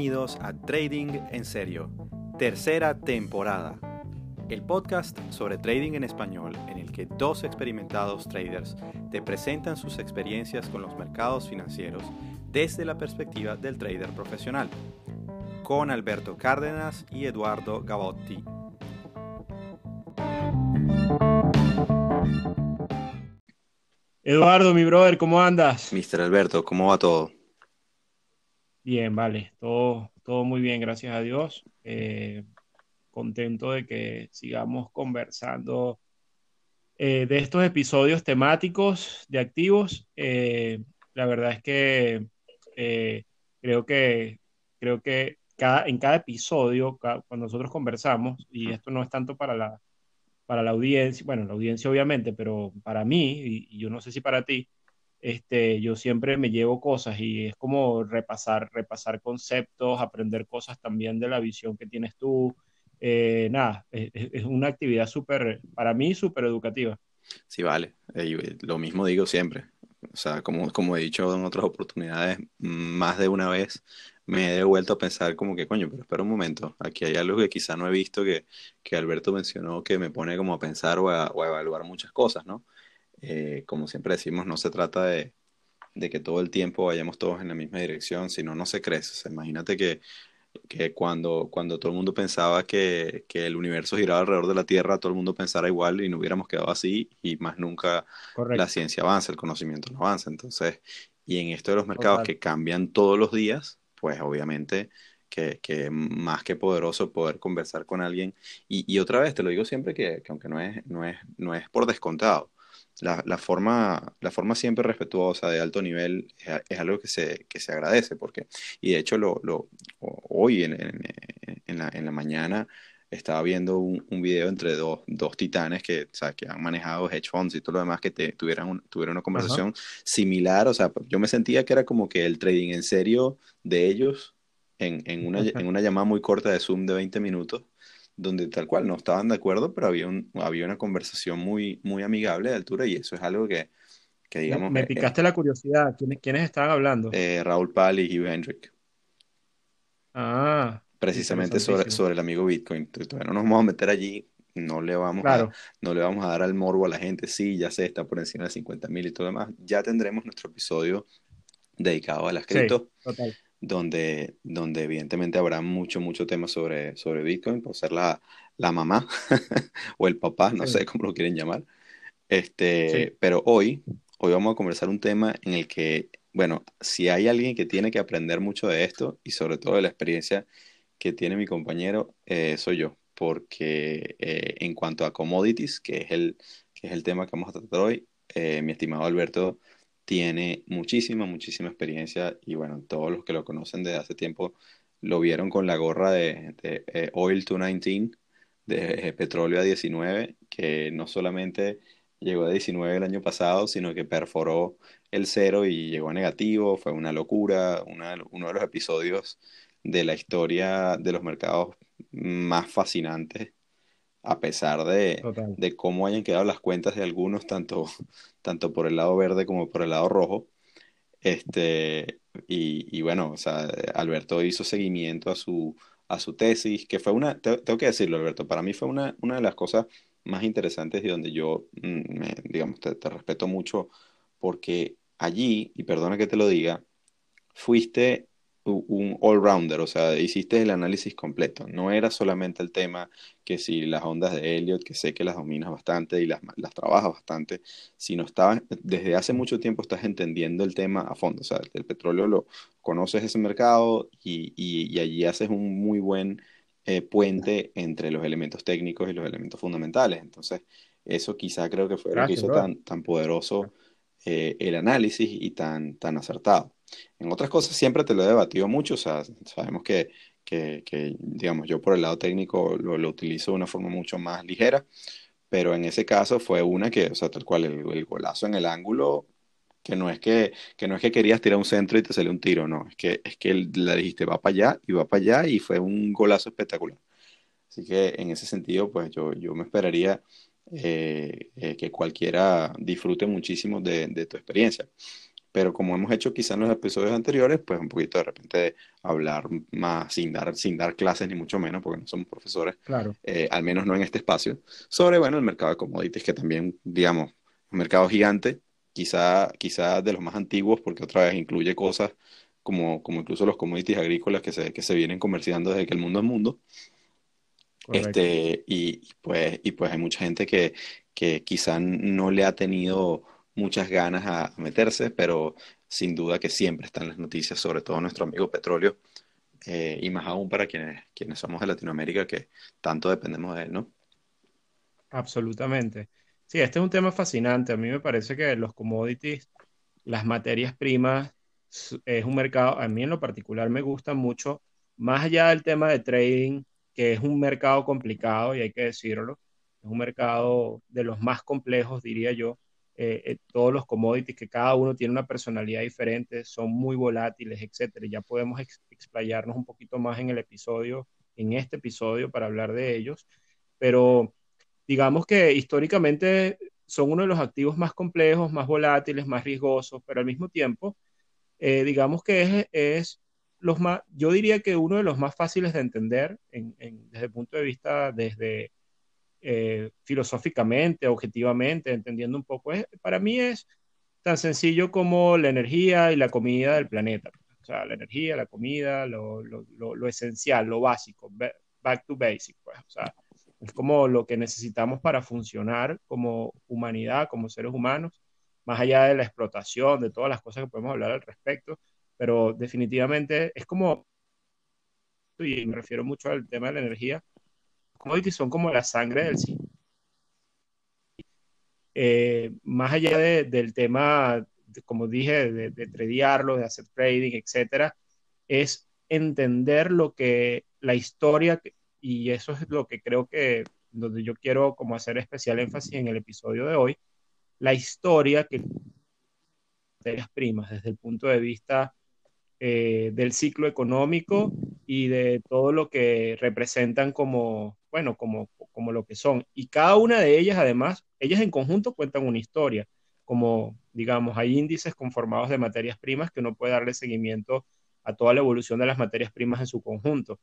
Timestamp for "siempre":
55.96-56.36, 69.26-69.66, 83.86-84.14, 109.64-109.94, 114.54-114.82, 267.76-268.04, 326.48-326.86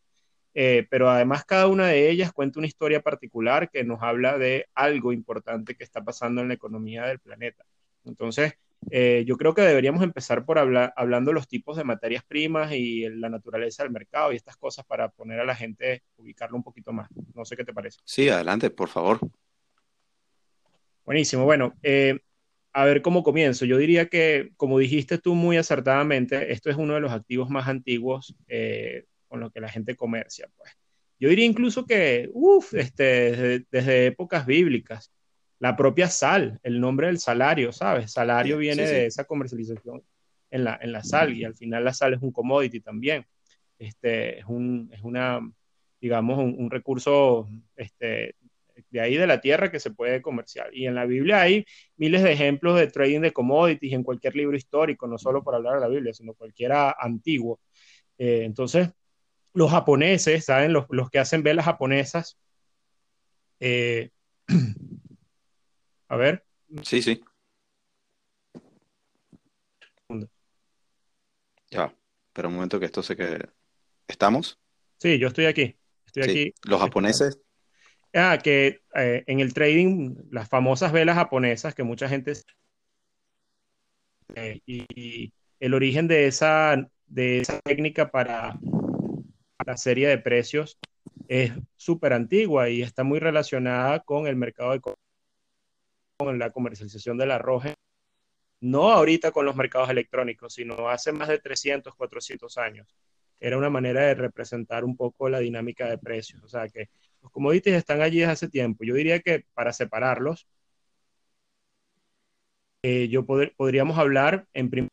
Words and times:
Eh, 0.54 0.88
pero 0.90 1.10
además 1.10 1.46
cada 1.46 1.68
una 1.68 1.88
de 1.88 2.10
ellas 2.10 2.32
cuenta 2.34 2.60
una 2.60 2.68
historia 2.68 3.02
particular 3.02 3.70
que 3.70 3.84
nos 3.84 4.02
habla 4.02 4.38
de 4.40 4.68
algo 4.74 5.14
importante 5.14 5.76
que 5.76 5.84
está 5.84 6.04
pasando 6.04 6.42
en 6.42 6.48
la 6.48 6.56
economía 6.56 7.06
del 7.06 7.20
planeta. 7.20 7.64
Entonces, 8.06 8.54
eh, 8.90 9.24
yo 9.28 9.38
creo 9.38 9.54
que 9.54 9.62
deberíamos 9.62 10.04
empezar 10.04 10.46
por 10.46 10.60
hablar, 10.60 10.94
hablando 10.96 11.32
de 11.32 11.36
los 11.36 11.48
tipos 11.48 11.78
de 11.78 11.84
materias 11.84 12.24
primas 12.24 12.72
y 12.72 13.10
la 13.10 13.30
naturaleza 13.30 13.84
del 13.84 13.92
mercado 13.92 14.32
y 14.32 14.36
estas 14.36 14.58
cosas 14.58 14.86
para 14.86 15.10
poner 15.10 15.40
a 15.40 15.46
la 15.46 15.56
gente, 15.56 16.04
ubicarlo 16.18 16.56
un 16.56 16.64
poquito 16.64 16.94
más. 16.94 17.10
No 17.34 17.44
sé 17.46 17.58
qué 17.58 17.66
te 17.66 17.74
parece. 17.74 18.00
Sí, 18.06 18.30
adelante, 18.30 18.70
por 18.70 18.90
favor. 18.90 19.20
Buenísimo. 21.06 21.46
Bueno, 21.46 21.74
eh, 21.84 22.20
a 22.74 22.86
ver 22.86 23.02
cómo 23.02 23.24
comienzo. 23.24 23.66
Yo 23.66 23.78
diría 23.78 24.08
que, 24.08 24.52
como 24.56 24.80
dijiste 24.80 25.18
tú 25.18 25.36
muy 25.36 25.58
acertadamente, 25.58 26.52
esto 26.52 26.70
es 26.70 26.78
uno 26.78 26.94
de 26.94 27.02
los 27.02 27.12
activos 27.12 27.50
más 27.50 27.68
antiguos 27.68 28.36
eh, 28.48 29.06
con 29.28 29.40
los 29.40 29.52
que 29.52 29.62
la 29.62 29.70
gente 29.70 29.96
comercia. 29.96 30.50
Pues. 30.56 30.72
Yo 31.20 31.30
diría 31.30 31.46
incluso 31.46 31.86
que, 31.86 32.30
uff, 32.34 32.74
este, 32.74 33.66
desde 33.72 34.08
épocas 34.08 34.46
bíblicas 34.46 35.12
la 35.60 35.76
propia 35.76 36.10
sal, 36.10 36.60
el 36.64 36.80
nombre 36.80 37.08
del 37.08 37.20
salario, 37.20 37.72
¿sabes? 37.72 38.12
Salario 38.12 38.58
viene 38.58 38.86
de 38.86 39.08
esa 39.08 39.26
comercialización 39.26 40.04
en 40.52 40.64
la, 40.64 40.78
en 40.82 40.92
la 40.92 41.04
sal 41.04 41.34
y 41.34 41.44
al 41.44 41.56
final 41.56 41.84
la 41.84 41.94
sal 41.94 42.14
es 42.14 42.22
un 42.22 42.32
commodity 42.32 42.80
también. 42.80 43.26
Este, 43.80 44.40
es, 44.40 44.46
un, 44.46 44.90
es 44.94 45.02
una, 45.02 45.40
digamos, 46.00 46.38
un, 46.38 46.70
recurso 46.70 47.48
este, 47.76 48.36
de 48.90 49.02
ahí 49.02 49.18
de 49.18 49.28
la 49.28 49.42
tierra 49.42 49.72
que 49.72 49.80
se 49.80 49.92
puede 49.92 50.22
comerciar. 50.22 50.70
Y 50.74 50.86
en 50.86 50.96
la 50.96 51.06
Biblia 51.06 51.42
hay 51.42 51.66
miles 51.96 52.24
de 52.24 52.34
ejemplos 52.34 52.78
de 52.78 52.88
trading 52.88 53.22
de 53.22 53.34
commodities 53.34 53.94
en 53.94 54.04
cualquier 54.04 54.36
libro 54.36 54.56
histórico, 54.56 55.08
no 55.08 55.18
solo 55.18 55.44
para 55.44 55.58
hablar 55.58 55.76
de 55.76 55.82
la 55.82 55.88
Biblia, 55.88 56.14
sino 56.14 56.34
cualquiera 56.34 56.96
antiguo. 57.00 57.60
Eh, 58.18 58.44
entonces, 58.44 58.90
los 59.54 59.72
japoneses, 59.72 60.46
¿saben? 60.46 60.74
Los, 60.74 60.86
los, 60.90 61.10
que 61.10 61.20
hacen 61.20 61.44
velas 61.44 61.66
japonesas, 61.66 62.38
eh, 63.60 64.12
A 66.10 66.16
ver. 66.16 66.44
Sí, 66.84 67.02
sí. 67.02 67.22
Ya, 71.70 71.94
pero 72.34 72.48
un 72.48 72.56
momento 72.56 72.80
que 72.80 72.86
esto 72.86 73.04
se 73.04 73.16
quede. 73.16 73.50
¿Estamos? 74.08 74.60
Sí, 74.98 75.20
yo 75.20 75.28
estoy 75.28 75.46
aquí. 75.46 75.76
Estoy 76.06 76.24
aquí. 76.24 76.54
Los 76.64 76.80
japoneses. 76.80 77.40
Ah, 78.14 78.40
que 78.42 78.82
eh, 78.96 79.24
en 79.28 79.42
el 79.42 79.54
trading, 79.54 80.16
las 80.32 80.48
famosas 80.48 80.92
velas 80.92 81.16
japonesas 81.16 81.76
que 81.76 81.84
mucha 81.84 82.08
gente. 82.08 82.34
Eh, 84.36 84.62
y, 84.66 85.34
el 85.60 85.74
origen 85.74 86.08
de 86.08 86.28
esa, 86.28 86.88
de 87.08 87.40
esa 87.40 87.60
técnica 87.62 88.12
para 88.12 88.60
la 89.66 89.76
serie 89.76 90.08
de 90.08 90.20
precios 90.20 90.78
es 91.28 91.52
súper 91.76 92.14
antigua 92.14 92.70
y 92.70 92.84
está 92.84 93.04
muy 93.04 93.20
relacionada 93.20 94.02
con 94.02 94.28
el 94.28 94.36
mercado 94.36 94.72
de 94.72 94.82
con 96.18 96.40
la 96.40 96.50
comercialización 96.50 97.18
del 97.18 97.32
arroz, 97.32 97.64
no 98.62 98.92
ahorita 98.92 99.32
con 99.32 99.46
los 99.46 99.56
mercados 99.56 99.90
electrónicos, 99.90 100.56
sino 100.56 100.90
hace 100.90 101.12
más 101.12 101.28
de 101.28 101.40
300, 101.40 101.96
400 101.96 102.58
años. 102.58 102.96
era 103.40 103.58
una 103.58 103.70
manera 103.70 104.02
de 104.02 104.16
representar 104.16 104.84
un 104.84 104.98
poco 104.98 105.30
la 105.30 105.40
dinámica 105.40 105.88
de 105.88 106.00
precios. 106.00 106.44
O 106.44 106.48
sea 106.48 106.68
que 106.70 106.90
los 107.22 107.32
commodities 107.32 107.76
están 107.76 108.02
allí 108.02 108.20
desde 108.20 108.32
hace 108.34 108.50
tiempo. 108.50 108.84
Yo 108.84 108.96
diría 108.96 109.20
que 109.20 109.46
para 109.54 109.74
separarlos, 109.74 110.48
eh, 112.82 113.08
yo 113.10 113.26
podríamos 113.26 113.98
hablar 114.00 114.48
en 114.54 114.70
primer 114.70 114.90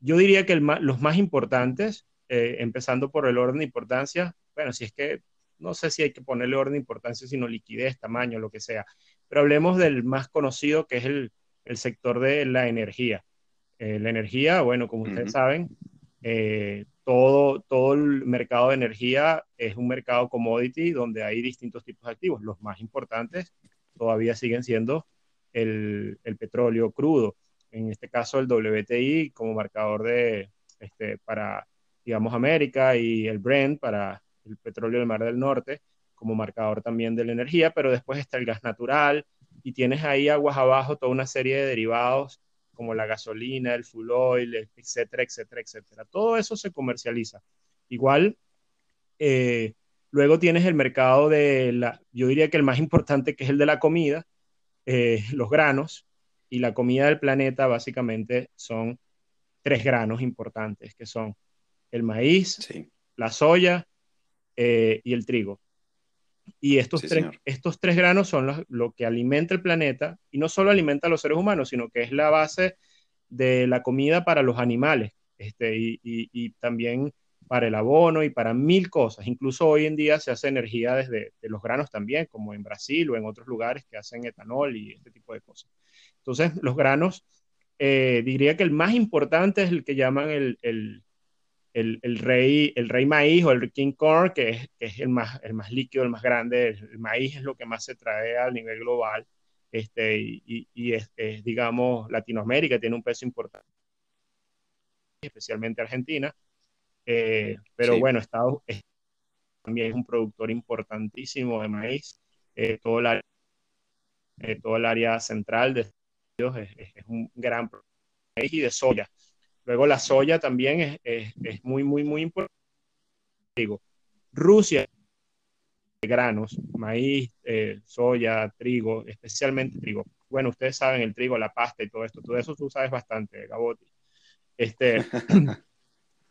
yo 0.00 0.16
diría 0.16 0.46
que 0.46 0.56
los 0.56 1.00
más 1.00 1.16
importantes, 1.16 2.06
eh, 2.28 2.56
empezando 2.60 3.10
por 3.10 3.26
el 3.26 3.38
orden 3.38 3.58
de 3.58 3.64
importancia, 3.64 4.36
bueno, 4.54 4.72
si 4.72 4.84
es 4.84 4.92
que 4.92 5.22
no 5.58 5.74
sé 5.74 5.90
si 5.90 6.02
hay 6.02 6.12
que 6.12 6.22
ponerle 6.22 6.56
orden 6.56 6.72
de 6.72 6.78
importancia, 6.78 7.26
sino 7.26 7.48
liquidez, 7.48 7.98
tamaño, 7.98 8.38
lo 8.38 8.50
que 8.50 8.60
sea, 8.60 8.84
pero 9.28 9.42
hablemos 9.42 9.76
del 9.78 10.04
más 10.04 10.28
conocido, 10.28 10.86
que 10.86 10.98
es 10.98 11.04
el, 11.04 11.32
sector 11.74 12.20
de 12.20 12.44
la 12.46 12.68
energía. 12.68 13.24
Eh, 13.78 13.98
la 13.98 14.10
energía, 14.10 14.62
bueno, 14.62 14.86
como 14.86 15.02
ustedes 15.02 15.32
saben, 15.32 15.76
eh, 16.22 16.84
todo, 17.02 17.60
todo 17.62 17.94
el 17.94 18.24
mercado 18.24 18.68
de 18.68 18.76
energía 18.76 19.44
es 19.56 19.76
un 19.76 19.88
mercado 19.88 20.28
commodity 20.28 20.92
donde 20.92 21.24
hay 21.24 21.42
distintos 21.42 21.84
tipos 21.84 22.06
de 22.06 22.12
activos. 22.12 22.40
Los 22.42 22.60
más 22.62 22.80
importantes 22.80 23.52
todavía 23.98 24.36
siguen 24.36 24.62
siendo 24.62 25.06
el, 25.52 26.20
el 26.22 26.36
petróleo 26.36 26.92
crudo 26.92 27.36
en 27.70 27.90
este 27.90 28.08
caso 28.08 28.38
el 28.38 28.46
WTI 28.46 29.30
como 29.30 29.54
marcador 29.54 30.02
de, 30.04 30.50
este, 30.80 31.18
para, 31.18 31.66
digamos, 32.04 32.32
América 32.34 32.96
y 32.96 33.28
el 33.28 33.38
Brent 33.38 33.80
para 33.80 34.22
el 34.46 34.56
petróleo 34.56 35.00
del 35.00 35.08
Mar 35.08 35.24
del 35.24 35.38
Norte 35.38 35.82
como 36.14 36.34
marcador 36.34 36.82
también 36.82 37.14
de 37.14 37.24
la 37.24 37.32
energía, 37.32 37.70
pero 37.72 37.90
después 37.90 38.18
está 38.18 38.38
el 38.38 38.46
gas 38.46 38.62
natural 38.62 39.26
y 39.62 39.72
tienes 39.72 40.02
ahí 40.04 40.28
aguas 40.28 40.56
abajo 40.56 40.96
toda 40.96 41.12
una 41.12 41.26
serie 41.26 41.56
de 41.56 41.66
derivados 41.66 42.40
como 42.72 42.94
la 42.94 43.06
gasolina, 43.06 43.74
el 43.74 43.84
full 43.84 44.10
oil, 44.10 44.68
etcétera, 44.76 45.22
etcétera, 45.22 45.60
etcétera. 45.60 46.04
Todo 46.04 46.36
eso 46.36 46.56
se 46.56 46.72
comercializa. 46.72 47.42
Igual, 47.88 48.38
eh, 49.18 49.74
luego 50.10 50.38
tienes 50.38 50.64
el 50.64 50.74
mercado 50.74 51.28
de 51.28 51.72
la, 51.72 52.00
yo 52.12 52.26
diría 52.28 52.50
que 52.50 52.56
el 52.56 52.62
más 52.62 52.78
importante 52.78 53.34
que 53.34 53.44
es 53.44 53.50
el 53.50 53.58
de 53.58 53.66
la 53.66 53.78
comida, 53.78 54.26
eh, 54.84 55.24
los 55.32 55.50
granos, 55.50 56.06
y 56.48 56.58
la 56.60 56.74
comida 56.74 57.06
del 57.06 57.18
planeta 57.18 57.66
básicamente 57.66 58.50
son 58.54 58.98
tres 59.62 59.84
granos 59.84 60.22
importantes, 60.22 60.94
que 60.94 61.06
son 61.06 61.34
el 61.90 62.02
maíz, 62.02 62.68
la 63.16 63.30
soya 63.30 63.86
eh, 64.56 65.00
y 65.04 65.12
el 65.12 65.26
trigo. 65.26 65.60
Y 66.60 66.78
estos, 66.78 67.02
tres, 67.02 67.26
estos 67.44 67.80
tres 67.80 67.96
granos 67.96 68.28
son 68.28 68.64
lo 68.68 68.92
que 68.92 69.04
alimenta 69.04 69.54
el 69.54 69.62
planeta 69.62 70.18
y 70.30 70.38
no 70.38 70.48
solo 70.48 70.70
alimenta 70.70 71.08
a 71.08 71.10
los 71.10 71.20
seres 71.20 71.36
humanos, 71.36 71.70
sino 71.70 71.88
que 71.88 72.02
es 72.02 72.12
la 72.12 72.30
base 72.30 72.76
de 73.28 73.66
la 73.66 73.82
comida 73.82 74.24
para 74.24 74.42
los 74.42 74.58
animales 74.58 75.12
este, 75.38 75.76
y, 75.76 76.00
y 76.02 76.50
también 76.60 77.12
para 77.46 77.68
el 77.68 77.74
abono 77.74 78.22
y 78.22 78.30
para 78.30 78.54
mil 78.54 78.90
cosas. 78.90 79.26
Incluso 79.26 79.68
hoy 79.68 79.86
en 79.86 79.96
día 79.96 80.18
se 80.20 80.30
hace 80.30 80.48
energía 80.48 80.94
desde 80.94 81.32
de 81.40 81.48
los 81.48 81.62
granos 81.62 81.90
también, 81.90 82.26
como 82.26 82.54
en 82.54 82.62
Brasil 82.62 83.10
o 83.10 83.16
en 83.16 83.24
otros 83.24 83.46
lugares 83.46 83.84
que 83.90 83.96
hacen 83.96 84.24
etanol 84.24 84.76
y 84.76 84.92
este 84.92 85.10
tipo 85.10 85.32
de 85.32 85.40
cosas. 85.40 85.70
Entonces, 86.18 86.52
los 86.62 86.76
granos, 86.76 87.24
eh, 87.78 88.22
diría 88.24 88.56
que 88.56 88.62
el 88.62 88.70
más 88.70 88.94
importante 88.94 89.62
es 89.62 89.70
el 89.70 89.84
que 89.84 89.94
llaman 89.94 90.30
el, 90.30 90.58
el, 90.62 91.04
el, 91.80 92.18
rey, 92.18 92.72
el 92.76 92.88
rey 92.88 93.06
maíz 93.06 93.44
o 93.44 93.52
el 93.52 93.72
king 93.72 93.92
corn, 93.92 94.32
que 94.34 94.50
es, 94.50 94.70
es, 94.78 95.00
el, 95.00 95.08
más, 95.08 95.40
el 95.42 95.54
más 95.54 95.70
líquido, 95.70 96.04
el 96.04 96.10
más 96.10 96.22
grande. 96.22 96.68
El, 96.68 96.98
maíz 96.98 97.36
es 97.36 97.42
lo 97.42 97.54
que 97.54 97.66
más 97.66 97.84
se 97.84 97.96
trae 97.96 98.38
a 98.38 98.50
nivel 98.50 98.80
global. 98.80 99.26
Este, 99.72 100.18
y, 100.18 100.68
y 100.74 100.92
es, 100.94 101.10
digamos, 101.44 102.10
Latinoamérica 102.10 102.78
tiene 102.78 102.96
un 102.96 103.02
peso 103.02 103.26
importante, 103.26 103.68
especialmente 105.20 105.82
Argentina 105.82 106.34
eh, 107.06 107.56
pero 107.76 107.98
bueno, 108.00 108.18
Estados 108.18 108.60
Unidos 108.66 108.84
también 109.62 109.88
es 109.88 109.94
un 109.94 110.04
productor 110.04 110.50
importantísimo 110.50 111.62
de 111.62 111.68
maíz. 111.68 112.20
Eh, 112.54 112.78
todo, 112.82 113.00
el 113.00 113.06
área, 113.06 113.22
eh, 114.38 114.60
todo 114.60 114.76
el 114.76 114.86
área 114.86 115.20
central 115.20 115.74
de 115.74 115.80
Estados 115.82 116.56
Unidos 116.56 116.68
es, 116.76 117.04
un 117.06 117.30
gran 117.34 117.68
productor 117.68 117.92
de 118.34 118.42
maíz 118.42 118.52
y 118.52 118.60
de 118.60 118.70
soya. 118.70 119.10
Luego 119.66 119.86
la 119.86 119.98
soya 119.98 120.38
también 120.38 120.98
es, 121.04 121.34
es 121.42 121.64
muy, 121.64 121.84
muy, 121.84 122.04
muy 122.04 122.22
importante. 122.22 122.54
Digo, 123.56 123.82
Rusia, 124.32 124.86
granos, 126.00 126.56
maíz, 126.76 127.32
soya, 127.84 128.52
trigo, 128.56 129.04
especialmente 129.06 129.78
trigo. 129.78 130.04
Bueno, 130.28 130.50
ustedes 130.50 130.76
saben 130.76 131.02
el 131.02 131.14
trigo, 131.14 131.36
la 131.36 131.52
pasta 131.52 131.82
y 131.82 131.88
todo 131.88 132.04
esto, 132.04 132.22
todo 132.22 132.38
eso 132.38 132.54
tú 132.54 132.70
sabes 132.70 132.90
bastante, 132.90 133.46
Gabotti. 133.46 133.86
Este, 134.56 134.98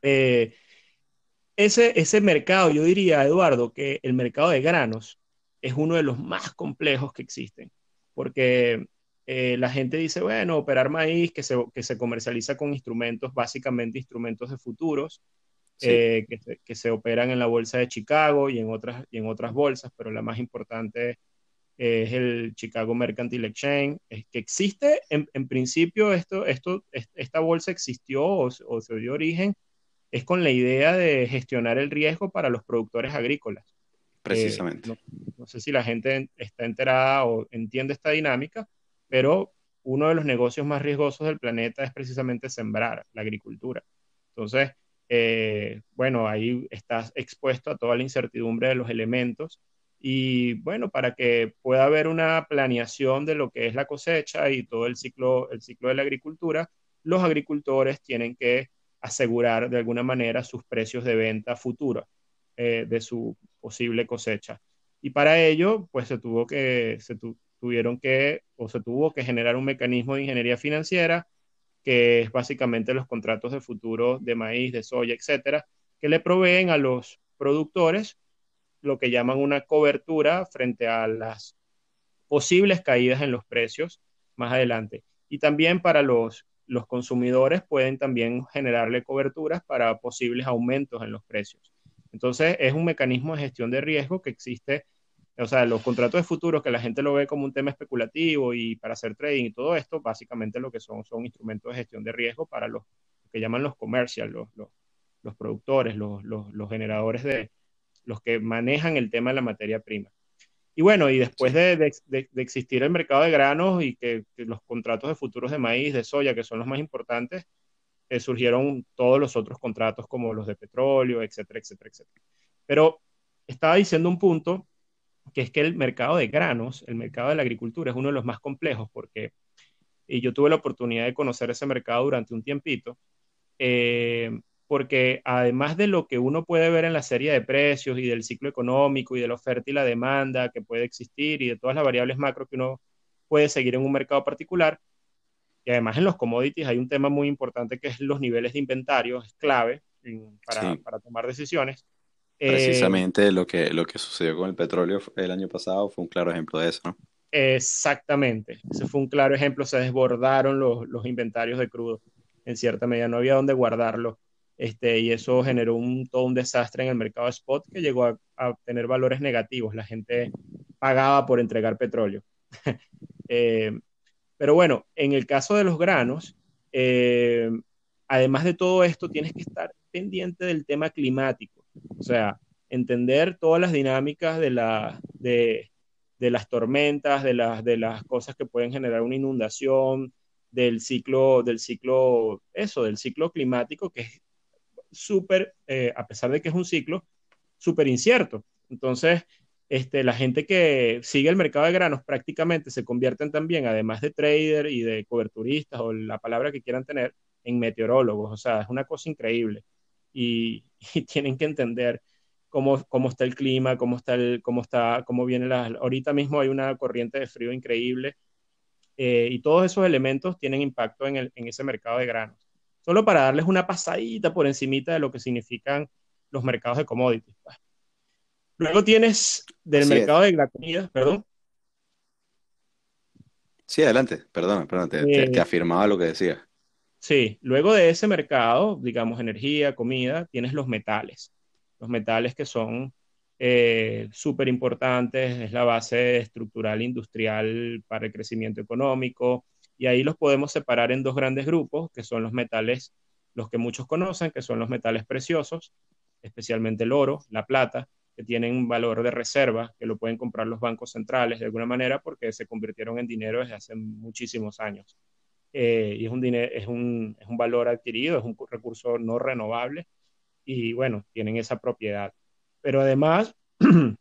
ese, 0.01 2.00
ese 2.00 2.22
mercado, 2.22 2.72
yo 2.72 2.84
diría, 2.84 3.24
Eduardo, 3.25 3.74
que 3.74 4.00
el 4.04 4.13
mercado 4.13 4.50
de 4.50 4.62
granos 4.62 5.20
es 5.62 5.74
uno 5.74 5.96
de 5.96 6.04
los 6.04 6.20
más 6.20 6.54
complejos 6.54 7.12
que 7.12 7.22
existen, 7.22 7.72
porque 8.13 8.86
eh, 9.27 9.58
la 9.58 9.70
gente 9.70 9.98
dice, 9.98 10.22
bueno, 10.22 10.58
operar 10.58 10.89
maíz 10.89 11.32
que 11.32 11.44
se, 11.44 11.55
que 11.74 11.84
se 11.84 11.98
comercializa 11.98 12.58
con 12.58 12.74
instrumentos, 12.74 13.34
básicamente 13.34 14.00
instrumentos 14.00 14.50
de 14.50 14.58
futuros, 14.58 15.22
eh, 15.82 16.25
que, 16.29 16.38
se, 16.38 16.60
que, 16.63 16.75
se, 16.75 16.91
operan 16.91 17.32
en 17.32 17.39
la 17.39 17.48
bolsa 17.48 17.77
de 17.77 17.88
Chicago 17.88 18.50
y 18.50 18.60
en 18.60 18.70
otras, 18.70 19.05
y 19.12 19.17
en 19.17 19.27
otras 19.27 19.51
bolsas, 19.51 19.91
pero 19.98 20.12
la 20.12 20.22
más 20.22 20.39
importante 20.39 21.20
es 21.77 22.13
el 22.13 22.53
Chicago 22.55 22.96
Mercantile 22.96 23.48
Exchange, 23.48 23.98
es 24.08 24.25
que 24.32 24.39
existe, 24.39 25.01
en, 25.10 25.27
en 25.34 25.48
principio, 25.50 26.13
esto, 26.13 26.46
esto, 26.46 26.86
esta 26.91 27.41
bolsa 27.41 27.72
existió 27.72 28.24
o, 28.24 28.50
o 28.67 28.82
se 28.82 28.96
dio 28.96 29.13
origen 29.13 29.55
es 30.15 30.24
con 30.24 30.46
la 30.46 30.50
idea 30.50 30.96
de 30.96 31.27
gestionar 31.27 31.77
el 31.77 31.91
riesgo 31.91 32.29
para 32.29 32.50
los 32.50 32.63
productores 32.63 33.13
agrícolas. 33.13 33.65
Precisamente. 34.22 34.89
Eh, 34.89 34.98
no, 35.38 35.46
sé 35.46 35.60
si 35.60 35.74
la 35.74 35.84
gente 35.84 36.29
está 36.38 36.63
enterada 36.63 37.25
o 37.25 37.46
entiende 37.51 37.91
esta 37.94 38.12
dinámica, 38.12 38.65
pero 39.16 39.54
uno 39.84 40.10
de 40.10 40.16
los 40.16 40.26
negocios 40.26 40.68
más 40.68 40.82
riesgosos 40.82 41.26
del 41.26 41.40
planeta 41.40 41.86
es 41.86 41.94
precisamente 41.94 42.50
sembrar 42.50 43.06
la 43.14 43.22
agricultura. 43.22 43.82
Entonces, 44.36 44.72
eh, 45.08 45.84
bueno, 45.92 46.28
ahí 46.28 46.68
estás 46.70 47.14
expuesto 47.16 47.72
a 47.72 47.78
toda 47.78 47.96
la 47.96 48.04
incertidumbre 48.04 48.68
de 48.68 48.76
los 48.76 48.90
elementos 48.90 49.62
y 50.02 50.56
bueno, 50.56 50.90
para 50.90 51.16
que 51.16 51.54
pueda 51.62 51.86
haber 51.86 52.10
una 52.10 52.46
planeación 52.50 53.26
de 53.26 53.36
lo 53.36 53.52
que 53.52 53.68
es 53.68 53.74
la 53.74 53.86
cosecha 53.86 54.50
y 54.50 54.68
todo 54.68 54.86
el 54.86 54.98
ciclo, 54.98 55.50
el 55.50 55.62
ciclo 55.62 55.88
de 55.88 55.96
la 55.96 56.02
agricultura, 56.02 56.70
los 57.04 57.24
agricultores 57.24 58.02
tienen 58.02 58.36
que 58.36 58.68
asegurar 59.00 59.70
de 59.70 59.78
alguna 59.78 60.04
manera 60.04 60.44
sus 60.44 60.66
precios 60.66 61.06
de 61.06 61.16
venta 61.16 61.56
futura 61.56 62.06
eh, 62.58 62.86
de 62.86 63.00
su 63.00 63.38
posible 63.62 64.06
cosecha. 64.06 64.60
Y 65.02 65.12
para 65.12 65.40
ello, 65.42 65.88
pues 65.90 66.10
se 66.10 66.18
tuvo 66.18 66.46
que, 66.46 66.98
se 67.00 67.16
tuvieron 67.66 68.00
que, 68.00 68.44
o 68.58 68.70
se 68.70 68.80
tuvo 68.80 69.12
que 69.12 69.24
generar 69.24 69.56
un 69.56 69.66
mecanismo 69.66 70.14
de 70.14 70.22
ingeniería 70.22 70.56
financiera, 70.56 71.28
que 71.84 72.22
es 72.22 72.32
básicamente 72.32 72.94
los 72.94 73.08
contratos 73.08 73.52
de 73.54 73.60
futuro 73.60 74.20
de 74.20 74.36
maíz, 74.36 74.72
de 74.72 74.84
soya, 74.84 75.16
etcétera, 75.16 75.66
que 76.00 76.08
le 76.08 76.20
proveen 76.20 76.70
a 76.70 76.78
los 76.78 77.20
productores 77.38 78.20
lo 78.82 79.00
que 79.00 79.10
llaman 79.10 79.40
una 79.40 79.62
cobertura 79.62 80.46
frente 80.46 80.88
a 80.88 81.08
las 81.08 81.58
posibles 82.28 82.82
caídas 82.82 83.24
en 83.24 83.32
los 83.32 83.44
precios 83.46 84.00
más 84.36 84.54
adelante. 84.54 85.04
Y 85.28 85.40
también 85.40 85.82
para 85.82 86.04
los 86.04 86.46
los 86.68 86.88
consumidores 86.88 87.62
pueden 87.62 88.00
también 88.00 88.44
generarle 88.48 89.04
coberturas 89.04 89.64
para 89.66 90.00
posibles 90.00 90.48
aumentos 90.48 91.02
en 91.04 91.12
los 91.12 91.24
precios. 91.24 91.72
Entonces, 92.12 92.58
es 92.60 92.74
un 92.74 92.86
mecanismo 92.86 93.36
de 93.36 93.44
gestión 93.44 93.70
de 93.70 93.82
riesgo 93.82 94.20
que 94.22 94.32
existe, 94.32 94.86
o 95.38 95.46
sea, 95.46 95.65
los 95.65 95.82
contratos 95.82 96.20
de 96.20 96.24
futuros 96.24 96.63
que 96.63 96.72
la 96.72 96.80
gente 96.80 97.01
lo 97.01 97.13
ve 97.13 97.27
como 97.27 97.46
un 97.46 97.54
tema 97.54 97.72
especulativo 97.72 98.54
y 98.54 98.75
para 98.77 98.94
hacer 98.94 99.15
trading 99.15 99.46
y 99.46 99.54
todo 99.54 99.75
esto, 99.75 100.01
básicamente 100.01 100.60
lo 100.60 100.72
que 100.72 100.80
son 100.80 101.04
son 101.04 101.25
instrumentos 101.25 101.72
de 101.72 101.77
gestión 101.77 102.04
de 102.04 102.12
riesgo 102.12 102.46
para 102.46 102.68
los 102.68 102.84
que 103.32 103.39
llaman 103.39 103.63
los 103.63 103.75
comercial, 103.75 104.30
los, 104.30 104.48
los, 104.56 105.36
productores, 105.36 105.96
los, 105.96 106.24
los 106.24 106.70
generadores 106.70 107.24
de, 107.24 107.51
los 108.06 108.22
que 108.22 108.39
manejan 108.39 108.98
el 108.98 109.10
tema 109.10 109.32
de 109.32 109.36
la 109.36 109.42
materia 109.42 109.80
prima. 109.80 110.10
Y 110.75 110.82
bueno, 110.82 111.10
y 111.10 111.18
después 111.18 111.54
de, 111.54 111.92
existir 112.36 112.84
el 112.84 112.89
mercado 112.89 113.24
de 113.24 113.32
granos 113.32 113.82
y 113.84 113.96
que, 113.96 114.25
los 114.38 114.62
contratos 114.63 115.10
de 115.10 115.15
futuros 115.15 115.51
de 115.51 115.58
maíz, 115.58 115.94
de 115.94 116.04
soya, 116.04 116.36
que 116.36 116.44
son 116.44 116.60
los 116.60 116.68
más 116.68 116.80
importantes, 116.80 117.46
eh, 118.10 118.20
surgieron 118.20 118.86
todos 118.94 119.20
los 119.20 119.36
otros 119.36 119.58
contratos 119.58 120.06
como 120.08 120.34
los 120.34 120.48
de 120.48 120.56
petróleo, 120.56 121.24
etcétera, 121.24 121.60
etcétera, 121.60 121.89
etcétera. 121.89 122.25
Pero 122.65 123.01
estaba 123.48 123.75
diciendo 123.75 124.10
un 124.10 124.20
punto 124.20 124.68
que 125.34 125.41
es 125.41 125.51
que 125.51 125.62
el 125.62 125.75
mercado 125.75 126.17
de 126.17 126.27
granos, 126.27 126.84
el 126.88 126.96
mercado 126.96 127.29
de 127.29 127.36
la 127.36 127.41
agricultura 127.41 127.91
es 127.91 127.98
uno 127.98 128.10
de 128.10 128.13
los 128.13 128.25
más 128.25 128.39
complejos 128.39 128.89
porque 128.91 129.34
y 130.08 130.22
yo 130.22 130.34
tuve 130.34 130.50
la 130.50 130.58
oportunidad 130.58 131.05
de 131.05 131.13
conocer 131.13 131.50
ese 131.50 131.65
mercado 131.65 132.03
durante 132.03 132.34
un 132.34 132.44
tiempito. 132.44 132.98
Eh, 133.58 134.39
porque 134.67 135.22
además 135.25 135.77
de 135.77 135.88
lo 135.88 136.08
que 136.08 136.17
uno 136.20 136.44
puede 136.44 136.70
ver 136.70 136.86
en 136.86 136.94
la 136.94 137.03
serie 137.03 137.32
de 137.32 137.41
precios 137.41 138.00
y 138.00 138.08
del 138.08 138.24
ciclo 138.24 138.50
económico 138.50 139.15
y 139.15 139.22
de 139.22 139.27
la 139.27 139.36
oferta 139.36 139.70
y 139.70 139.74
la 139.74 139.84
demanda 139.84 140.50
que 140.50 140.62
puede 140.62 140.84
existir 140.84 141.41
y 141.41 141.50
de 141.50 141.58
todas 141.58 141.75
las 141.75 141.86
variables 141.86 142.17
macro 142.17 142.48
que 142.48 142.55
uno 142.55 142.82
puede 143.27 143.50
seguir 143.50 143.75
en 143.75 143.82
un 143.82 143.91
mercado 143.91 144.24
particular, 144.24 144.79
y 145.65 145.72
además 145.72 145.98
en 145.98 146.03
los 146.03 146.15
commodities 146.15 146.67
hay 146.67 146.77
un 146.77 146.88
tema 146.88 147.10
muy 147.10 147.27
importante 147.27 147.79
que 147.79 147.88
es 147.88 148.00
los 148.00 148.20
niveles 148.20 148.53
de 148.53 148.60
inventario, 148.60 149.22
es 149.22 149.34
clave. 149.34 149.82
para, 150.46 151.00
tomar 151.00 151.25
decisiones. 151.25 151.84
Precisamente 152.38 153.32
lo, 153.32 153.48
que, 153.48 153.70
lo 153.72 153.86
que 153.86 153.98
sucedió 153.98 154.36
con 154.36 154.50
el 154.50 154.56
petróleo 154.56 155.00
el 155.15 155.32
año 155.32 155.48
pasado 155.48 155.89
fue 155.89 156.04
un 156.04 156.10
claro 156.10 156.32
ejemplo 156.32 156.60
de 156.60 156.70
eso, 156.70 156.82
¿no? 156.86 156.98
Exactamente, 157.32 158.60
ese 158.72 158.88
fue 158.88 159.01
un 159.01 159.08
claro 159.08 159.36
ejemplo, 159.36 159.65
se 159.65 159.77
desbordaron 159.80 160.60
los, 160.60 160.88
los 160.88 161.06
inventarios 161.06 161.60
de 161.60 161.68
crudo 161.68 162.01
en 162.46 162.56
cierta 162.56 162.88
medida, 162.88 163.08
no 163.08 163.18
había 163.18 163.36
dónde 163.36 163.54
guardarlo. 163.54 164.20
Este, 164.58 165.00
y 165.00 165.12
eso 165.12 165.44
generó 165.44 165.75
un, 165.75 166.08
todo 166.08 166.24
un 166.24 166.34
desastre 166.34 166.84
en 166.84 166.89
el 166.89 166.96
mercado 166.96 167.27
spot 167.27 167.65
que 167.74 167.82
llegó 167.82 168.06
a, 168.06 168.18
a 168.38 168.54
tener 168.63 168.88
valores 168.88 169.20
negativos. 169.20 169.75
La 169.75 169.84
gente 169.84 170.32
pagaba 170.80 171.25
por 171.25 171.39
entregar 171.39 171.77
petróleo. 171.77 172.22
eh, 173.27 173.77
pero 174.38 174.54
bueno, 174.54 174.86
en 174.96 175.13
el 175.13 175.25
caso 175.25 175.56
de 175.56 175.63
los 175.63 175.77
granos, 175.77 176.36
eh, 176.72 177.50
además 178.08 178.44
de 178.44 178.54
todo 178.54 178.84
esto, 178.84 179.10
tienes 179.10 179.34
que 179.34 179.42
estar 179.42 179.74
pendiente 179.92 180.46
del 180.46 180.65
tema 180.65 180.89
climático. 180.89 181.55
O 181.98 182.03
sea, 182.03 182.39
entender 182.70 183.38
todas 183.39 183.62
las 183.62 183.72
dinámicas 183.72 184.39
de, 184.39 184.50
la, 184.50 185.00
de, 185.13 185.72
de 186.20 186.32
las 186.32 186.50
tormentas, 186.50 187.24
de 187.24 187.34
las, 187.34 187.63
de 187.63 187.77
las 187.77 188.03
cosas 188.03 188.36
que 188.36 188.46
pueden 188.46 188.72
generar 188.72 189.01
una 189.01 189.15
inundación, 189.15 190.13
del 190.55 190.79
ciclo, 190.79 191.44
del 191.44 191.60
ciclo, 191.60 192.41
eso, 192.53 192.84
del 192.84 192.98
ciclo 192.98 193.32
climático, 193.32 193.89
que 193.89 194.01
es 194.01 194.22
súper, 194.91 195.53
eh, 195.67 195.94
a 195.96 196.08
pesar 196.08 196.32
de 196.32 196.41
que 196.41 196.50
es 196.50 196.55
un 196.55 196.65
ciclo, 196.65 197.05
súper 197.58 197.88
incierto. 197.88 198.46
Entonces, 198.70 199.24
este, 199.70 200.03
la 200.03 200.13
gente 200.13 200.46
que 200.46 201.01
sigue 201.03 201.29
el 201.29 201.36
mercado 201.36 201.65
de 201.65 201.74
granos 201.74 202.03
prácticamente 202.05 202.72
se 202.72 202.86
convierten 202.86 203.32
también, 203.32 203.67
además 203.67 204.01
de 204.01 204.12
trader 204.12 204.67
y 204.67 204.82
de 204.82 205.05
coberturistas 205.05 205.82
o 205.82 205.91
la 205.94 206.20
palabra 206.20 206.51
que 206.51 206.62
quieran 206.62 206.86
tener, 206.86 207.13
en 207.44 207.60
meteorólogos. 207.60 208.32
O 208.32 208.38
sea, 208.38 208.62
es 208.62 208.70
una 208.70 208.86
cosa 208.86 209.10
increíble. 209.10 209.63
Y, 210.94 211.04
tienen 211.08 211.38
que 211.38 211.46
entender 211.46 212.02
cómo, 212.48 212.84
cómo, 212.88 213.10
está 213.10 213.24
el 213.24 213.36
clima, 213.36 213.78
cómo 213.78 213.98
está, 213.98 214.14
el, 214.14 214.42
cómo 214.44 214.62
está, 214.62 215.04
cómo 215.06 215.26
viene 215.26 215.48
la... 215.48 215.66
Ahorita 215.66 216.14
mismo 216.14 216.40
hay 216.40 216.48
una 216.48 216.78
corriente 216.78 217.20
de 217.20 217.28
frío 217.28 217.52
increíble 217.52 218.16
eh, 218.98 219.28
y 219.32 219.40
todos 219.40 219.66
esos 219.66 219.86
elementos 219.86 220.38
tienen 220.38 220.62
impacto 220.62 221.08
en, 221.08 221.18
el, 221.18 221.32
en 221.36 221.48
ese 221.48 221.64
mercado 221.64 221.98
de 221.98 222.06
granos. 222.06 222.38
Solo 222.82 223.04
para 223.04 223.22
darles 223.22 223.46
una 223.46 223.66
pasadita 223.66 224.34
por 224.34 224.48
encimita 224.48 224.94
de 224.94 225.00
lo 225.00 225.12
que 225.12 225.20
significan 225.20 225.90
los 226.30 226.44
mercados 226.44 226.78
de 226.78 226.86
commodities. 226.86 227.36
Pues. 227.44 227.58
Luego 228.58 228.84
tienes 228.84 229.44
del 229.64 229.88
mercado 229.88 230.22
de 230.22 230.32
la 230.34 230.48
comida, 230.48 230.90
perdón. 230.94 231.26
Sí, 233.66 233.82
adelante, 233.82 234.24
perdón, 234.32 234.68
perdón, 234.68 234.90
te, 234.90 235.24
eh, 235.24 235.40
afirmaba 235.40 235.88
lo 235.88 235.98
que 235.98 236.06
decía. 236.06 236.48
Sí, 237.08 237.38
luego 237.44 237.72
de 237.76 237.90
ese 237.90 238.08
mercado, 238.08 238.80
digamos, 238.82 239.20
energía, 239.20 239.76
comida, 239.76 240.26
tienes 240.32 240.54
los 240.54 240.68
metales. 240.68 241.32
Los 241.80 241.88
metales 241.88 242.34
que 242.34 242.46
son 242.46 242.94
eh, 243.38 244.10
súper 244.12 244.48
importantes, 244.48 245.40
es 245.40 245.52
la 245.52 245.64
base 245.66 246.18
estructural 246.18 246.82
industrial 246.82 247.84
para 247.88 248.08
el 248.08 248.12
crecimiento 248.12 248.60
económico, 248.60 249.46
y 249.78 249.86
ahí 249.86 250.02
los 250.04 250.18
podemos 250.18 250.52
separar 250.52 250.92
en 250.92 251.04
dos 251.04 251.14
grandes 251.16 251.46
grupos, 251.46 251.92
que 251.94 252.04
son 252.04 252.24
los 252.24 252.34
metales, 252.34 252.92
los 253.36 253.50
que 253.52 253.60
muchos 253.60 253.86
conocen, 253.86 254.32
que 254.32 254.42
son 254.42 254.58
los 254.58 254.70
metales 254.70 255.06
preciosos, 255.06 255.74
especialmente 256.24 256.86
el 256.86 256.92
oro, 256.92 257.20
la 257.30 257.46
plata, 257.46 257.88
que 258.16 258.24
tienen 258.24 258.56
un 258.56 258.68
valor 258.68 259.04
de 259.04 259.12
reserva, 259.12 259.76
que 259.78 259.86
lo 259.86 259.98
pueden 259.98 260.18
comprar 260.18 260.48
los 260.48 260.60
bancos 260.60 260.92
centrales 260.94 261.38
de 261.40 261.46
alguna 261.46 261.68
manera 261.68 262.00
porque 262.00 262.32
se 262.32 262.48
convirtieron 262.48 262.98
en 262.98 263.06
dinero 263.06 263.42
desde 263.42 263.54
hace 263.56 263.76
muchísimos 263.76 264.60
años. 264.60 264.98
Eh, 265.58 265.96
y 266.00 266.06
es 266.06 266.12
un, 266.12 266.20
dinero, 266.20 266.52
es, 266.54 266.68
un, 266.68 267.16
es 267.18 267.28
un 267.28 267.38
valor 267.38 267.70
adquirido, 267.70 268.18
es 268.18 268.26
un 268.26 268.36
recurso 268.52 269.00
no 269.00 269.20
renovable 269.20 269.88
y 270.44 270.74
bueno, 270.74 271.06
tienen 271.14 271.38
esa 271.38 271.60
propiedad. 271.60 272.14
Pero 272.62 272.82
además, 272.82 273.34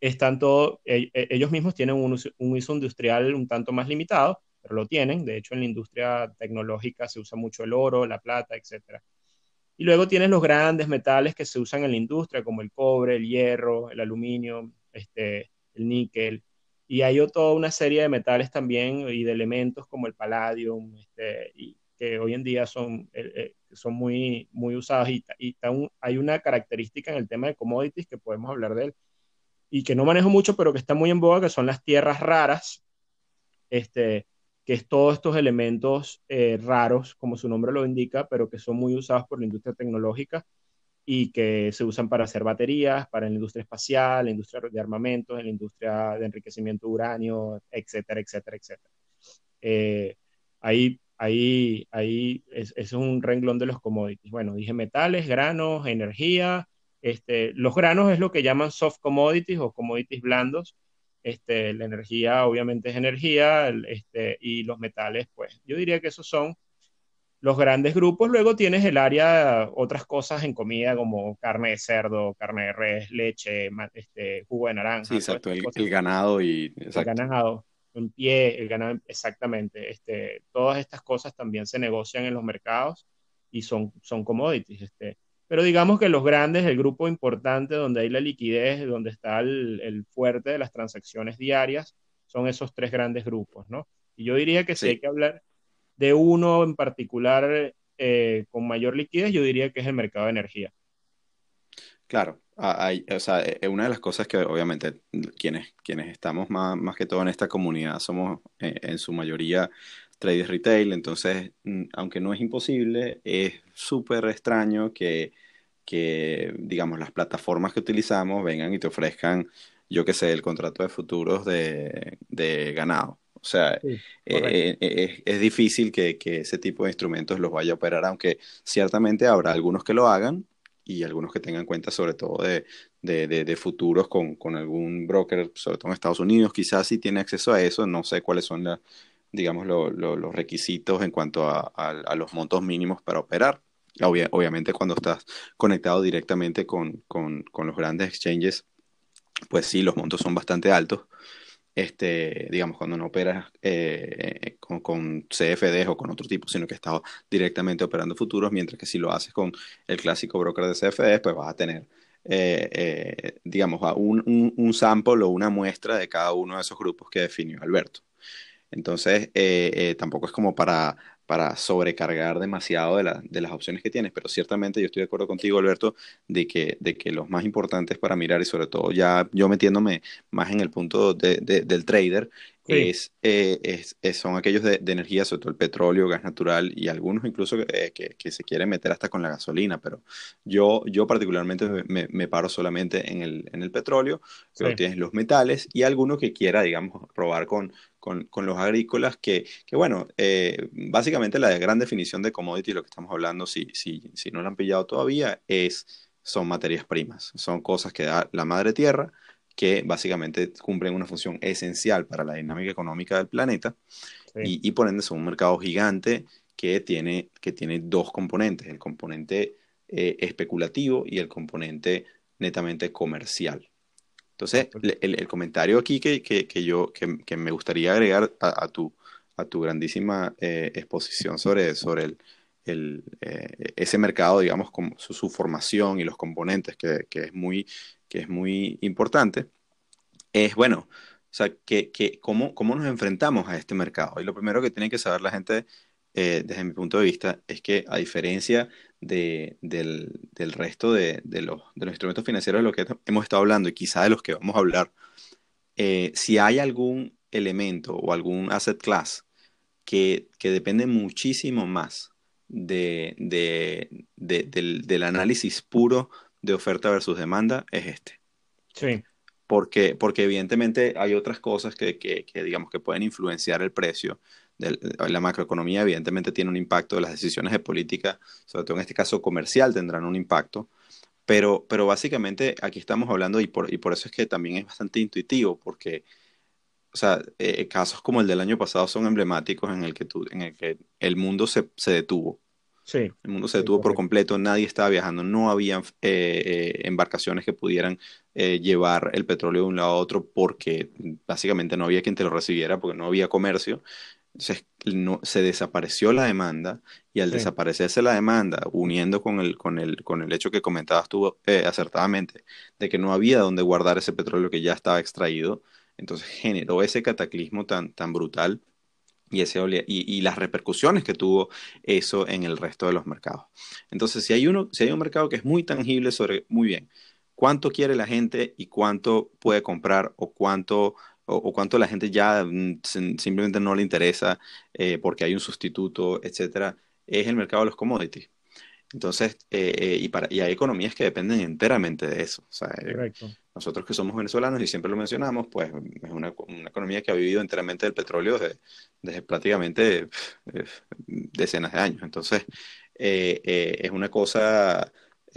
están 0.00 0.38
todo, 0.38 0.82
e, 0.84 1.10
e, 1.14 1.28
ellos 1.30 1.50
mismos 1.50 1.74
tienen 1.74 1.96
un, 1.96 2.12
uso 2.12 2.74
industrial 2.74 3.34
un 3.34 3.48
tanto 3.48 3.72
más 3.72 3.88
limitado, 3.88 4.42
pero 4.60 4.74
lo 4.74 4.86
tienen. 4.86 5.24
De 5.24 5.38
hecho, 5.38 5.54
en 5.54 5.60
la 5.60 5.66
industria 5.66 6.30
tecnológica 6.38 7.08
se 7.08 7.20
usa 7.20 7.38
mucho 7.38 7.64
el 7.64 7.72
oro, 7.72 8.04
la 8.06 8.20
plata, 8.20 8.54
etcétera. 8.54 9.02
Y 9.78 9.84
luego 9.84 10.06
tienes 10.06 10.28
los 10.28 10.42
grandes 10.42 10.86
metales 10.88 11.34
que 11.34 11.46
se 11.46 11.58
usan 11.58 11.84
en 11.84 11.92
la 11.92 11.96
industria, 11.96 12.44
como 12.44 12.60
el 12.60 12.70
cobre, 12.72 13.16
el 13.16 13.26
hierro, 13.26 13.90
el 13.90 14.00
aluminio, 14.00 14.70
este, 14.92 15.50
el 15.74 15.88
níquel. 15.88 16.42
Y 16.86 17.02
hay 17.02 17.18
toda 17.28 17.54
una 17.54 17.70
serie 17.70 18.02
de 18.02 18.08
metales 18.08 18.50
también 18.50 19.08
y 19.08 19.24
de 19.24 19.32
elementos 19.32 19.86
como 19.86 20.06
el 20.06 20.14
palladium, 20.14 20.94
este, 20.96 21.76
que 21.98 22.18
hoy 22.18 22.34
en 22.34 22.44
día 22.44 22.66
son, 22.66 23.08
eh, 23.12 23.32
eh, 23.34 23.54
son 23.72 23.94
muy, 23.94 24.48
muy 24.52 24.76
usados. 24.76 25.08
Y, 25.08 25.24
y 25.38 25.56
hay 26.00 26.18
una 26.18 26.38
característica 26.40 27.10
en 27.12 27.18
el 27.18 27.28
tema 27.28 27.46
de 27.46 27.54
commodities 27.54 28.06
que 28.06 28.18
podemos 28.18 28.50
hablar 28.50 28.74
de 28.74 28.86
él 28.86 28.94
y 29.70 29.82
que 29.82 29.94
no 29.94 30.04
manejo 30.04 30.28
mucho, 30.28 30.56
pero 30.56 30.72
que 30.72 30.78
está 30.78 30.94
muy 30.94 31.10
en 31.10 31.20
boga, 31.20 31.40
que 31.40 31.48
son 31.48 31.66
las 31.66 31.82
tierras 31.82 32.20
raras. 32.20 32.84
Este, 33.70 34.26
que 34.64 34.72
es 34.72 34.88
todos 34.88 35.14
estos 35.14 35.36
elementos 35.36 36.22
eh, 36.28 36.58
raros, 36.62 37.14
como 37.16 37.36
su 37.36 37.48
nombre 37.48 37.72
lo 37.72 37.84
indica, 37.84 38.26
pero 38.28 38.48
que 38.48 38.58
son 38.58 38.76
muy 38.76 38.94
usados 38.94 39.26
por 39.26 39.38
la 39.38 39.44
industria 39.46 39.74
tecnológica 39.74 40.46
y 41.06 41.32
que 41.32 41.70
se 41.72 41.84
usan 41.84 42.08
para 42.08 42.24
hacer 42.24 42.44
baterías, 42.44 43.08
para 43.08 43.28
la 43.28 43.34
industria 43.34 43.62
espacial, 43.62 44.24
la 44.24 44.30
industria 44.30 44.62
de 44.70 44.80
armamentos, 44.80 45.38
en 45.38 45.46
la 45.46 45.50
industria 45.50 46.16
de 46.18 46.26
enriquecimiento 46.26 46.86
de 46.86 46.92
uranio, 46.92 47.62
etcétera, 47.70 48.20
etcétera, 48.20 48.56
etcétera. 48.56 48.94
Eh, 49.60 50.16
ahí, 50.60 51.00
ahí, 51.18 51.86
ahí 51.90 52.44
es, 52.50 52.72
es, 52.76 52.92
un 52.92 53.22
renglón 53.22 53.58
de 53.58 53.66
los 53.66 53.80
commodities. 53.80 54.30
Bueno, 54.30 54.54
dije 54.54 54.72
metales, 54.72 55.26
granos, 55.28 55.86
energía. 55.86 56.68
Este, 57.02 57.52
los 57.54 57.74
granos 57.74 58.10
es 58.12 58.18
lo 58.18 58.32
que 58.32 58.42
llaman 58.42 58.70
soft 58.70 58.98
commodities 59.00 59.58
o 59.58 59.72
commodities 59.72 60.22
blandos, 60.22 60.74
este, 61.24 61.72
la 61.72 61.86
energía 61.86 62.46
obviamente 62.46 62.90
es 62.90 62.96
energía 62.96 63.70
este, 63.88 64.36
y 64.40 64.62
los 64.62 64.78
metales, 64.78 65.26
pues 65.34 65.60
yo 65.64 65.76
diría 65.76 66.00
que 66.00 66.08
esos 66.08 66.28
son 66.28 66.54
los 67.44 67.58
grandes 67.58 67.94
grupos. 67.94 68.30
Luego 68.30 68.56
tienes 68.56 68.86
el 68.86 68.96
área, 68.96 69.68
otras 69.74 70.06
cosas 70.06 70.44
en 70.44 70.54
comida 70.54 70.96
como 70.96 71.36
carne 71.36 71.70
de 71.70 71.76
cerdo, 71.76 72.32
carne 72.38 72.62
de 72.62 72.72
res, 72.72 73.10
leche, 73.10 73.68
este, 73.92 74.46
jugo 74.48 74.68
de 74.68 74.74
naranja. 74.74 75.04
Sí, 75.04 75.16
exacto, 75.16 75.50
el, 75.52 75.90
ganado 75.90 76.40
y... 76.40 76.72
El 76.74 77.04
ganado 77.04 77.66
en 77.92 78.08
pie, 78.08 78.58
el 78.58 78.66
ganado, 78.66 78.98
exactamente. 79.06 79.90
Este, 79.90 80.42
todas 80.52 80.78
estas 80.78 81.02
cosas 81.02 81.34
también 81.34 81.66
se 81.66 81.78
negocian 81.78 82.24
en 82.24 82.32
los 82.32 82.42
mercados 82.42 83.06
y 83.50 83.60
son, 83.60 83.92
son 84.00 84.24
commodities. 84.24 84.80
Este, 84.80 85.18
pero 85.46 85.62
digamos 85.62 86.00
que 86.00 86.08
los 86.08 86.24
grandes, 86.24 86.64
el 86.64 86.78
grupo 86.78 87.08
importante 87.08 87.74
donde 87.74 88.00
hay 88.00 88.08
la 88.08 88.20
liquidez, 88.20 88.86
donde 88.86 89.10
está 89.10 89.40
el, 89.40 90.06
fuerte 90.08 90.48
de 90.48 90.56
las 90.56 90.72
transacciones 90.72 91.36
diarias, 91.36 91.94
son 92.24 92.48
esos 92.48 92.72
tres 92.72 92.90
grandes 92.90 93.26
grupos, 93.26 93.68
¿no? 93.68 93.86
Y 94.16 94.24
yo 94.24 94.34
diría 94.34 94.64
que 94.64 94.76
si 94.76 94.88
hay 94.88 94.98
que 94.98 95.08
hablar 95.08 95.42
de 95.96 96.14
uno 96.14 96.62
en 96.64 96.74
particular 96.74 97.74
eh, 97.98 98.44
con 98.50 98.66
mayor 98.66 98.96
liquidez, 98.96 99.32
yo 99.32 99.42
diría 99.42 99.70
que 99.70 99.80
es 99.80 99.86
el 99.86 99.94
mercado 99.94 100.26
de 100.26 100.32
energía. 100.32 100.72
Claro, 102.06 102.40
hay, 102.56 103.04
o 103.10 103.20
sea, 103.20 103.42
eh, 103.42 103.66
una 103.68 103.84
de 103.84 103.88
las 103.88 104.00
cosas 104.00 104.26
que 104.26 104.36
obviamente 104.38 105.00
quienes, 105.38 105.74
quienes 105.82 106.08
estamos 106.08 106.50
más, 106.50 106.76
más 106.76 106.96
que 106.96 107.06
todo 107.06 107.22
en 107.22 107.28
esta 107.28 107.48
comunidad 107.48 107.98
somos 107.98 108.40
eh, 108.58 108.74
en 108.82 108.98
su 108.98 109.12
mayoría 109.12 109.70
traders 110.18 110.48
retail, 110.48 110.92
entonces, 110.92 111.52
mm, 111.64 111.84
aunque 111.94 112.20
no 112.20 112.32
es 112.32 112.40
imposible, 112.40 113.20
es 113.24 113.54
súper 113.72 114.26
extraño 114.26 114.92
que, 114.92 115.32
que, 115.84 116.54
digamos, 116.58 116.98
las 116.98 117.12
plataformas 117.12 117.72
que 117.72 117.80
utilizamos 117.80 118.44
vengan 118.44 118.72
y 118.72 118.78
te 118.78 118.86
ofrezcan, 118.86 119.48
yo 119.90 120.04
qué 120.04 120.12
sé, 120.14 120.32
el 120.32 120.42
contrato 120.42 120.82
de 120.82 120.88
futuros 120.88 121.44
de, 121.44 122.18
de 122.28 122.72
ganado. 122.72 123.18
O 123.44 123.46
sea, 123.46 123.74
eh, 123.82 124.00
eh, 124.24 124.78
eh, 124.80 125.22
es, 125.22 125.40
difícil 125.40 125.92
que, 125.92 126.16
que, 126.16 126.38
ese 126.38 126.56
tipo 126.56 126.84
de 126.84 126.90
instrumentos 126.90 127.38
los 127.38 127.52
vaya 127.52 127.72
a 127.72 127.74
operar, 127.74 128.02
aunque 128.06 128.38
ciertamente 128.64 129.26
habrá 129.26 129.52
algunos 129.52 129.84
que 129.84 129.92
lo 129.92 130.08
hagan 130.08 130.46
y 130.82 131.02
algunos 131.02 131.30
que 131.30 131.40
tengan 131.40 131.66
cuenta 131.66 131.90
sobre 131.90 132.14
todo 132.14 132.42
de, 132.42 132.64
de, 133.02 133.26
de, 133.26 133.56
futuros 133.56 134.08
con, 134.08 134.36
con, 134.36 134.56
algún 134.56 135.06
broker, 135.06 135.52
sobre 135.54 135.76
todo 135.76 135.90
en 135.90 135.92
Estados 135.92 136.20
Unidos, 136.20 136.54
quizás 136.54 136.86
si 136.86 136.96
tiene 136.96 137.20
acceso 137.20 137.52
a 137.52 137.60
eso, 137.60 137.86
no 137.86 138.02
sé 138.02 138.22
cuáles 138.22 138.46
son 138.46 138.64
las 138.64 138.80
digamos, 139.30 139.66
los 139.66 140.34
requisitos 140.34 141.02
en 141.02 141.10
cuanto 141.10 141.48
a, 141.48 142.14
los 142.16 142.32
montos 142.32 142.62
mínimos 142.62 143.02
para 143.02 143.18
operar. 143.18 143.60
obviamente 144.00 144.72
cuando 144.72 144.94
estás 144.94 145.26
conectado 145.58 146.00
directamente 146.00 146.64
con, 146.64 147.04
los 147.12 147.76
grandes 147.76 148.08
exchanges, 148.08 148.64
pues 149.50 149.66
sí, 149.66 149.82
los 149.82 149.96
montos 149.96 150.20
son 150.20 150.34
bastante 150.34 150.72
altos. 150.72 151.06
Este, 151.74 152.48
digamos, 152.50 152.78
cuando 152.78 152.96
no 152.96 153.06
operas 153.06 153.46
eh, 153.60 154.56
con, 154.60 154.80
con, 154.80 155.26
CFDs 155.28 155.88
o 155.88 155.96
con 155.96 156.10
otro 156.10 156.26
tipo, 156.26 156.48
sino 156.48 156.66
que 156.66 156.74
estás 156.74 157.00
directamente 157.30 157.82
operando 157.84 158.14
futuros, 158.14 158.52
mientras 158.52 158.78
que 158.78 158.86
si 158.86 158.98
lo 158.98 159.10
haces 159.12 159.32
con 159.32 159.52
el 159.88 159.96
clásico 160.00 160.38
broker 160.38 160.66
de 160.66 160.74
CFDs, 160.74 161.20
pues 161.20 161.34
vas 161.34 161.48
a 161.48 161.56
tener, 161.56 161.88
eh, 162.24 162.68
eh, 162.72 163.40
digamos, 163.44 163.80
un, 163.96 164.22
un, 164.26 164.54
un 164.56 164.72
sample 164.74 165.24
o 165.24 165.28
una 165.28 165.50
muestra 165.50 165.96
de 165.98 166.08
cada 166.08 166.32
uno 166.32 166.54
de 166.56 166.60
esos 166.62 166.78
grupos 166.78 167.10
que 167.10 167.20
definió 167.20 167.60
Alberto. 167.62 168.00
Entonces, 168.74 169.30
eh, 169.34 169.70
eh, 169.74 169.94
tampoco 169.94 170.26
es 170.26 170.32
como 170.32 170.54
para, 170.54 170.96
para 171.26 171.56
sobrecargar 171.56 172.38
demasiado 172.38 172.96
de, 172.96 173.20
de, 173.22 173.40
las 173.40 173.52
opciones 173.52 173.82
que 173.82 173.90
tienes, 173.90 174.12
pero 174.12 174.28
ciertamente 174.28 174.80
yo 174.80 174.86
estoy 174.86 175.00
de 175.00 175.04
acuerdo 175.04 175.26
contigo, 175.26 175.58
Alberto, 175.58 175.94
de 176.28 176.46
que, 176.46 176.76
de 176.80 176.96
que 176.96 177.10
los 177.10 177.28
más 177.30 177.44
importantes 177.44 177.98
para 177.98 178.16
mirar 178.16 178.40
y 178.40 178.44
sobre 178.44 178.66
todo 178.66 178.92
ya 178.92 179.28
yo 179.32 179.48
metiéndome 179.48 180.02
más 180.30 180.50
en 180.50 180.60
el 180.60 180.70
punto 180.70 181.14
de, 181.14 181.36
del 181.40 181.84
trader, 181.84 182.30
es, 182.66 183.12
eh, 183.22 183.84
es, 184.00 184.16
son 184.16 184.36
aquellos 184.36 184.62
de, 184.62 184.80
energía, 184.86 185.24
sobre 185.24 185.40
todo 185.40 185.50
el 185.50 185.56
petróleo, 185.56 186.08
gas 186.08 186.24
natural 186.24 186.72
y 186.74 186.88
algunos 186.88 187.24
incluso 187.24 187.58
eh, 187.60 187.92
que, 187.94 188.16
que, 188.18 188.30
se 188.30 188.44
quieren 188.44 188.68
meter 188.68 188.92
hasta 188.92 189.08
con 189.08 189.22
la 189.22 189.28
gasolina, 189.28 189.80
pero 189.80 190.02
yo, 190.44 190.82
yo 190.86 191.06
particularmente 191.06 191.84
me, 191.86 192.08
me 192.10 192.28
paro 192.28 192.48
solamente 192.48 193.12
en 193.12 193.22
el, 193.22 193.50
en 193.52 193.62
el 193.62 193.70
petróleo, 193.70 194.20
pero 194.56 194.74
tienes 194.74 194.96
los 194.96 195.12
metales 195.12 195.68
y 195.72 195.82
alguno 195.82 196.16
que 196.16 196.32
quiera, 196.32 196.62
digamos, 196.62 197.08
probar 197.14 197.46
con, 197.46 197.72
con, 197.98 198.24
con 198.24 198.46
los 198.46 198.56
agrícolas, 198.58 199.16
que, 199.18 199.46
que 199.66 199.76
bueno, 199.76 200.08
eh, 200.16 200.68
básicamente 200.72 201.38
la 201.38 201.56
gran 201.58 201.78
definición 201.78 202.22
de 202.22 202.32
commodity, 202.32 202.72
lo 202.72 202.82
que 202.82 202.88
estamos 202.88 203.10
hablando, 203.10 203.46
si, 203.46 203.68
si, 203.74 204.10
si 204.14 204.30
no 204.30 204.42
lo 204.42 204.48
han 204.48 204.56
pillado 204.56 204.86
todavía, 204.86 205.42
es, 205.48 206.08
son 206.22 206.48
materias 206.48 206.84
primas, 206.86 207.32
son 207.34 207.60
cosas 207.60 207.92
que 207.92 208.04
da 208.04 208.28
la 208.32 208.44
madre 208.44 208.72
tierra 208.72 209.12
que 209.54 209.82
básicamente 209.84 210.52
cumplen 210.52 210.94
una 210.94 211.06
función 211.06 211.38
esencial 211.40 212.06
para 212.06 212.24
la 212.24 212.34
dinámica 212.34 212.70
económica 212.70 213.18
del 213.18 213.28
planeta 213.28 213.74
y, 214.34 214.66
y, 214.66 214.72
por 214.72 214.88
ende 214.88 215.02
son 215.02 215.18
un 215.18 215.26
mercado 215.26 215.58
gigante 215.58 216.24
que 216.56 216.80
tiene, 216.80 217.30
que 217.40 217.52
tiene 217.52 217.80
dos 217.80 218.10
componentes, 218.10 218.66
el 218.68 218.78
componente 218.78 219.56
eh, 219.88 220.16
especulativo 220.18 221.04
y 221.06 221.18
el 221.18 221.28
componente 221.28 222.06
netamente 222.38 222.90
comercial. 222.90 223.68
Entonces, 224.32 224.68
el, 224.82 225.14
el, 225.20 225.28
comentario 225.28 225.78
aquí 225.78 226.00
que, 226.00 226.20
que, 226.20 226.48
que 226.48 226.64
yo 226.64 226.92
que, 226.92 227.18
que, 227.24 227.36
me 227.36 227.52
gustaría 227.52 227.92
agregar 227.92 228.32
a, 228.40 228.64
a, 228.64 228.68
tu, 228.68 228.92
a 229.36 229.44
tu 229.44 229.60
grandísima 229.60 230.34
eh, 230.38 230.72
exposición 230.74 231.38
sobre, 231.38 231.76
sobre 231.76 232.04
el, 232.04 232.18
el, 232.64 233.04
eh, 233.20 233.72
ese 233.76 233.98
mercado, 233.98 234.40
digamos, 234.40 234.70
con 234.70 234.94
su, 234.98 235.14
su, 235.14 235.30
formación 235.30 236.00
y 236.00 236.04
los 236.04 236.16
componentes, 236.16 236.76
que, 236.76 237.06
que, 237.08 237.24
es 237.24 237.34
muy, 237.34 237.66
que 238.14 238.20
es 238.20 238.28
muy 238.28 238.78
importante, 238.80 239.48
es, 240.32 240.54
bueno, 240.54 240.88
o 240.88 241.32
sea, 241.32 241.52
que, 241.64 241.90
que 241.90 242.20
cómo, 242.20 242.54
cómo 242.54 242.76
nos 242.76 242.86
enfrentamos 242.86 243.48
a 243.48 243.56
este 243.56 243.74
mercado. 243.74 244.20
Y 244.20 244.24
lo 244.24 244.34
primero 244.34 244.62
que 244.62 244.70
tiene 244.70 244.88
que 244.88 244.98
saber 244.98 245.20
la 245.20 245.32
gente, 245.32 245.66
eh, 246.14 246.44
desde 246.46 246.62
mi 246.62 246.72
punto 246.74 247.00
de 247.00 247.06
vista, 247.06 247.40
es 247.48 247.60
que 247.60 247.84
a 247.88 247.96
diferencia 247.96 248.68
de, 249.00 249.58
del, 249.62 250.12
del, 250.30 250.52
resto 250.52 250.92
de, 250.92 251.22
de, 251.24 251.42
los, 251.42 251.62
de, 251.74 251.86
los, 251.86 251.94
instrumentos 251.94 252.24
financieros 252.24 252.60
de 252.60 252.62
los 252.62 252.72
que 252.72 252.86
hemos 253.06 253.24
estado 253.24 253.40
hablando 253.40 253.68
y 253.68 253.72
quizá 253.72 254.04
de 254.04 254.10
los 254.10 254.22
que 254.22 254.34
vamos 254.34 254.54
a 254.54 254.60
hablar, 254.60 254.92
eh, 255.74 256.12
si 256.14 256.38
hay 256.38 256.60
algún 256.60 257.18
elemento 257.32 257.96
o 257.96 258.12
algún 258.12 258.52
asset 258.52 258.78
class 258.78 259.24
que, 259.84 260.28
que 260.38 260.52
depende 260.52 260.86
muchísimo 260.86 261.66
más 261.66 262.12
de, 262.46 263.16
de, 263.18 264.06
del, 264.14 264.82
del, 264.82 265.02
análisis 265.02 265.62
puro 265.62 266.10
de 266.44 266.54
oferta 266.54 266.90
versus 266.90 267.18
demanda 267.18 267.64
es 267.70 267.86
este. 267.86 268.20
Sí. 268.74 269.02
Porque, 269.46 269.94
porque 269.94 270.24
evidentemente 270.24 270.94
hay 270.96 271.14
otras 271.14 271.40
cosas 271.40 271.74
que, 271.74 271.98
que, 271.98 272.24
que 272.24 272.42
digamos, 272.42 272.70
que 272.70 272.80
pueden 272.80 273.02
influenciar 273.02 273.62
el 273.62 273.72
precio. 273.72 274.20
De 274.56 274.78
la 275.08 275.20
macroeconomía 275.20 275.82
evidentemente 275.82 276.32
tiene 276.32 276.50
un 276.50 276.56
impacto, 276.56 277.00
las 277.00 277.10
decisiones 277.10 277.52
de 277.52 277.58
política, 277.58 278.20
sobre 278.46 278.64
todo 278.64 278.76
en 278.76 278.82
este 278.82 278.94
caso 278.94 279.20
comercial, 279.20 279.74
tendrán 279.74 280.04
un 280.04 280.16
impacto. 280.16 280.68
Pero, 281.26 281.66
pero 281.68 281.86
básicamente 281.86 282.54
aquí 282.60 282.78
estamos 282.78 283.08
hablando, 283.08 283.40
y 283.40 283.46
por, 283.46 283.72
y 283.72 283.78
por 283.78 283.92
eso 283.92 284.08
es 284.08 284.12
que 284.12 284.26
también 284.26 284.58
es 284.58 284.66
bastante 284.66 285.00
intuitivo, 285.00 285.58
porque 285.58 286.04
o 286.94 286.96
sea, 286.96 287.20
eh, 287.38 287.66
casos 287.66 288.00
como 288.00 288.20
el 288.20 288.28
del 288.28 288.40
año 288.40 288.56
pasado 288.56 288.86
son 288.86 289.06
emblemáticos 289.06 289.68
en 289.70 289.82
el 289.82 289.94
que, 289.94 290.04
tú, 290.04 290.24
en 290.30 290.42
el, 290.42 290.56
que 290.56 290.78
el 291.00 291.16
mundo 291.16 291.48
se, 291.48 291.68
se 291.76 291.90
detuvo. 291.90 292.40
Sí. 292.84 293.10
El 293.22 293.30
mundo 293.30 293.48
se 293.48 293.58
detuvo 293.58 293.78
sí, 293.78 293.82
por 293.82 293.94
completo, 293.94 294.36
nadie 294.38 294.66
estaba 294.66 294.90
viajando, 294.90 295.22
no 295.24 295.50
había 295.50 295.78
eh, 295.78 295.82
eh, 296.02 296.80
embarcaciones 296.86 297.44
que 297.46 297.54
pudieran 297.54 297.98
eh, 298.34 298.60
llevar 298.60 299.10
el 299.14 299.24
petróleo 299.24 299.62
de 299.62 299.68
un 299.68 299.76
lado 299.76 299.92
a 299.92 299.96
otro 299.96 300.26
porque 300.30 300.90
básicamente 301.26 301.76
no 301.78 301.86
había 301.86 302.02
quien 302.02 302.14
te 302.14 302.24
lo 302.24 302.30
recibiera 302.30 302.78
porque 302.80 302.96
no 302.96 303.06
había 303.06 303.28
comercio. 303.28 303.82
Entonces 304.34 304.66
no, 304.84 305.20
se 305.22 305.42
desapareció 305.42 306.12
la 306.12 306.24
demanda 306.24 306.82
y 307.14 307.20
al 307.20 307.30
sí. 307.30 307.32
desaparecerse 307.32 308.02
la 308.02 308.14
demanda, 308.14 308.62
uniendo 308.72 309.22
con 309.22 309.40
el, 309.40 309.56
con 309.56 309.78
el, 309.78 310.02
con 310.02 310.22
el 310.22 310.32
hecho 310.32 310.50
que 310.50 310.60
comentabas 310.60 311.08
tú 311.08 311.38
acertadamente, 311.66 312.44
de 312.78 312.88
que 312.88 312.98
no 312.98 313.12
había 313.12 313.38
donde 313.38 313.62
guardar 313.62 313.96
ese 313.98 314.12
petróleo 314.12 314.50
que 314.50 314.60
ya 314.60 314.72
estaba 314.74 315.00
extraído, 315.00 315.62
entonces 315.96 316.26
generó 316.28 316.82
ese 316.82 317.02
cataclismo 317.02 317.64
tan, 317.66 317.92
tan 317.94 318.12
brutal 318.12 318.60
y, 319.36 319.42
ese, 319.42 319.60
y, 319.86 320.16
y, 320.16 320.20
las 320.22 320.36
repercusiones 320.36 321.04
que 321.04 321.14
tuvo 321.14 321.48
eso 321.82 322.26
en 322.28 322.44
el 322.44 322.56
resto 322.56 322.86
de 322.86 322.92
los 322.92 323.06
mercados. 323.06 323.46
Entonces, 323.90 324.24
si 324.24 324.32
hay, 324.32 324.46
uno, 324.46 324.68
si 324.72 324.84
hay 324.84 324.92
un 324.92 324.98
mercado 324.98 325.28
que 325.28 325.36
es 325.36 325.44
muy 325.44 325.64
tangible 325.64 326.12
sobre, 326.12 326.46
muy 326.48 326.68
bien, 326.68 326.90
cuánto 327.34 327.70
quiere 327.70 327.94
la 327.96 328.06
gente 328.06 328.54
y 328.56 328.66
cuánto 328.66 329.30
puede 329.40 329.62
comprar 329.62 330.14
o 330.16 330.32
cuánto, 330.32 330.94
o, 331.26 331.52
cuánto 331.52 331.78
la 331.78 331.88
gente 331.88 332.10
ya 332.10 332.44
mm, 332.44 332.80
simplemente 332.84 333.60
no 333.60 333.74
le 333.74 333.82
interesa 333.82 334.38
eh, 334.72 334.98
porque 334.98 335.24
hay 335.24 335.34
un 335.34 335.40
sustituto, 335.40 336.22
etcétera, 336.22 336.76
es 337.06 337.26
el 337.26 337.36
mercado 337.36 337.62
de 337.62 337.66
los 337.66 337.76
commodities. 337.76 338.30
Entonces, 338.94 339.36
eh, 339.50 339.74
eh, 339.76 339.98
y, 340.00 340.08
para, 340.08 340.28
y 340.30 340.40
hay 340.40 340.52
economías 340.52 340.94
que 340.94 341.04
dependen 341.04 341.40
enteramente 341.40 342.06
de 342.06 342.22
eso. 342.22 342.42
O 342.42 342.52
sea, 342.52 342.68
Correcto. 342.68 343.28
Nosotros 343.54 343.86
que 343.86 343.94
somos 343.94 344.16
venezolanos 344.16 344.60
y 344.60 344.66
siempre 344.66 344.90
lo 344.90 344.96
mencionamos, 344.96 345.46
pues 345.48 345.70
es 346.02 346.10
una, 346.10 346.34
una 346.48 346.68
economía 346.68 347.02
que 347.02 347.12
ha 347.12 347.14
vivido 347.14 347.40
enteramente 347.40 347.86
del 347.86 347.94
petróleo 347.94 348.36
desde, 348.36 348.58
desde 349.00 349.22
prácticamente 349.22 350.08
eh, 350.52 350.64
decenas 350.98 351.72
de 351.72 351.78
años. 351.78 352.02
Entonces, 352.02 352.44
eh, 352.96 353.40
eh, 353.44 353.78
es 353.80 353.90
una 353.92 354.08
cosa 354.10 354.90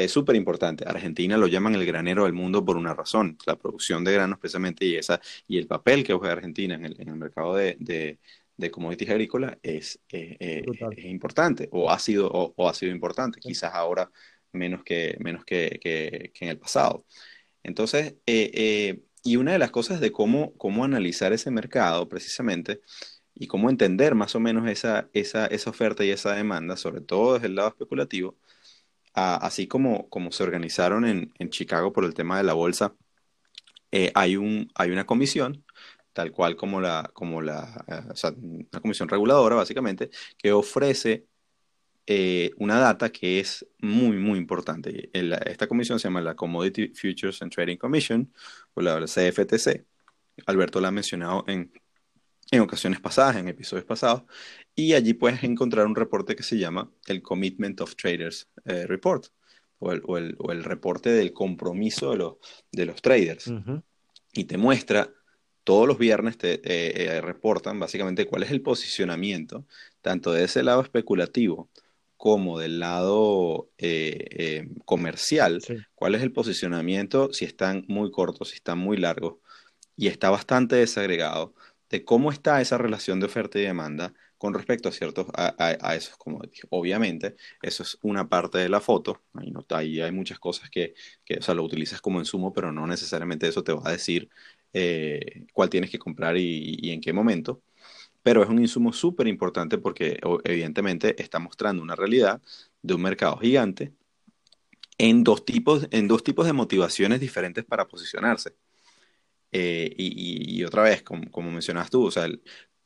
súper 0.07 0.35
importante. 0.35 0.83
Argentina 0.87 1.37
lo 1.37 1.47
llaman 1.47 1.73
el 1.73 1.85
granero 1.85 2.25
del 2.25 2.33
mundo 2.33 2.63
por 2.63 2.77
una 2.77 2.93
razón, 2.93 3.35
la 3.47 3.55
producción 3.55 4.03
de 4.03 4.13
granos 4.13 4.37
precisamente 4.37 4.85
y, 4.85 4.95
esa, 4.95 5.19
y 5.47 5.57
el 5.57 5.65
papel 5.65 6.03
que 6.03 6.13
juega 6.13 6.33
Argentina 6.33 6.75
en 6.75 6.85
el, 6.85 7.01
en 7.01 7.09
el 7.09 7.15
mercado 7.15 7.55
de, 7.55 7.77
de, 7.79 8.19
de 8.57 8.71
commodities 8.71 9.09
agrícolas 9.09 9.57
es, 9.61 9.99
es, 10.09 10.65
importante 11.05 11.69
o 11.71 11.89
ha 11.91 11.99
sido, 11.99 12.27
o, 12.27 12.53
o 12.55 12.69
ha 12.69 12.73
sido 12.73 12.91
importante, 12.91 13.39
sí. 13.41 13.49
quizás 13.49 13.73
ahora 13.73 14.11
menos 14.51 14.83
que, 14.83 15.15
menos 15.19 15.45
que, 15.45 15.79
que, 15.81 16.31
que 16.33 16.45
en 16.45 16.51
el 16.51 16.57
pasado. 16.59 17.05
Entonces, 17.63 18.15
eh, 18.25 18.51
eh, 18.53 19.01
y 19.23 19.37
una 19.37 19.53
de 19.53 19.59
las 19.59 19.71
cosas 19.71 19.99
de 19.99 20.11
cómo, 20.11 20.53
cómo 20.57 20.85
analizar 20.85 21.33
ese 21.33 21.51
mercado 21.51 22.07
precisamente 22.09 22.81
y 23.35 23.47
cómo 23.47 23.69
entender 23.69 24.15
más 24.15 24.35
o 24.35 24.39
menos 24.39 24.67
esa, 24.69 25.09
esa, 25.13 25.47
esa 25.47 25.69
oferta 25.69 26.05
y 26.05 26.11
esa 26.11 26.33
demanda, 26.33 26.77
sobre 26.77 27.01
todo 27.01 27.35
desde 27.35 27.47
el 27.47 27.55
lado 27.55 27.69
especulativo, 27.69 28.37
a, 29.13 29.35
así 29.37 29.67
como, 29.67 30.09
como 30.09 30.31
se 30.31 30.43
organizaron 30.43 31.05
en, 31.05 31.33
en, 31.39 31.49
Chicago 31.49 31.93
por 31.93 32.05
el 32.05 32.13
tema 32.13 32.37
de 32.37 32.43
la 32.43 32.53
bolsa, 32.53 32.95
eh, 33.91 34.11
hay, 34.15 34.37
un, 34.37 34.71
hay 34.75 34.91
una 34.91 35.05
comisión 35.05 35.65
tal 36.17 36.31
cual 36.31 36.55
como 36.55 36.81
la, 36.81 37.11
como 37.13 37.43
la 37.43 37.85
o 38.09 38.15
sea, 38.15 38.31
una 38.31 38.81
comisión 38.81 39.07
reguladora, 39.07 39.55
básicamente, 39.55 40.09
que 40.35 40.51
ofrece 40.51 41.27
eh, 42.07 42.49
una 42.57 42.79
data 42.79 43.11
que 43.11 43.39
es 43.39 43.63
muy, 43.77 44.17
muy 44.17 44.39
importante. 44.39 45.11
El, 45.13 45.33
esta 45.45 45.67
comisión 45.67 45.99
se 45.99 46.07
llama 46.07 46.21
la 46.21 46.35
Commodity 46.35 46.87
Futures 46.87 47.39
and 47.43 47.53
Trading 47.53 47.77
Commission, 47.77 48.33
o 48.73 48.81
la 48.81 48.99
CFTC. 49.05 49.85
Alberto 50.47 50.81
la 50.81 50.87
ha 50.87 50.91
mencionado 50.91 51.43
en, 51.45 51.71
en 52.49 52.61
ocasiones 52.61 52.99
pasadas, 52.99 53.35
en 53.35 53.47
episodios 53.47 53.85
pasados, 53.85 54.23
y 54.73 54.93
allí 54.93 55.13
puedes 55.13 55.43
encontrar 55.43 55.85
un 55.85 55.95
reporte 55.95 56.35
que 56.35 56.41
se 56.41 56.57
llama 56.57 56.91
el 57.05 57.21
Commitment 57.21 57.79
of 57.79 57.95
Traders 57.95 58.49
eh, 58.65 58.87
Report, 58.87 59.27
o 59.77 59.91
el, 59.91 60.01
o, 60.03 60.17
el, 60.17 60.35
o 60.39 60.51
el, 60.51 60.63
reporte 60.63 61.11
del 61.11 61.31
compromiso 61.31 62.09
de 62.09 62.17
los, 62.17 62.37
de 62.71 62.85
los 62.87 63.03
traders. 63.03 63.45
Uh 63.45 63.59
-huh. 63.59 63.83
Y 64.33 64.45
te 64.45 64.57
muestra 64.57 65.13
todos 65.67 65.85
los 65.85 65.97
viernes 65.97 66.37
te 66.37 66.53
eh, 66.53 67.17
eh, 67.17 67.19
reportan 67.19 67.77
básicamente 67.77 68.25
cuál 68.25 68.43
es 68.43 68.51
el 68.51 68.61
posicionamiento, 68.61 69.65
tanto 70.01 70.31
de 70.31 70.45
ese 70.45 70.63
lado 70.63 70.81
especulativo 70.81 71.69
como 72.15 72.57
del 72.57 72.79
lado 72.79 73.69
eh, 73.77 74.69
comercial, 74.85 75.61
sí. 75.61 75.75
cuál 75.93 76.15
es 76.15 76.21
el 76.21 76.31
posicionamiento, 76.31 77.33
si 77.33 77.43
están 77.43 77.83
muy 77.89 78.11
cortos, 78.11 78.51
si 78.51 78.55
están 78.55 78.77
muy 78.77 78.95
largos, 78.95 79.39
y 79.97 80.07
está 80.07 80.29
bastante 80.29 80.77
desagregado 80.77 81.53
de 81.89 82.05
cómo 82.05 82.31
está 82.31 82.61
esa 82.61 82.77
relación 82.77 83.19
de 83.19 83.25
oferta 83.25 83.59
y 83.59 83.63
demanda 83.63 84.13
con 84.37 84.53
respecto 84.53 84.87
a 84.87 84.93
ciertos, 84.93 85.27
a, 85.33 85.53
a, 85.57 85.77
a 85.81 85.95
esos 85.97 86.15
commodities. 86.15 86.65
Obviamente, 86.69 87.35
eso 87.61 87.83
es 87.83 87.97
una 88.01 88.29
parte 88.29 88.57
de 88.59 88.69
la 88.69 88.79
foto, 88.79 89.21
ahí, 89.33 89.51
no, 89.51 89.65
ahí 89.71 89.99
hay 89.99 90.13
muchas 90.13 90.39
cosas 90.39 90.69
que, 90.69 90.93
que, 91.25 91.39
o 91.39 91.41
sea, 91.41 91.55
lo 91.55 91.63
utilizas 91.63 91.99
como 91.99 92.19
insumo, 92.19 92.53
pero 92.53 92.71
no 92.71 92.87
necesariamente 92.87 93.49
eso 93.49 93.63
te 93.65 93.73
va 93.73 93.81
a 93.83 93.91
decir 93.91 94.29
eh, 94.73 95.45
cuál 95.53 95.69
tienes 95.69 95.89
que 95.89 95.99
comprar 95.99 96.37
y, 96.37 96.77
y 96.81 96.91
en 96.91 97.01
qué 97.01 97.13
momento 97.13 97.61
pero 98.23 98.43
es 98.43 98.49
un 98.49 98.59
insumo 98.59 98.91
súper 98.91 99.25
importante 99.27 99.77
porque 99.77 100.19
evidentemente 100.43 101.15
está 101.21 101.39
mostrando 101.39 101.81
una 101.81 101.95
realidad 101.95 102.41
de 102.81 102.93
un 102.93 103.01
mercado 103.01 103.37
gigante 103.37 103.93
en 104.97 105.23
dos 105.23 105.45
tipos, 105.45 105.87
en 105.91 106.07
dos 106.07 106.23
tipos 106.23 106.45
de 106.45 106.53
motivaciones 106.53 107.19
diferentes 107.19 107.63
para 107.65 107.87
posicionarse. 107.87 108.55
Eh, 109.51 109.93
y, 109.97 110.55
y, 110.55 110.59
y, 110.59 110.63
otra 110.65 110.83
vez, 110.83 111.03
como, 111.03 111.31
como 111.31 111.51
mencionas 111.51 111.89
tú, 111.89 112.05
o 112.05 112.11
sea, 112.11 112.25
el, 112.25 112.41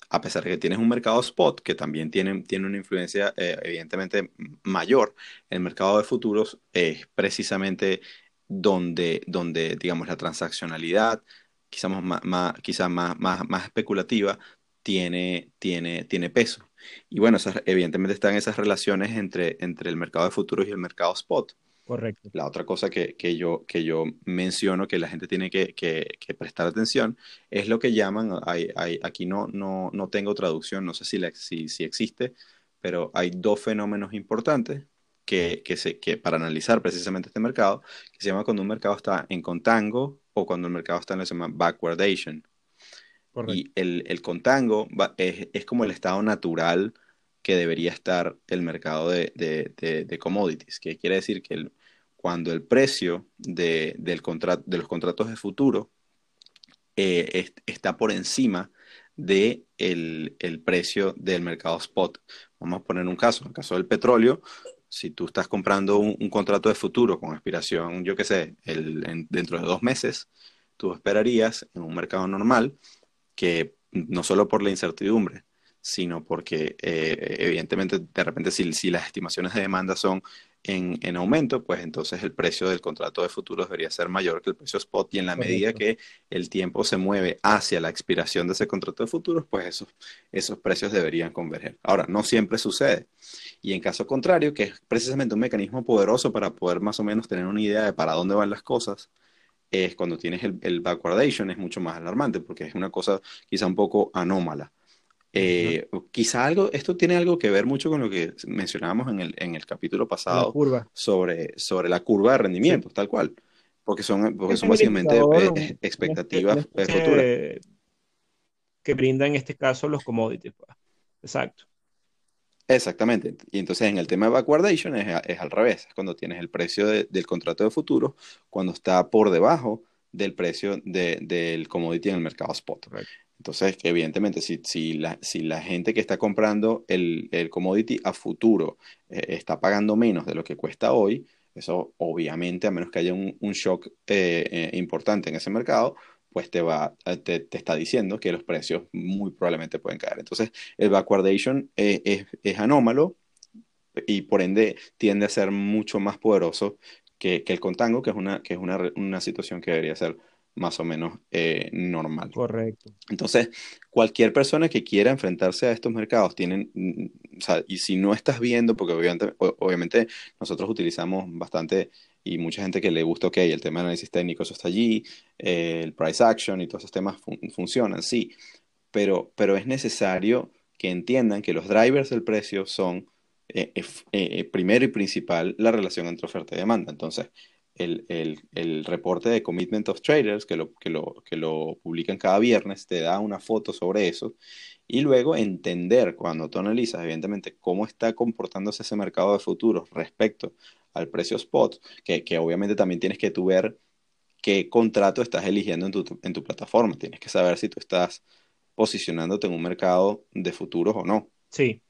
a 0.09 0.21
pesar 0.21 0.43
de 0.43 0.51
que 0.51 0.57
tienes 0.57 0.79
un 0.79 0.89
mercado 0.89 1.19
spot 1.21 1.61
que 1.61 1.73
también 1.75 2.11
tiene, 2.11 2.43
tiene 2.43 2.67
una 2.67 2.77
influencia 2.77 3.33
eh, 3.37 3.57
evidentemente 3.63 4.31
mayor, 4.63 5.15
el 5.49 5.61
mercado 5.61 5.97
de 5.97 6.03
futuros 6.03 6.59
es 6.73 7.07
precisamente 7.15 8.01
donde, 8.47 9.21
donde 9.27 9.75
digamos, 9.77 10.07
la 10.07 10.17
transaccionalidad, 10.17 11.23
quizás 11.71 11.89
más, 11.89 12.23
más, 12.23 13.19
más, 13.19 13.49
más, 13.49 13.65
especulativa, 13.65 14.37
tiene, 14.83 15.51
tiene, 15.57 16.03
tiene 16.05 16.29
peso. 16.29 16.69
Y 17.09 17.19
bueno, 17.19 17.37
evidentemente 17.65 18.13
están 18.13 18.35
esas 18.35 18.57
relaciones 18.57 19.11
entre, 19.11 19.57
entre 19.61 19.89
el 19.89 19.97
mercado 19.97 20.25
de 20.25 20.31
futuros 20.31 20.67
y 20.67 20.71
el 20.71 20.77
mercado 20.77 21.13
spot. 21.13 21.53
Correcto. 21.85 22.29
La 22.33 22.45
otra 22.45 22.65
cosa 22.65 22.89
que, 22.89 23.15
que, 23.15 23.35
yo, 23.35 23.65
que 23.67 23.83
yo 23.83 24.05
menciono 24.25 24.87
que 24.87 24.99
la 24.99 25.07
gente 25.07 25.27
tiene 25.27 25.49
que, 25.49 25.73
que, 25.73 26.33
prestar 26.35 26.67
atención 26.67 27.17
es 27.49 27.67
lo 27.67 27.79
que 27.79 27.93
llaman, 27.93 28.31
hay, 28.45 28.69
hay, 28.75 28.99
aquí 29.03 29.25
no, 29.25 29.47
no, 29.47 29.89
no 29.93 30.07
tengo 30.09 30.33
traducción, 30.35 30.85
no 30.85 30.93
sé 30.93 31.05
si, 31.05 31.17
la, 31.17 31.31
si, 31.33 31.67
si 31.69 31.83
existe, 31.83 32.33
pero 32.79 33.11
hay 33.13 33.31
dos 33.33 33.59
fenómenos 33.61 34.13
importantes 34.13 34.85
que, 35.31 35.63
que, 35.63 35.77
se, 35.77 35.97
que 35.97 36.17
para 36.17 36.35
analizar 36.35 36.81
precisamente 36.81 37.29
este 37.29 37.39
mercado, 37.39 37.81
que 38.11 38.19
se 38.19 38.27
llama 38.27 38.43
cuando 38.43 38.63
un 38.63 38.67
mercado 38.67 38.97
está 38.97 39.25
en 39.29 39.41
contango 39.41 40.19
o 40.33 40.45
cuando 40.45 40.67
el 40.67 40.73
mercado 40.73 40.99
está 40.99 41.13
en 41.13 41.19
lo 41.19 41.23
que 41.23 41.27
se 41.27 41.35
llama 41.35 41.47
backwardation. 41.49 42.45
Y 43.47 43.71
el, 43.75 44.03
el 44.07 44.21
contango 44.21 44.89
es, 45.15 45.47
es, 45.53 45.63
como 45.63 45.85
el 45.85 45.91
estado 45.91 46.21
natural 46.21 46.93
que 47.41 47.55
debería 47.55 47.93
estar 47.93 48.35
el 48.47 48.61
mercado 48.61 49.09
de, 49.09 49.31
de, 49.33 50.03
de, 50.03 50.19
commodities, 50.19 50.81
que 50.81 50.97
quiere 50.97 51.15
decir 51.15 51.41
que 51.41 51.53
el, 51.53 51.71
cuando 52.17 52.51
el 52.51 52.61
precio 52.61 53.25
de, 53.37 53.95
del 53.99 54.21
contrato, 54.21 54.63
de 54.65 54.79
los 54.79 54.89
contratos 54.89 55.29
de 55.29 55.37
futuro 55.37 55.91
eh, 56.97 57.53
está 57.65 57.95
por 57.95 58.11
encima 58.11 58.69
del 59.15 59.65
de 59.77 60.35
el 60.39 60.61
precio 60.61 61.13
del 61.15 61.41
mercado 61.41 61.77
spot. 61.77 62.17
Vamos 62.59 62.81
a 62.81 62.83
poner 62.83 63.07
un 63.07 63.15
caso, 63.15 63.45
en 63.45 63.49
el 63.49 63.53
caso 63.53 63.75
del 63.75 63.85
petróleo, 63.85 64.41
si 64.91 65.09
tú 65.09 65.25
estás 65.25 65.47
comprando 65.47 65.99
un, 65.99 66.29
contrato 66.29 66.67
de 66.67 66.75
futuro 66.75 67.17
con 67.17 67.31
expiración, 67.33 68.03
yo 68.03 68.13
qué 68.13 68.25
sé, 68.25 68.57
dentro 69.29 69.57
de 69.57 69.65
dos 69.65 69.81
meses, 69.81 70.29
tú 70.75 70.93
esperarías 70.93 71.65
en 71.73 71.83
un 71.83 71.95
mercado 71.95 72.27
normal 72.27 72.77
que 73.33 73.75
no 73.91 74.21
solo 74.21 74.49
por 74.49 74.61
la 74.61 74.69
incertidumbre, 74.69 75.45
sino 75.79 76.25
porque 76.25 76.75
eh, 76.81 77.37
evidentemente 77.39 77.99
de 77.99 78.23
repente 78.23 78.51
si, 78.51 78.73
si, 78.73 78.91
las 78.91 79.05
estimaciones 79.05 79.53
de 79.53 79.61
demanda 79.61 79.95
son 79.95 80.21
en, 80.63 80.99
en, 81.01 81.17
aumento, 81.17 81.63
pues 81.63 81.81
entonces 81.81 82.21
el 82.23 82.33
precio 82.33 82.69
del 82.69 82.81
contrato 82.81 83.21
de 83.23 83.29
futuro 83.29 83.63
debería 83.63 83.89
ser 83.89 84.09
mayor 84.09 84.41
que 84.41 84.51
el 84.51 84.55
precio 84.55 84.77
spot 84.77 85.13
y 85.13 85.19
en 85.19 85.25
la 85.25 85.35
medida 85.35 85.73
que 85.73 85.97
el 86.29 86.49
tiempo 86.49 86.83
se 86.83 86.97
mueve 86.97 87.39
hacia 87.43 87.79
la 87.81 87.89
expiración 87.89 88.47
de 88.47 88.53
ese 88.53 88.67
contrato 88.67 89.03
de 89.03 89.07
futuros, 89.07 89.45
pues 89.49 89.65
esos, 89.65 89.89
esos 90.31 90.59
precios 90.59 90.91
deberían 90.91 91.33
converger. 91.33 91.77
Ahora, 91.83 92.05
no 92.07 92.23
siempre 92.23 92.57
sucede. 92.57 93.07
Y 93.61 93.73
en 93.73 93.81
caso 93.81 94.05
contrario, 94.07 94.53
que 94.53 94.63
es 94.63 94.81
precisamente 94.87 95.33
un 95.33 95.41
mecanismo 95.41 95.83
poderoso 95.83 96.31
para 96.31 96.53
poder 96.53 96.79
más 96.79 96.99
o 96.99 97.03
menos 97.03 97.27
tener 97.27 97.45
una 97.45 97.61
idea 97.61 97.83
de 97.85 97.93
para 97.93 98.13
dónde 98.13 98.35
van 98.35 98.49
las 98.49 98.63
cosas, 98.63 99.09
es 99.71 99.95
cuando 99.95 100.17
tienes 100.17 100.43
el, 100.43 100.59
el 100.61 100.81
backwardation, 100.81 101.49
es 101.51 101.57
mucho 101.57 101.79
más 101.81 101.97
alarmante 101.97 102.41
porque 102.41 102.65
es 102.65 102.75
una 102.75 102.89
cosa 102.91 103.21
quizá 103.49 103.65
un 103.67 103.75
poco 103.75 104.11
anómala. 104.13 104.71
Eh, 105.33 105.89
quizá 106.11 106.45
algo, 106.45 106.69
esto 106.73 106.97
tiene 106.97 107.15
algo 107.15 107.37
que 107.37 107.49
ver 107.49 107.65
mucho 107.65 107.89
con 107.89 108.01
lo 108.01 108.09
que 108.09 108.33
mencionábamos 108.47 109.09
en 109.09 109.21
el, 109.21 109.33
en 109.37 109.55
el 109.55 109.65
capítulo 109.65 110.07
pasado 110.07 110.53
Sobre, 110.93 111.53
sobre 111.57 111.87
la 111.87 112.01
curva 112.01 112.33
de 112.33 112.37
rendimiento, 112.39 112.89
tal 112.89 113.07
cual. 113.07 113.33
Porque 113.83 114.03
son, 114.03 114.35
porque 114.37 114.57
son 114.57 114.69
básicamente 114.69 115.17
eh, 115.17 115.77
expectativas 115.81 116.67
futuras. 116.67 117.59
Que 118.83 118.93
brinda 118.93 119.25
en 119.27 119.35
este 119.35 119.55
caso 119.55 119.87
los 119.87 120.03
commodities. 120.03 120.53
Pues. 120.53 120.69
Exacto. 121.21 121.65
Exactamente. 122.67 123.35
Y 123.51 123.59
entonces 123.59 123.87
en 123.87 123.97
el 123.97 124.07
tema 124.07 124.27
de 124.27 124.33
backwardation 124.33 124.95
es, 124.95 125.21
es 125.25 125.39
al 125.39 125.51
revés. 125.51 125.87
Es 125.87 125.93
cuando 125.93 126.15
tienes 126.15 126.39
el 126.39 126.49
precio 126.49 126.87
del 126.87 127.25
contrato 127.25 127.63
de 127.63 127.69
futuro, 127.69 128.15
cuando 128.49 128.73
está 128.73 129.09
por 129.09 129.29
debajo 129.29 129.83
del 130.11 130.33
precio 130.33 130.81
de, 130.83 131.19
del 131.21 131.67
commodity 131.67 132.09
en 132.09 132.15
el 132.15 132.21
mercado 132.21 132.51
spot. 132.51 132.87
Entonces, 133.41 133.75
evidentemente, 133.81 134.39
si, 134.39 134.61
si, 134.63 134.93
la, 134.93 135.17
si 135.23 135.39
la 135.39 135.61
gente 135.61 135.95
que 135.95 135.99
está 135.99 136.19
comprando 136.19 136.85
el, 136.87 137.27
el 137.31 137.49
commodity 137.49 137.99
a 138.03 138.13
futuro 138.13 138.77
eh, 139.09 139.25
está 139.29 139.59
pagando 139.59 139.95
menos 139.95 140.27
de 140.27 140.35
lo 140.35 140.43
que 140.43 140.55
cuesta 140.55 140.93
hoy, 140.93 141.25
eso 141.55 141.91
obviamente, 141.97 142.67
a 142.67 142.71
menos 142.71 142.91
que 142.91 142.99
haya 142.99 143.15
un, 143.15 143.35
shock 143.53 143.87
eh, 144.05 144.47
eh, 144.51 144.77
importante 144.77 145.29
en 145.29 145.37
ese 145.37 145.49
mercado, 145.49 145.95
pues 146.29 146.51
te, 146.51 146.61
va, 146.61 146.95
te, 147.23 147.39
te, 147.39 147.57
está 147.57 147.75
diciendo 147.75 148.19
que 148.19 148.31
los 148.31 148.43
precios 148.43 148.83
muy 148.93 149.31
probablemente 149.31 149.79
pueden 149.79 149.97
caer. 149.97 150.19
Entonces, 150.19 150.51
el 150.77 150.91
backwardation 150.91 151.71
es, 151.75 152.27
es, 152.43 152.59
anómalo 152.59 153.15
y 154.05 154.21
por 154.21 154.43
ende 154.43 154.75
tiende 154.97 155.25
a 155.25 155.29
ser 155.29 155.49
mucho 155.49 155.99
más 155.99 156.19
poderoso 156.19 156.77
que, 157.17 157.43
que 157.43 157.53
el 157.53 157.59
contango, 157.59 158.03
que 158.03 158.11
es, 158.11 158.15
una, 158.15 158.43
que 158.43 158.53
es 158.53 158.59
una, 158.59 158.77
una 158.95 159.19
situación 159.19 159.61
que 159.61 159.71
debería 159.71 159.95
ser 159.95 160.15
más 160.55 160.79
o 160.79 160.83
menos 160.83 161.19
eh, 161.31 161.69
normal. 161.71 162.31
Correcto. 162.31 162.91
Entonces, 163.09 163.49
cualquier 163.89 164.33
persona 164.33 164.69
que 164.69 164.83
quiera 164.83 165.11
enfrentarse 165.11 165.67
a 165.67 165.71
estos 165.71 165.91
mercados 165.91 166.35
tienen, 166.35 166.71
mm, 166.73 167.37
o 167.37 167.41
sea, 167.41 167.63
y 167.67 167.77
si 167.77 167.95
no 167.95 168.13
estás 168.13 168.39
viendo, 168.39 168.75
porque 168.75 168.93
obviamente, 168.93 169.33
obviamente 169.37 170.07
nosotros 170.39 170.69
utilizamos 170.69 171.25
bastante 171.27 171.91
y 172.23 172.37
mucha 172.37 172.61
gente 172.61 172.81
que 172.81 172.91
le 172.91 173.03
gusta, 173.03 173.27
ok, 173.27 173.37
el 173.37 173.61
tema 173.61 173.79
de 173.79 173.85
análisis 173.85 174.11
técnico, 174.11 174.43
eso 174.43 174.53
está 174.53 174.67
allí, 174.67 175.03
eh, 175.39 175.81
el 175.83 175.93
price 175.93 176.23
action 176.23 176.61
y 176.61 176.67
todos 176.67 176.83
esos 176.83 176.91
temas 176.91 177.19
funcionan, 177.55 178.03
sí, 178.03 178.31
pero, 178.91 179.31
pero 179.35 179.57
es 179.57 179.65
necesario 179.65 180.51
que 180.77 180.89
entiendan 180.89 181.41
que 181.41 181.53
los 181.53 181.67
drivers 181.67 182.09
del 182.09 182.23
precio 182.23 182.65
son, 182.65 183.07
eh, 183.47 184.49
primero 184.51 184.85
y 184.85 184.89
principal, 184.89 185.55
la 185.57 185.71
relación 185.71 186.07
entre 186.07 186.25
oferta 186.25 186.55
y 186.55 186.59
demanda. 186.59 186.91
Entonces, 186.91 187.29
el, 187.75 188.85
reporte 188.85 189.29
de 189.29 189.43
Commitment 189.43 189.89
of 189.89 190.01
Traders, 190.01 190.45
que 190.45 190.55
lo, 190.55 190.73
que, 190.75 190.89
lo, 190.89 191.23
que 191.25 191.35
lo 191.35 191.77
publican 191.81 192.17
cada 192.17 192.39
viernes, 192.39 192.87
te 192.87 193.01
da 193.01 193.19
una 193.19 193.39
foto 193.39 193.73
sobre 193.73 194.07
eso. 194.07 194.35
Y 194.87 195.01
luego 195.01 195.35
entender, 195.35 196.15
cuando 196.15 196.49
tú 196.49 196.59
analizas, 196.59 197.01
evidentemente, 197.01 197.55
cómo 197.59 197.85
está 197.85 198.13
comportándose 198.13 198.83
ese 198.83 198.95
mercado 198.95 199.33
de 199.33 199.39
futuros 199.39 199.89
respecto 199.91 200.53
al 200.93 201.07
precio 201.07 201.37
spot, 201.37 201.81
que, 202.03 202.37
obviamente 202.37 202.75
también 202.75 202.99
tienes 202.99 203.17
que 203.17 203.31
tú 203.31 203.45
ver 203.45 203.79
qué 204.41 204.69
contrato 204.69 205.21
estás 205.21 205.45
eligiendo 205.45 205.85
en 205.85 205.91
tu, 205.91 206.19
en 206.21 206.33
tu 206.33 206.43
plataforma. 206.43 206.95
Tienes 206.95 207.19
que 207.19 207.29
saber 207.29 207.57
si 207.57 207.69
tú 207.69 207.79
estás 207.79 208.23
posicionándote 208.75 209.47
en 209.47 209.53
un 209.53 209.61
mercado 209.61 210.25
de 210.31 210.51
futuros 210.51 210.95
o 210.97 211.05
no. 211.05 211.29
Sí. 211.49 211.81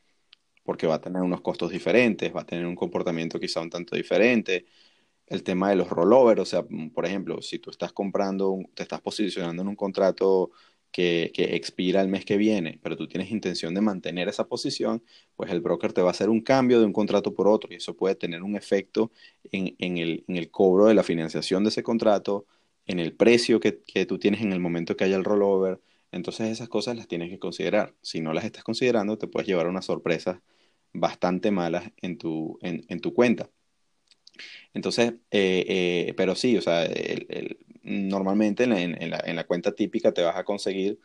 Porque 0.64 0.86
va 0.86 0.96
a 0.96 1.02
tener 1.02 1.24
unos 1.24 1.42
costos 1.42 1.72
diferentes, 1.72 2.36
va 2.36 2.42
a 2.42 2.46
tener 2.46 2.68
un 2.68 2.76
comportamiento 2.76 3.40
quizá 3.40 3.62
un 3.62 3.70
tanto 3.70 3.96
diferente 3.96 4.66
el 5.32 5.44
tema 5.44 5.70
de 5.70 5.78
los 5.78 5.90
rollovers, 5.90 6.42
o 6.42 6.46
sea, 6.46 6.66
mm, 6.70 6.90
por 6.92 7.06
ejemplo, 7.06 7.42
si 7.42 7.58
tú 7.60 7.72
estás 7.72 7.94
comprando, 7.94 8.60
te 8.76 8.84
estás 8.84 9.02
posicionando 9.02 9.62
en 9.62 9.70
un 9.70 9.76
contrato 9.78 10.52
que, 10.92 11.32
expira 11.36 12.02
el 12.02 12.10
mes 12.10 12.26
que 12.26 12.38
viene, 12.38 12.80
pero 12.84 12.98
tú 12.98 13.08
tienes 13.08 13.32
intención 13.32 13.74
de 13.74 13.82
mantener 13.82 14.28
esa 14.28 14.48
posición, 14.48 15.04
pues 15.38 15.50
el 15.52 15.62
broker 15.62 15.94
te 15.94 16.02
va 16.02 16.10
a 16.10 16.12
hacer 16.12 16.30
un 16.30 16.42
cambio 16.42 16.80
de 16.80 16.86
un 16.86 16.94
contrato 16.94 17.34
por 17.34 17.48
otro 17.48 17.72
y 17.72 17.78
eso 17.78 17.96
puede 17.96 18.16
tener 18.16 18.44
un 18.44 18.56
efecto 18.58 19.12
en, 19.52 19.98
el, 19.98 20.52
cobro 20.52 20.88
de 20.88 20.94
la 20.96 21.04
financiación 21.04 21.64
de 21.64 21.70
ese 21.70 21.84
contrato, 21.84 22.46
en 22.86 23.00
el 23.00 23.14
precio 23.16 23.60
que, 23.62 23.72
tú 24.06 24.20
tienes 24.20 24.42
en 24.42 24.52
el 24.54 24.60
momento 24.60 24.98
que 24.98 25.06
haya 25.06 25.16
el 25.16 25.24
rollover. 25.24 25.82
Entonces 26.12 26.50
esas 26.50 26.68
cosas 26.70 26.98
las 26.98 27.08
tienes 27.08 27.30
que 27.30 27.40
considerar. 27.40 27.96
Si 28.02 28.20
no 28.22 28.34
las 28.34 28.44
estás 28.46 28.64
considerando, 28.64 29.18
te 29.18 29.28
puedes 29.28 29.48
llevar 29.48 29.68
unas 29.68 29.86
sorpresas 29.86 30.40
bastante 30.94 31.52
malas 31.52 31.92
en 32.02 32.18
tu 32.18 33.14
cuenta. 33.16 33.50
Entonces, 34.74 35.14
eh, 35.32 35.66
eh, 36.10 36.14
pero 36.18 36.36
sí, 36.36 36.58
o 36.58 36.62
sea, 36.62 36.88
normalmente 37.84 38.64
en 38.64 38.70
la, 39.12 39.20
en, 39.26 39.36
la, 39.36 39.44
cuenta 39.46 39.74
típica 39.74 40.12
te 40.14 40.22
vas 40.22 40.36
a 40.36 40.44
conseguir, 40.44 41.00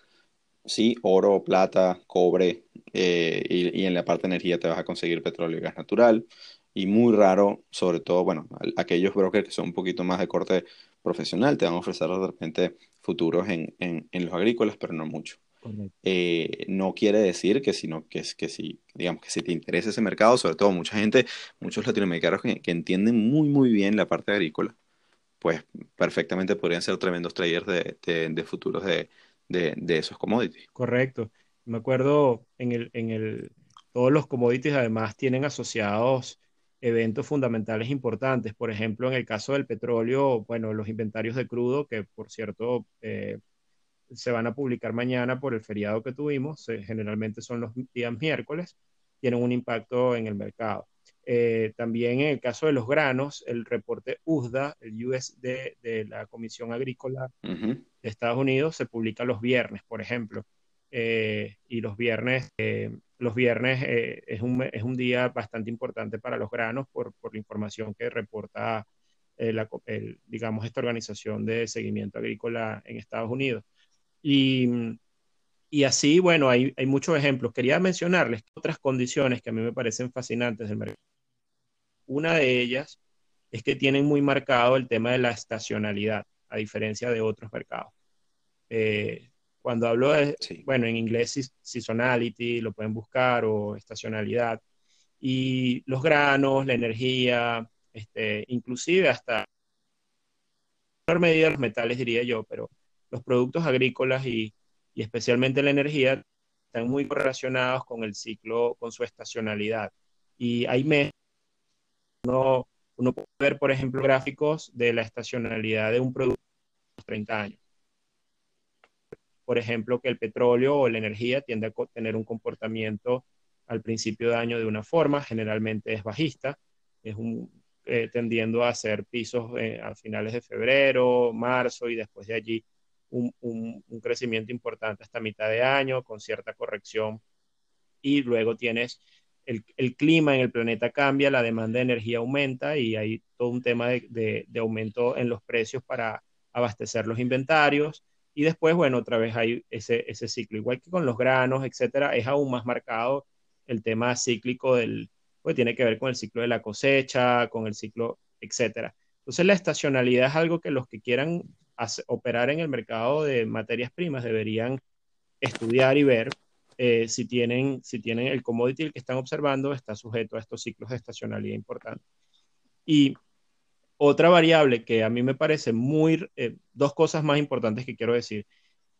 sí, 0.64 0.96
oro, 1.02 1.42
plata, 1.44 2.00
cobre, 2.06 2.64
eh, 2.92 3.44
y, 3.48 3.84
en 3.86 3.94
la 3.94 4.04
parte 4.04 4.22
de 4.22 4.34
energía 4.34 4.58
te 4.60 4.68
vas 4.68 4.78
a 4.78 4.84
conseguir 4.84 5.22
petróleo 5.22 5.58
y 5.58 5.62
gas 5.62 5.76
natural. 5.76 6.26
Y 6.74 6.86
muy 6.86 7.14
raro, 7.16 7.64
sobre 7.70 8.00
todo, 8.00 8.24
bueno, 8.24 8.48
aquellos 8.76 9.14
brokers 9.14 9.46
que 9.46 9.50
son 9.52 9.66
un 9.66 9.72
poquito 9.74 10.04
más 10.04 10.18
de 10.20 10.28
corte 10.28 10.64
profesional 11.02 11.56
te 11.58 11.64
van 11.66 11.74
a 11.74 11.78
ofrecer 11.78 12.08
de 12.08 12.26
repente 12.26 12.76
futuros 13.02 13.48
en, 13.48 13.74
en, 13.80 14.08
en 14.12 14.26
los 14.26 14.34
agrícolas, 14.34 14.76
pero 14.76 14.92
no 14.94 15.06
mucho. 15.06 15.38
Eh, 16.02 16.64
no 16.68 16.94
quiere 16.94 17.18
decir 17.18 17.62
que, 17.62 17.72
sino 17.72 18.06
que, 18.08 18.22
que 18.36 18.48
si, 18.48 18.80
digamos, 18.94 19.22
que 19.22 19.30
si 19.30 19.42
te 19.42 19.52
interesa 19.52 19.90
ese 19.90 20.00
mercado, 20.00 20.36
sobre 20.36 20.56
todo 20.56 20.70
mucha 20.72 20.98
gente, 20.98 21.26
muchos 21.60 21.86
latinoamericanos 21.86 22.42
que, 22.42 22.60
entienden 22.66 23.30
muy, 23.30 23.48
muy 23.48 23.72
bien 23.72 23.96
la 23.96 24.06
parte 24.06 24.32
agrícola, 24.32 24.76
pues 25.38 25.64
perfectamente 25.96 26.56
podrían 26.56 26.82
ser 26.82 26.96
tremendos 26.98 27.34
traders 27.34 27.66
de, 27.66 28.28
de, 28.30 28.44
futuros 28.44 28.84
de, 28.84 29.08
de, 29.48 29.98
esos 29.98 30.18
commodities. 30.18 30.66
Correcto. 30.72 31.30
Me 31.64 31.78
acuerdo 31.78 32.46
en 32.58 32.72
el, 32.72 32.90
en 32.92 33.10
el, 33.10 33.52
todos 33.92 34.12
los 34.12 34.26
commodities 34.26 34.74
además 34.74 35.16
tienen 35.16 35.44
asociados 35.44 36.40
eventos 36.80 37.26
fundamentales 37.26 37.90
importantes. 37.90 38.54
Por 38.54 38.70
ejemplo, 38.70 39.08
en 39.08 39.14
el 39.14 39.26
caso 39.26 39.54
del 39.54 39.66
petróleo, 39.66 40.44
bueno, 40.44 40.72
los 40.72 40.88
inventarios 40.88 41.34
de 41.36 41.46
crudo, 41.46 41.86
que 41.86 42.04
por 42.04 42.30
cierto, 42.30 42.86
eh, 43.00 43.38
se 44.12 44.30
van 44.30 44.46
a 44.46 44.54
publicar 44.54 44.92
mañana 44.92 45.40
por 45.40 45.54
el 45.54 45.62
feriado 45.62 46.02
que 46.02 46.12
tuvimos, 46.12 46.66
generalmente 46.84 47.42
son 47.42 47.60
los 47.60 47.72
días 47.92 48.12
miércoles, 48.18 48.76
tienen 49.20 49.42
un 49.42 49.52
impacto 49.52 50.16
en 50.16 50.26
el 50.26 50.34
mercado. 50.34 50.86
Eh, 51.28 51.72
también 51.76 52.20
en 52.20 52.28
el 52.28 52.40
caso 52.40 52.66
de 52.66 52.72
los 52.72 52.86
granos, 52.86 53.42
el 53.48 53.64
reporte 53.64 54.18
USDA, 54.24 54.76
el 54.80 55.04
USD 55.04 55.76
de 55.82 56.06
la 56.08 56.26
Comisión 56.26 56.72
Agrícola 56.72 57.28
de 57.42 57.82
Estados 58.02 58.38
Unidos, 58.38 58.76
se 58.76 58.86
publica 58.86 59.24
los 59.24 59.40
viernes, 59.40 59.82
por 59.88 60.00
ejemplo. 60.00 60.44
Eh, 60.92 61.56
y 61.66 61.80
los 61.80 61.96
viernes, 61.96 62.52
eh, 62.58 62.96
los 63.18 63.34
viernes 63.34 63.82
es, 63.84 64.40
un, 64.40 64.62
es, 64.72 64.84
un, 64.84 64.94
día 64.94 65.28
bastante 65.28 65.68
importante 65.68 66.20
para 66.20 66.36
los 66.36 66.48
granos 66.48 66.86
por, 66.92 67.12
por 67.14 67.34
la 67.34 67.38
información 67.38 67.92
que 67.94 68.08
reporta, 68.08 68.86
la, 69.36 69.68
digamos, 70.26 70.64
esta 70.64 70.80
organización 70.80 71.44
de 71.44 71.66
seguimiento 71.66 72.18
agrícola 72.18 72.82
en 72.86 72.98
Estados 72.98 73.30
Unidos. 73.30 73.64
Y, 74.28 74.98
y 75.70 75.84
así, 75.84 76.18
bueno, 76.18 76.48
hay, 76.48 76.72
hay 76.76 76.86
muchos 76.86 77.16
ejemplos. 77.16 77.52
Quería 77.52 77.78
mencionarles 77.78 78.42
otras 78.54 78.78
condiciones 78.78 79.40
que 79.40 79.50
a 79.50 79.52
mí 79.52 79.60
me 79.60 79.72
parecen 79.72 80.10
fascinantes 80.10 80.68
del 80.68 80.78
mercado 80.78 81.06
una 82.06 82.34
de 82.34 82.60
ellas 82.60 83.00
es 83.50 83.62
que 83.62 83.76
tienen 83.76 84.04
muy 84.06 84.22
marcado 84.22 84.76
el 84.76 84.88
tema 84.88 85.12
de 85.12 85.18
la 85.18 85.30
estacionalidad, 85.30 86.24
a 86.48 86.56
diferencia 86.56 87.10
de 87.10 87.20
otros 87.20 87.52
mercados. 87.52 87.92
Eh, 88.70 89.30
cuando 89.60 89.88
hablo 89.88 90.12
de, 90.12 90.36
bueno, 90.64 90.86
en 90.86 90.96
inglés 90.96 91.52
seasonality, 91.60 92.60
lo 92.60 92.72
pueden 92.72 92.94
buscar, 92.94 93.44
o 93.44 93.76
estacionalidad, 93.76 94.60
y 95.20 95.82
los 95.86 96.02
granos, 96.02 96.66
la 96.66 96.74
energía, 96.74 97.68
este, 97.92 98.44
inclusive 98.48 99.08
hasta 99.08 99.44
en 101.08 101.20
medida 101.20 101.50
los 101.50 101.58
metales, 101.58 101.98
diría 101.98 102.22
yo, 102.24 102.42
pero 102.44 102.68
los 103.16 103.24
productos 103.24 103.64
agrícolas 103.64 104.26
y, 104.26 104.52
especialmente 104.94 105.62
la 105.62 105.70
energía 105.70 106.22
están 106.66 106.88
muy 106.88 107.06
correlacionados 107.06 107.84
con 107.84 108.02
el 108.04 108.14
ciclo, 108.14 108.76
con 108.78 108.92
su 108.92 109.04
estacionalidad. 109.04 109.92
Y 110.38 110.64
hay 110.66 110.84
meses 110.84 111.12
uno, 112.24 112.66
uno 112.96 113.12
puede 113.12 113.26
ver, 113.38 113.58
por 113.58 113.70
ejemplo, 113.70 114.02
gráficos 114.02 114.70
de 114.74 114.92
la 114.92 115.02
estacionalidad 115.02 115.92
de 115.92 116.00
un 116.00 116.12
producto 116.12 116.40
de 116.96 117.04
30 117.04 117.42
años. 117.42 117.60
Por 119.44 119.58
ejemplo, 119.58 120.00
que 120.00 120.08
el 120.08 120.18
petróleo 120.18 120.76
o 120.76 120.88
la 120.88 120.98
energía 120.98 121.40
tiende 121.40 121.66
a 121.68 121.72
tener 121.92 122.16
un 122.16 122.24
comportamiento 122.24 123.24
al 123.66 123.82
principio 123.82 124.30
de 124.30 124.36
año 124.36 124.58
de 124.58 124.66
una 124.66 124.82
forma, 124.82 125.22
generalmente 125.22 125.92
es 125.92 126.02
bajista, 126.02 126.58
es 127.02 127.14
un, 127.14 127.50
eh, 127.84 128.08
tendiendo 128.12 128.64
a 128.64 128.70
hacer 128.70 129.04
pisos 129.04 129.52
eh, 129.58 129.80
a 129.80 129.94
finales 129.94 130.32
de 130.32 130.40
febrero, 130.40 131.32
marzo 131.32 131.88
y 131.88 131.96
después 131.96 132.26
de 132.26 132.34
allí 132.34 132.64
un, 133.10 133.32
un, 133.40 134.00
crecimiento 134.00 134.52
importante 134.52 135.04
hasta 135.04 135.20
mitad 135.20 135.48
de 135.48 135.62
año 135.62 136.02
con 136.02 136.20
cierta 136.20 136.54
corrección 136.54 137.20
y 138.02 138.22
luego 138.22 138.56
tienes 138.56 139.00
el, 139.46 139.96
clima 139.96 140.34
en 140.34 140.40
el 140.42 140.50
planeta 140.50 140.90
cambia, 140.90 141.30
la 141.30 141.42
demanda 141.42 141.78
de 141.78 141.84
energía 141.84 142.18
aumenta 142.18 142.76
y 142.76 142.96
hay 142.96 143.22
todo 143.36 143.48
un 143.48 143.62
tema 143.62 143.88
de, 143.88 144.46
aumento 144.58 145.16
en 145.16 145.28
los 145.28 145.42
precios 145.42 145.82
para 145.84 146.22
abastecer 146.52 147.06
los 147.06 147.18
inventarios. 147.18 148.04
Y 148.34 148.42
después, 148.42 148.74
bueno, 148.74 148.98
otra 148.98 149.18
vez 149.18 149.34
hay 149.36 149.64
ese, 149.70 150.04
ese 150.10 150.28
ciclo. 150.28 150.58
Igual 150.58 150.80
que 150.80 150.90
con 150.90 151.06
los 151.06 151.16
granos, 151.16 151.64
etcétera, 151.64 152.16
es 152.16 152.26
aún 152.26 152.50
más 152.50 152.66
marcado 152.66 153.26
el 153.66 153.82
tema 153.82 154.14
cíclico 154.16 154.76
del, 154.76 155.10
pues 155.42 155.56
tiene 155.56 155.74
que 155.74 155.84
ver 155.84 155.98
con 155.98 156.10
el 156.10 156.16
ciclo 156.16 156.42
de 156.42 156.48
la 156.48 156.60
cosecha, 156.60 157.48
con 157.48 157.66
el 157.66 157.74
ciclo, 157.74 158.18
etcétera. 158.40 158.94
Entonces, 159.20 159.46
la 159.46 159.54
estacionalidad 159.54 160.28
es 160.28 160.36
algo 160.36 160.60
que 160.60 160.70
los 160.70 160.86
que 160.86 161.00
quieran 161.00 161.42
operar 162.06 162.50
en 162.50 162.60
el 162.60 162.68
mercado 162.68 163.24
de 163.24 163.46
materias 163.46 163.90
primas 163.92 164.24
deberían 164.24 164.80
estudiar 165.40 165.96
y 165.98 166.04
ver 166.04 166.30
eh, 166.78 167.08
si, 167.08 167.26
tienen, 167.26 167.82
si 167.82 168.00
tienen 168.00 168.26
el 168.28 168.42
commodity 168.42 168.90
que 168.90 168.98
están 168.98 169.16
observando, 169.16 169.72
está 169.72 169.94
sujeto 169.94 170.36
a 170.36 170.40
estos 170.40 170.62
ciclos 170.62 170.90
de 170.90 170.96
estacionalidad 170.96 171.54
importantes. 171.54 172.06
Y 172.84 173.14
otra 173.96 174.28
variable 174.28 174.84
que 174.84 175.02
a 175.02 175.10
mí 175.10 175.22
me 175.22 175.34
parece 175.34 175.72
muy, 175.72 176.28
eh, 176.36 176.56
dos 176.72 176.94
cosas 176.94 177.24
más 177.24 177.38
importantes 177.38 177.86
que 177.86 177.96
quiero 177.96 178.12
decir. 178.12 178.46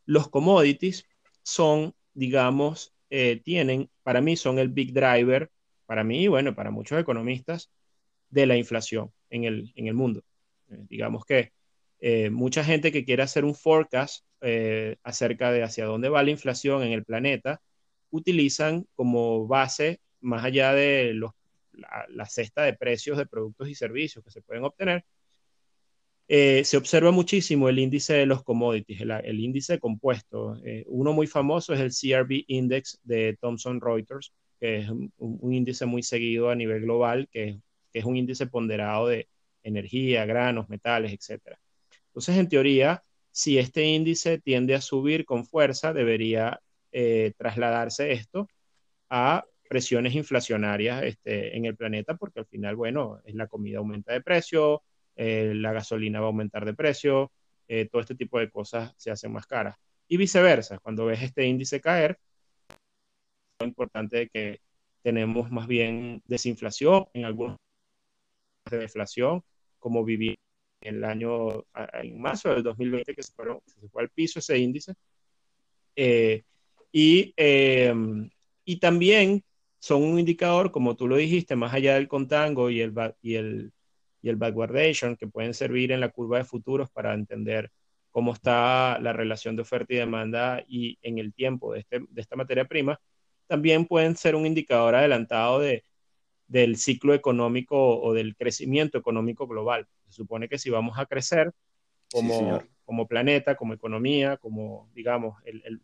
Los 0.06 0.28
commodities 0.28 1.04
son, 1.42 1.94
digamos, 2.14 2.94
eh, 3.10 3.40
tienen, 3.44 3.90
para 4.02 4.20
mí 4.20 4.36
son 4.36 4.58
el 4.58 4.68
big 4.68 4.92
driver, 4.92 5.50
para 5.86 6.02
mí 6.04 6.24
y 6.24 6.28
bueno, 6.28 6.54
para 6.54 6.70
muchos 6.70 7.00
economistas, 7.00 7.70
de 8.30 8.46
la 8.46 8.56
inflación 8.56 9.12
en 9.30 9.44
el, 9.44 9.72
en 9.76 9.86
el 9.86 9.94
mundo. 9.94 10.22
digamos 10.68 11.24
que 11.24 11.52
mucha 12.30 12.62
gente 12.62 12.92
que 12.92 13.04
quiere 13.04 13.22
hacer 13.22 13.44
un 13.44 13.54
forecast 13.54 14.24
acerca 15.02 15.50
de 15.50 15.62
hacia 15.62 15.86
dónde 15.86 16.08
va 16.08 16.22
la 16.22 16.30
inflación 16.30 16.82
en 16.82 16.92
el 16.92 17.04
planeta, 17.04 17.60
utilizan 18.10 18.86
como 18.94 19.46
base, 19.46 20.00
más 20.20 20.44
allá 20.44 20.72
de 20.72 21.12
los, 21.14 21.32
la, 22.08 22.26
cesta 22.26 22.62
de 22.62 22.74
precios 22.74 23.18
de 23.18 23.26
productos 23.26 23.68
y 23.68 23.74
servicios 23.74 24.24
que 24.24 24.30
se 24.30 24.42
pueden 24.42 24.64
obtener, 24.64 25.04
eh, 26.28 26.64
se 26.64 26.76
observa 26.76 27.12
muchísimo 27.12 27.68
el 27.68 27.78
índice 27.78 28.14
de 28.14 28.26
los 28.26 28.42
commodities, 28.42 29.00
el, 29.00 29.40
índice 29.40 29.78
compuesto. 29.78 30.58
Eh, 30.64 30.84
uno 30.88 31.12
muy 31.12 31.26
famoso 31.26 31.72
es 31.72 31.80
el 31.80 31.90
CRB 31.90 32.44
Index 32.48 32.98
de 33.04 33.36
Thomson 33.40 33.80
Reuters, 33.80 34.32
que 34.58 34.78
es 34.78 34.88
un, 34.88 35.52
índice 35.52 35.86
muy 35.86 36.02
seguido 36.02 36.50
a 36.50 36.56
nivel 36.56 36.82
global, 36.82 37.28
que, 37.30 37.60
que, 37.92 37.98
es 38.00 38.04
un 38.04 38.16
índice 38.16 38.46
ponderado 38.46 39.06
de 39.08 39.28
energía, 39.62 40.24
granos, 40.24 40.68
metales, 40.68 41.12
etc. 41.12 41.56
Entonces, 42.16 42.38
en 42.38 42.48
teoría, 42.48 43.04
si 43.30 43.58
este 43.58 43.84
índice 43.84 44.38
tiende 44.38 44.74
a 44.74 44.80
subir 44.80 45.26
con 45.26 45.44
fuerza, 45.44 45.92
debería 45.92 46.62
eh, 46.90 47.34
trasladarse 47.36 48.12
esto 48.12 48.48
a 49.10 49.44
presiones 49.68 50.14
inflacionarias 50.14 51.02
este, 51.02 51.54
en 51.54 51.66
el 51.66 51.76
planeta, 51.76 52.16
porque 52.16 52.40
al 52.40 52.46
final, 52.46 52.74
bueno, 52.74 53.20
la 53.26 53.48
comida 53.48 53.80
aumenta 53.80 54.14
de 54.14 54.22
precio, 54.22 54.82
eh, 55.14 55.52
la 55.56 55.74
gasolina 55.74 56.20
va 56.20 56.24
a 56.24 56.28
aumentar 56.28 56.64
de 56.64 56.72
precio, 56.72 57.32
eh, 57.68 57.86
todo 57.86 58.00
este 58.00 58.14
tipo 58.14 58.38
de 58.38 58.48
cosas 58.48 58.94
se 58.96 59.10
hacen 59.10 59.30
más 59.30 59.46
caras. 59.46 59.76
Y 60.08 60.16
viceversa, 60.16 60.78
cuando 60.78 61.04
ves 61.04 61.22
este 61.22 61.44
índice 61.44 61.82
caer, 61.82 62.18
es 63.58 63.66
importante 63.66 64.30
que 64.32 64.62
tenemos 65.02 65.50
más 65.50 65.66
bien 65.66 66.22
desinflación 66.24 67.08
en 67.12 67.26
algunos 67.26 67.58
de 68.70 68.78
deflación, 68.78 69.42
como 69.78 70.02
en 70.08 70.36
el 70.80 71.04
año, 71.04 71.64
en 71.92 72.20
marzo 72.20 72.50
del 72.50 72.62
2020, 72.62 73.14
que 73.14 73.22
se, 73.22 73.32
se 73.32 73.88
fue 73.88 74.02
al 74.02 74.10
piso 74.10 74.38
ese 74.38 74.58
índice. 74.58 74.94
Eh, 75.96 76.42
y, 76.92 77.32
em, 77.36 78.30
y 78.64 78.78
también 78.78 79.44
son 79.78 80.02
un 80.02 80.18
indicador, 80.18 80.70
como 80.72 80.96
tú 80.96 81.08
lo 81.08 81.16
dijiste, 81.16 81.56
más 81.56 81.74
allá 81.74 81.94
del 81.94 82.08
contango 82.08 82.70
y 82.70 82.80
el, 82.80 82.92
y 83.22 83.34
el, 83.34 83.72
y 84.22 84.28
el 84.28 84.36
backwardation, 84.36 85.16
que 85.16 85.26
pueden 85.28 85.54
servir 85.54 85.92
en 85.92 86.00
la 86.00 86.10
curva 86.10 86.38
de 86.38 86.44
futuros 86.44 86.90
para 86.90 87.14
entender 87.14 87.70
cómo 88.10 88.32
está 88.32 88.98
la 89.00 89.12
relación 89.12 89.56
de 89.56 89.62
oferta 89.62 89.92
y 89.92 89.98
demanda 89.98 90.64
y 90.66 90.98
en 91.02 91.18
el 91.18 91.34
tiempo 91.34 91.74
de, 91.74 91.80
este, 91.80 92.00
de 92.08 92.20
esta 92.20 92.36
materia 92.36 92.64
prima, 92.64 92.98
también 93.46 93.86
pueden 93.86 94.16
ser 94.16 94.34
un 94.34 94.46
indicador 94.46 94.94
adelantado 94.94 95.60
de, 95.60 95.84
del 96.48 96.76
ciclo 96.76 97.14
económico 97.14 98.00
o 98.00 98.12
del 98.14 98.36
crecimiento 98.36 98.98
económico 98.98 99.46
global. 99.46 99.86
Se 100.06 100.12
supone 100.12 100.48
que 100.48 100.58
si 100.58 100.70
vamos 100.70 100.98
a 100.98 101.06
crecer 101.06 101.52
como, 102.12 102.62
como 102.84 103.06
planeta, 103.06 103.56
como 103.56 103.74
economía, 103.74 104.36
como, 104.36 104.90
digamos, 104.94 105.36
el, 105.44 105.62
el, 105.64 105.82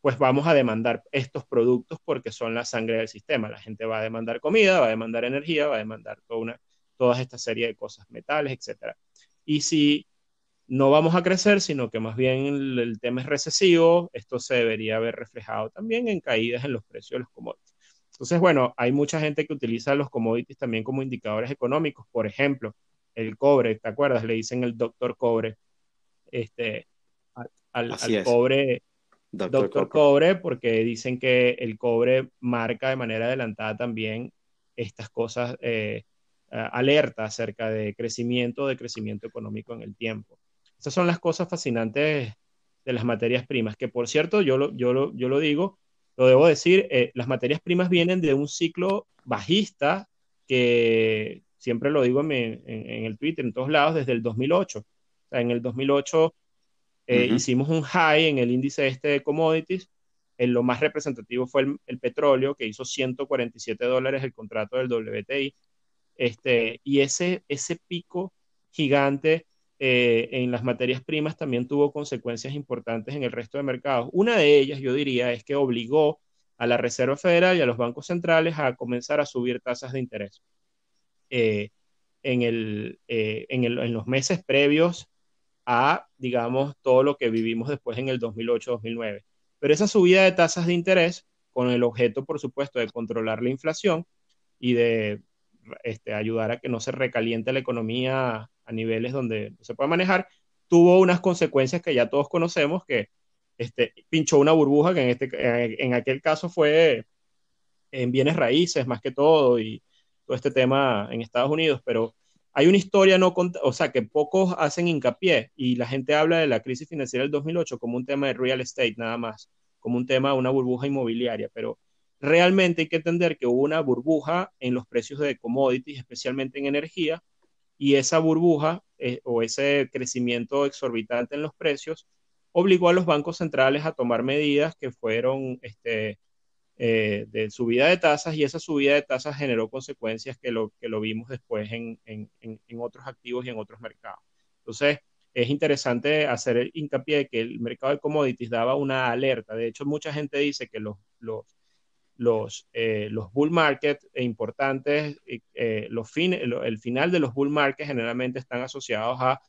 pues 0.00 0.18
vamos 0.18 0.46
a 0.46 0.54
demandar 0.54 1.02
estos 1.12 1.44
productos 1.44 1.98
porque 2.04 2.32
son 2.32 2.54
la 2.54 2.64
sangre 2.64 2.98
del 2.98 3.08
sistema. 3.08 3.48
La 3.48 3.58
gente 3.58 3.84
va 3.84 3.98
a 3.98 4.02
demandar 4.02 4.40
comida, 4.40 4.80
va 4.80 4.86
a 4.86 4.90
demandar 4.90 5.24
energía, 5.24 5.66
va 5.68 5.76
a 5.76 5.78
demandar 5.78 6.20
toda, 6.26 6.40
una, 6.40 6.60
toda 6.96 7.20
esta 7.20 7.38
serie 7.38 7.66
de 7.66 7.76
cosas, 7.76 8.06
metales, 8.10 8.52
etc. 8.52 8.94
Y 9.44 9.60
si 9.60 10.06
no 10.66 10.90
vamos 10.90 11.14
a 11.14 11.22
crecer, 11.22 11.60
sino 11.60 11.90
que 11.90 12.00
más 12.00 12.16
bien 12.16 12.46
el, 12.46 12.98
tema 13.00 13.20
es 13.20 13.26
recesivo, 13.26 14.08
esto 14.12 14.38
se 14.38 14.54
debería 14.54 14.96
haber 14.96 15.16
reflejado 15.16 15.70
también 15.70 16.08
en 16.08 16.20
caídas 16.20 16.64
en 16.64 16.72
los 16.72 16.84
precios 16.84 17.18
de 17.18 17.18
los 17.20 17.30
commodities. 17.30 17.74
Entonces, 18.12 18.38
bueno, 18.38 18.72
hay 18.76 18.92
mucha 18.92 19.18
gente 19.18 19.46
que 19.46 19.52
utiliza 19.52 19.94
los 19.94 20.10
commodities 20.10 20.58
también 20.58 20.84
como 20.84 21.02
indicadores 21.02 21.50
económicos. 21.50 22.06
Por 22.12 22.26
ejemplo, 22.26 22.74
el 23.14 23.36
cobre, 23.36 23.76
¿te 23.76 23.88
acuerdas? 23.88 24.24
Le 24.24 24.34
dicen 24.34 24.64
el 24.64 24.76
doctor 24.76 25.16
cobre. 25.16 25.56
Este, 26.30 26.86
al, 27.72 27.92
al 27.92 28.24
cobre 28.24 28.82
Doctor, 29.32 29.88
cobre. 29.88 30.34
porque 30.36 30.82
dicen 30.84 31.18
que 31.18 31.50
el 31.50 31.78
cobre 31.78 32.30
marca 32.40 32.88
de 32.88 32.96
manera 32.96 33.26
adelantada 33.26 33.76
también 33.76 34.32
estas 34.76 35.08
cosas, 35.08 35.56
eh, 35.60 36.02
alerta 36.50 37.24
acerca 37.24 37.70
de 37.70 37.94
crecimiento, 37.94 38.66
de 38.66 38.76
crecimiento 38.76 39.28
económico 39.28 39.72
en 39.72 39.82
el 39.82 39.94
tiempo. 39.94 40.38
Estas 40.76 40.94
son 40.94 41.06
las 41.06 41.20
cosas 41.20 41.48
fascinantes 41.48 42.32
de 42.84 42.92
las 42.92 43.04
materias 43.04 43.46
primas, 43.46 43.76
que 43.76 43.88
por 43.88 44.08
cierto, 44.08 44.42
yo 44.42 44.58
lo, 44.58 44.76
yo 44.76 44.92
lo, 44.92 45.14
yo 45.14 45.28
lo 45.28 45.38
digo, 45.38 45.78
lo 46.16 46.26
debo 46.26 46.48
decir, 46.48 46.88
eh, 46.90 47.12
las 47.14 47.28
materias 47.28 47.60
primas 47.60 47.88
vienen 47.88 48.20
de 48.20 48.34
un 48.34 48.48
ciclo 48.48 49.06
bajista 49.24 50.08
que 50.48 51.42
siempre 51.60 51.90
lo 51.90 52.02
digo 52.02 52.20
en, 52.22 52.32
en, 52.32 53.04
el 53.04 53.18
Twitter, 53.18 53.44
en 53.44 53.52
todos 53.52 53.70
lados, 53.70 53.94
desde 53.94 54.12
el 54.12 54.22
2008. 54.22 54.80
O 54.80 54.84
sea, 55.30 55.40
en 55.40 55.50
el 55.52 55.62
2008 55.62 56.34
hicimos 57.06 57.68
un 57.68 57.82
high 57.82 58.26
en 58.26 58.38
el 58.38 58.50
índice 58.50 58.86
este 58.86 59.08
de 59.08 59.22
commodities. 59.22 59.90
En 60.38 60.52
lo 60.54 60.62
más 60.62 60.80
representativo 60.80 61.46
fue 61.46 61.66
el, 61.86 61.98
petróleo, 61.98 62.54
que 62.54 62.66
hizo 62.66 62.84
147 62.84 63.84
dólares 63.84 64.24
el 64.24 64.32
contrato 64.32 64.76
del 64.78 64.88
WTI. 64.90 65.54
Este, 66.16 66.80
y 66.84 67.00
ese, 67.00 67.44
ese 67.48 67.78
pico 67.86 68.32
gigante 68.70 69.46
eh, 69.78 70.28
en 70.32 70.50
las 70.50 70.62
materias 70.62 71.02
primas 71.02 71.36
también 71.36 71.66
tuvo 71.66 71.92
consecuencias 71.92 72.54
importantes 72.54 73.14
en 73.14 73.22
el 73.22 73.32
resto 73.32 73.58
de 73.58 73.64
mercados. 73.64 74.08
Una 74.12 74.36
de 74.36 74.58
ellas, 74.58 74.80
yo 74.80 74.94
diría, 74.94 75.32
es 75.32 75.44
que 75.44 75.56
obligó 75.56 76.20
a 76.58 76.66
la 76.66 76.76
Reserva 76.76 77.16
Federal 77.16 77.56
y 77.56 77.62
a 77.62 77.66
los 77.66 77.78
bancos 77.78 78.06
centrales 78.06 78.58
a 78.58 78.76
comenzar 78.76 79.20
a 79.20 79.26
subir 79.26 79.60
tasas 79.60 79.92
de 79.92 80.00
interés. 80.00 80.42
Eh, 81.30 81.70
en, 82.22 82.42
el, 82.42 83.00
eh, 83.08 83.46
en, 83.48 83.64
el, 83.64 83.78
en, 83.78 83.92
los 83.94 84.06
meses 84.06 84.44
previos 84.44 85.08
a, 85.64 86.06
digamos, 86.18 86.74
todo 86.82 87.02
lo 87.02 87.16
que 87.16 87.30
vivimos 87.30 87.68
después 87.68 87.98
en 87.98 88.08
el 88.08 88.20
2008-2009. 88.20 89.24
Pero 89.58 89.74
esa 89.74 89.88
subida 89.88 90.24
de 90.24 90.32
tasas 90.32 90.66
de 90.66 90.74
interés, 90.74 91.26
con 91.52 91.70
el 91.70 91.82
objeto, 91.82 92.24
por 92.24 92.40
supuesto, 92.40 92.78
de 92.78 92.88
controlar 92.88 93.42
la 93.42 93.50
inflación 93.50 94.04
y 94.58 94.74
de 94.74 95.22
este, 95.84 96.14
ayudar 96.14 96.50
a 96.50 96.60
que 96.60 96.68
no 96.68 96.80
se 96.80 96.92
recaliente 96.92 97.52
la 97.52 97.60
economía 97.60 98.50
a 98.64 98.72
niveles 98.72 99.12
donde 99.12 99.54
se 99.60 99.74
puede 99.74 99.88
manejar, 99.88 100.28
tuvo 100.68 100.98
unas 101.00 101.20
consecuencias 101.20 101.82
que 101.82 101.94
ya 101.94 102.08
todos 102.08 102.28
conocemos, 102.28 102.84
que 102.86 103.08
este, 103.58 103.94
pinchó 104.08 104.38
una 104.38 104.52
burbuja, 104.52 104.94
que 104.94 105.02
en, 105.02 105.08
este, 105.10 105.84
en 105.84 105.94
aquel 105.94 106.22
caso 106.22 106.48
fue 106.48 107.04
en 107.92 108.12
bienes 108.12 108.36
raíces 108.36 108.86
más 108.86 109.00
que 109.00 109.10
todo 109.10 109.58
y 109.58 109.82
todo 110.30 110.36
este 110.36 110.52
tema 110.52 111.08
en 111.10 111.22
Estados 111.22 111.50
Unidos, 111.50 111.80
pero 111.84 112.14
hay 112.52 112.68
una 112.68 112.76
historia 112.76 113.18
no 113.18 113.34
o 113.64 113.72
sea, 113.72 113.90
que 113.90 114.02
pocos 114.02 114.54
hacen 114.58 114.86
hincapié 114.86 115.50
y 115.56 115.74
la 115.74 115.88
gente 115.88 116.14
habla 116.14 116.38
de 116.38 116.46
la 116.46 116.60
crisis 116.60 116.88
financiera 116.88 117.24
del 117.24 117.32
2008 117.32 117.80
como 117.80 117.96
un 117.96 118.06
tema 118.06 118.28
de 118.28 118.34
real 118.34 118.60
estate 118.60 118.94
nada 118.96 119.18
más, 119.18 119.50
como 119.80 119.96
un 119.96 120.06
tema 120.06 120.30
de 120.30 120.38
una 120.38 120.50
burbuja 120.50 120.86
inmobiliaria, 120.86 121.50
pero 121.52 121.80
realmente 122.20 122.82
hay 122.82 122.88
que 122.88 122.96
entender 122.96 123.38
que 123.38 123.48
hubo 123.48 123.62
una 123.62 123.80
burbuja 123.80 124.52
en 124.60 124.74
los 124.74 124.86
precios 124.86 125.18
de 125.18 125.36
commodities, 125.36 125.98
especialmente 125.98 126.60
en 126.60 126.66
energía, 126.66 127.20
y 127.76 127.96
esa 127.96 128.20
burbuja 128.20 128.84
eh, 128.98 129.20
o 129.24 129.42
ese 129.42 129.88
crecimiento 129.92 130.64
exorbitante 130.64 131.34
en 131.34 131.42
los 131.42 131.54
precios 131.56 132.06
obligó 132.52 132.88
a 132.88 132.92
los 132.92 133.04
bancos 133.04 133.38
centrales 133.38 133.84
a 133.84 133.92
tomar 133.92 134.22
medidas 134.22 134.76
que 134.76 134.92
fueron 134.92 135.58
este, 135.62 136.20
eh, 136.82 137.26
de 137.28 137.50
subida 137.50 137.88
de 137.88 137.98
tasas 137.98 138.34
y 138.34 138.42
esa 138.42 138.58
subida 138.58 138.94
de 138.94 139.02
tasas 139.02 139.36
generó 139.36 139.68
consecuencias 139.68 140.38
que 140.38 140.50
lo, 140.50 140.72
que 140.80 140.88
lo 140.88 140.98
vimos 141.00 141.28
después 141.28 141.70
en, 141.72 142.00
en, 142.06 142.30
en 142.40 142.80
otros 142.80 143.06
activos 143.06 143.44
y 143.44 143.50
en 143.50 143.58
otros 143.58 143.80
mercados. 143.82 144.20
Entonces, 144.60 144.98
es 145.34 145.50
interesante 145.50 146.26
hacer 146.26 146.70
hincapié 146.72 147.18
de 147.18 147.28
que 147.28 147.40
el 147.42 147.60
mercado 147.60 147.92
de 147.92 147.98
commodities 147.98 148.48
daba 148.48 148.76
una 148.76 149.10
alerta. 149.10 149.54
De 149.54 149.66
hecho, 149.66 149.84
mucha 149.84 150.10
gente 150.10 150.38
dice 150.38 150.68
que 150.68 150.80
los, 150.80 150.96
los 151.18 151.44
los, 152.16 152.66
eh, 152.72 153.08
los 153.10 153.30
bull 153.32 153.50
market 153.50 153.98
importantes, 154.14 155.18
eh, 155.26 155.86
los 155.90 156.10
el 156.16 156.78
final 156.78 157.10
de 157.10 157.18
los 157.18 157.34
bull 157.34 157.50
markets 157.50 157.88
generalmente 157.88 158.38
están 158.38 158.62
asociados 158.62 159.18
a 159.20 159.40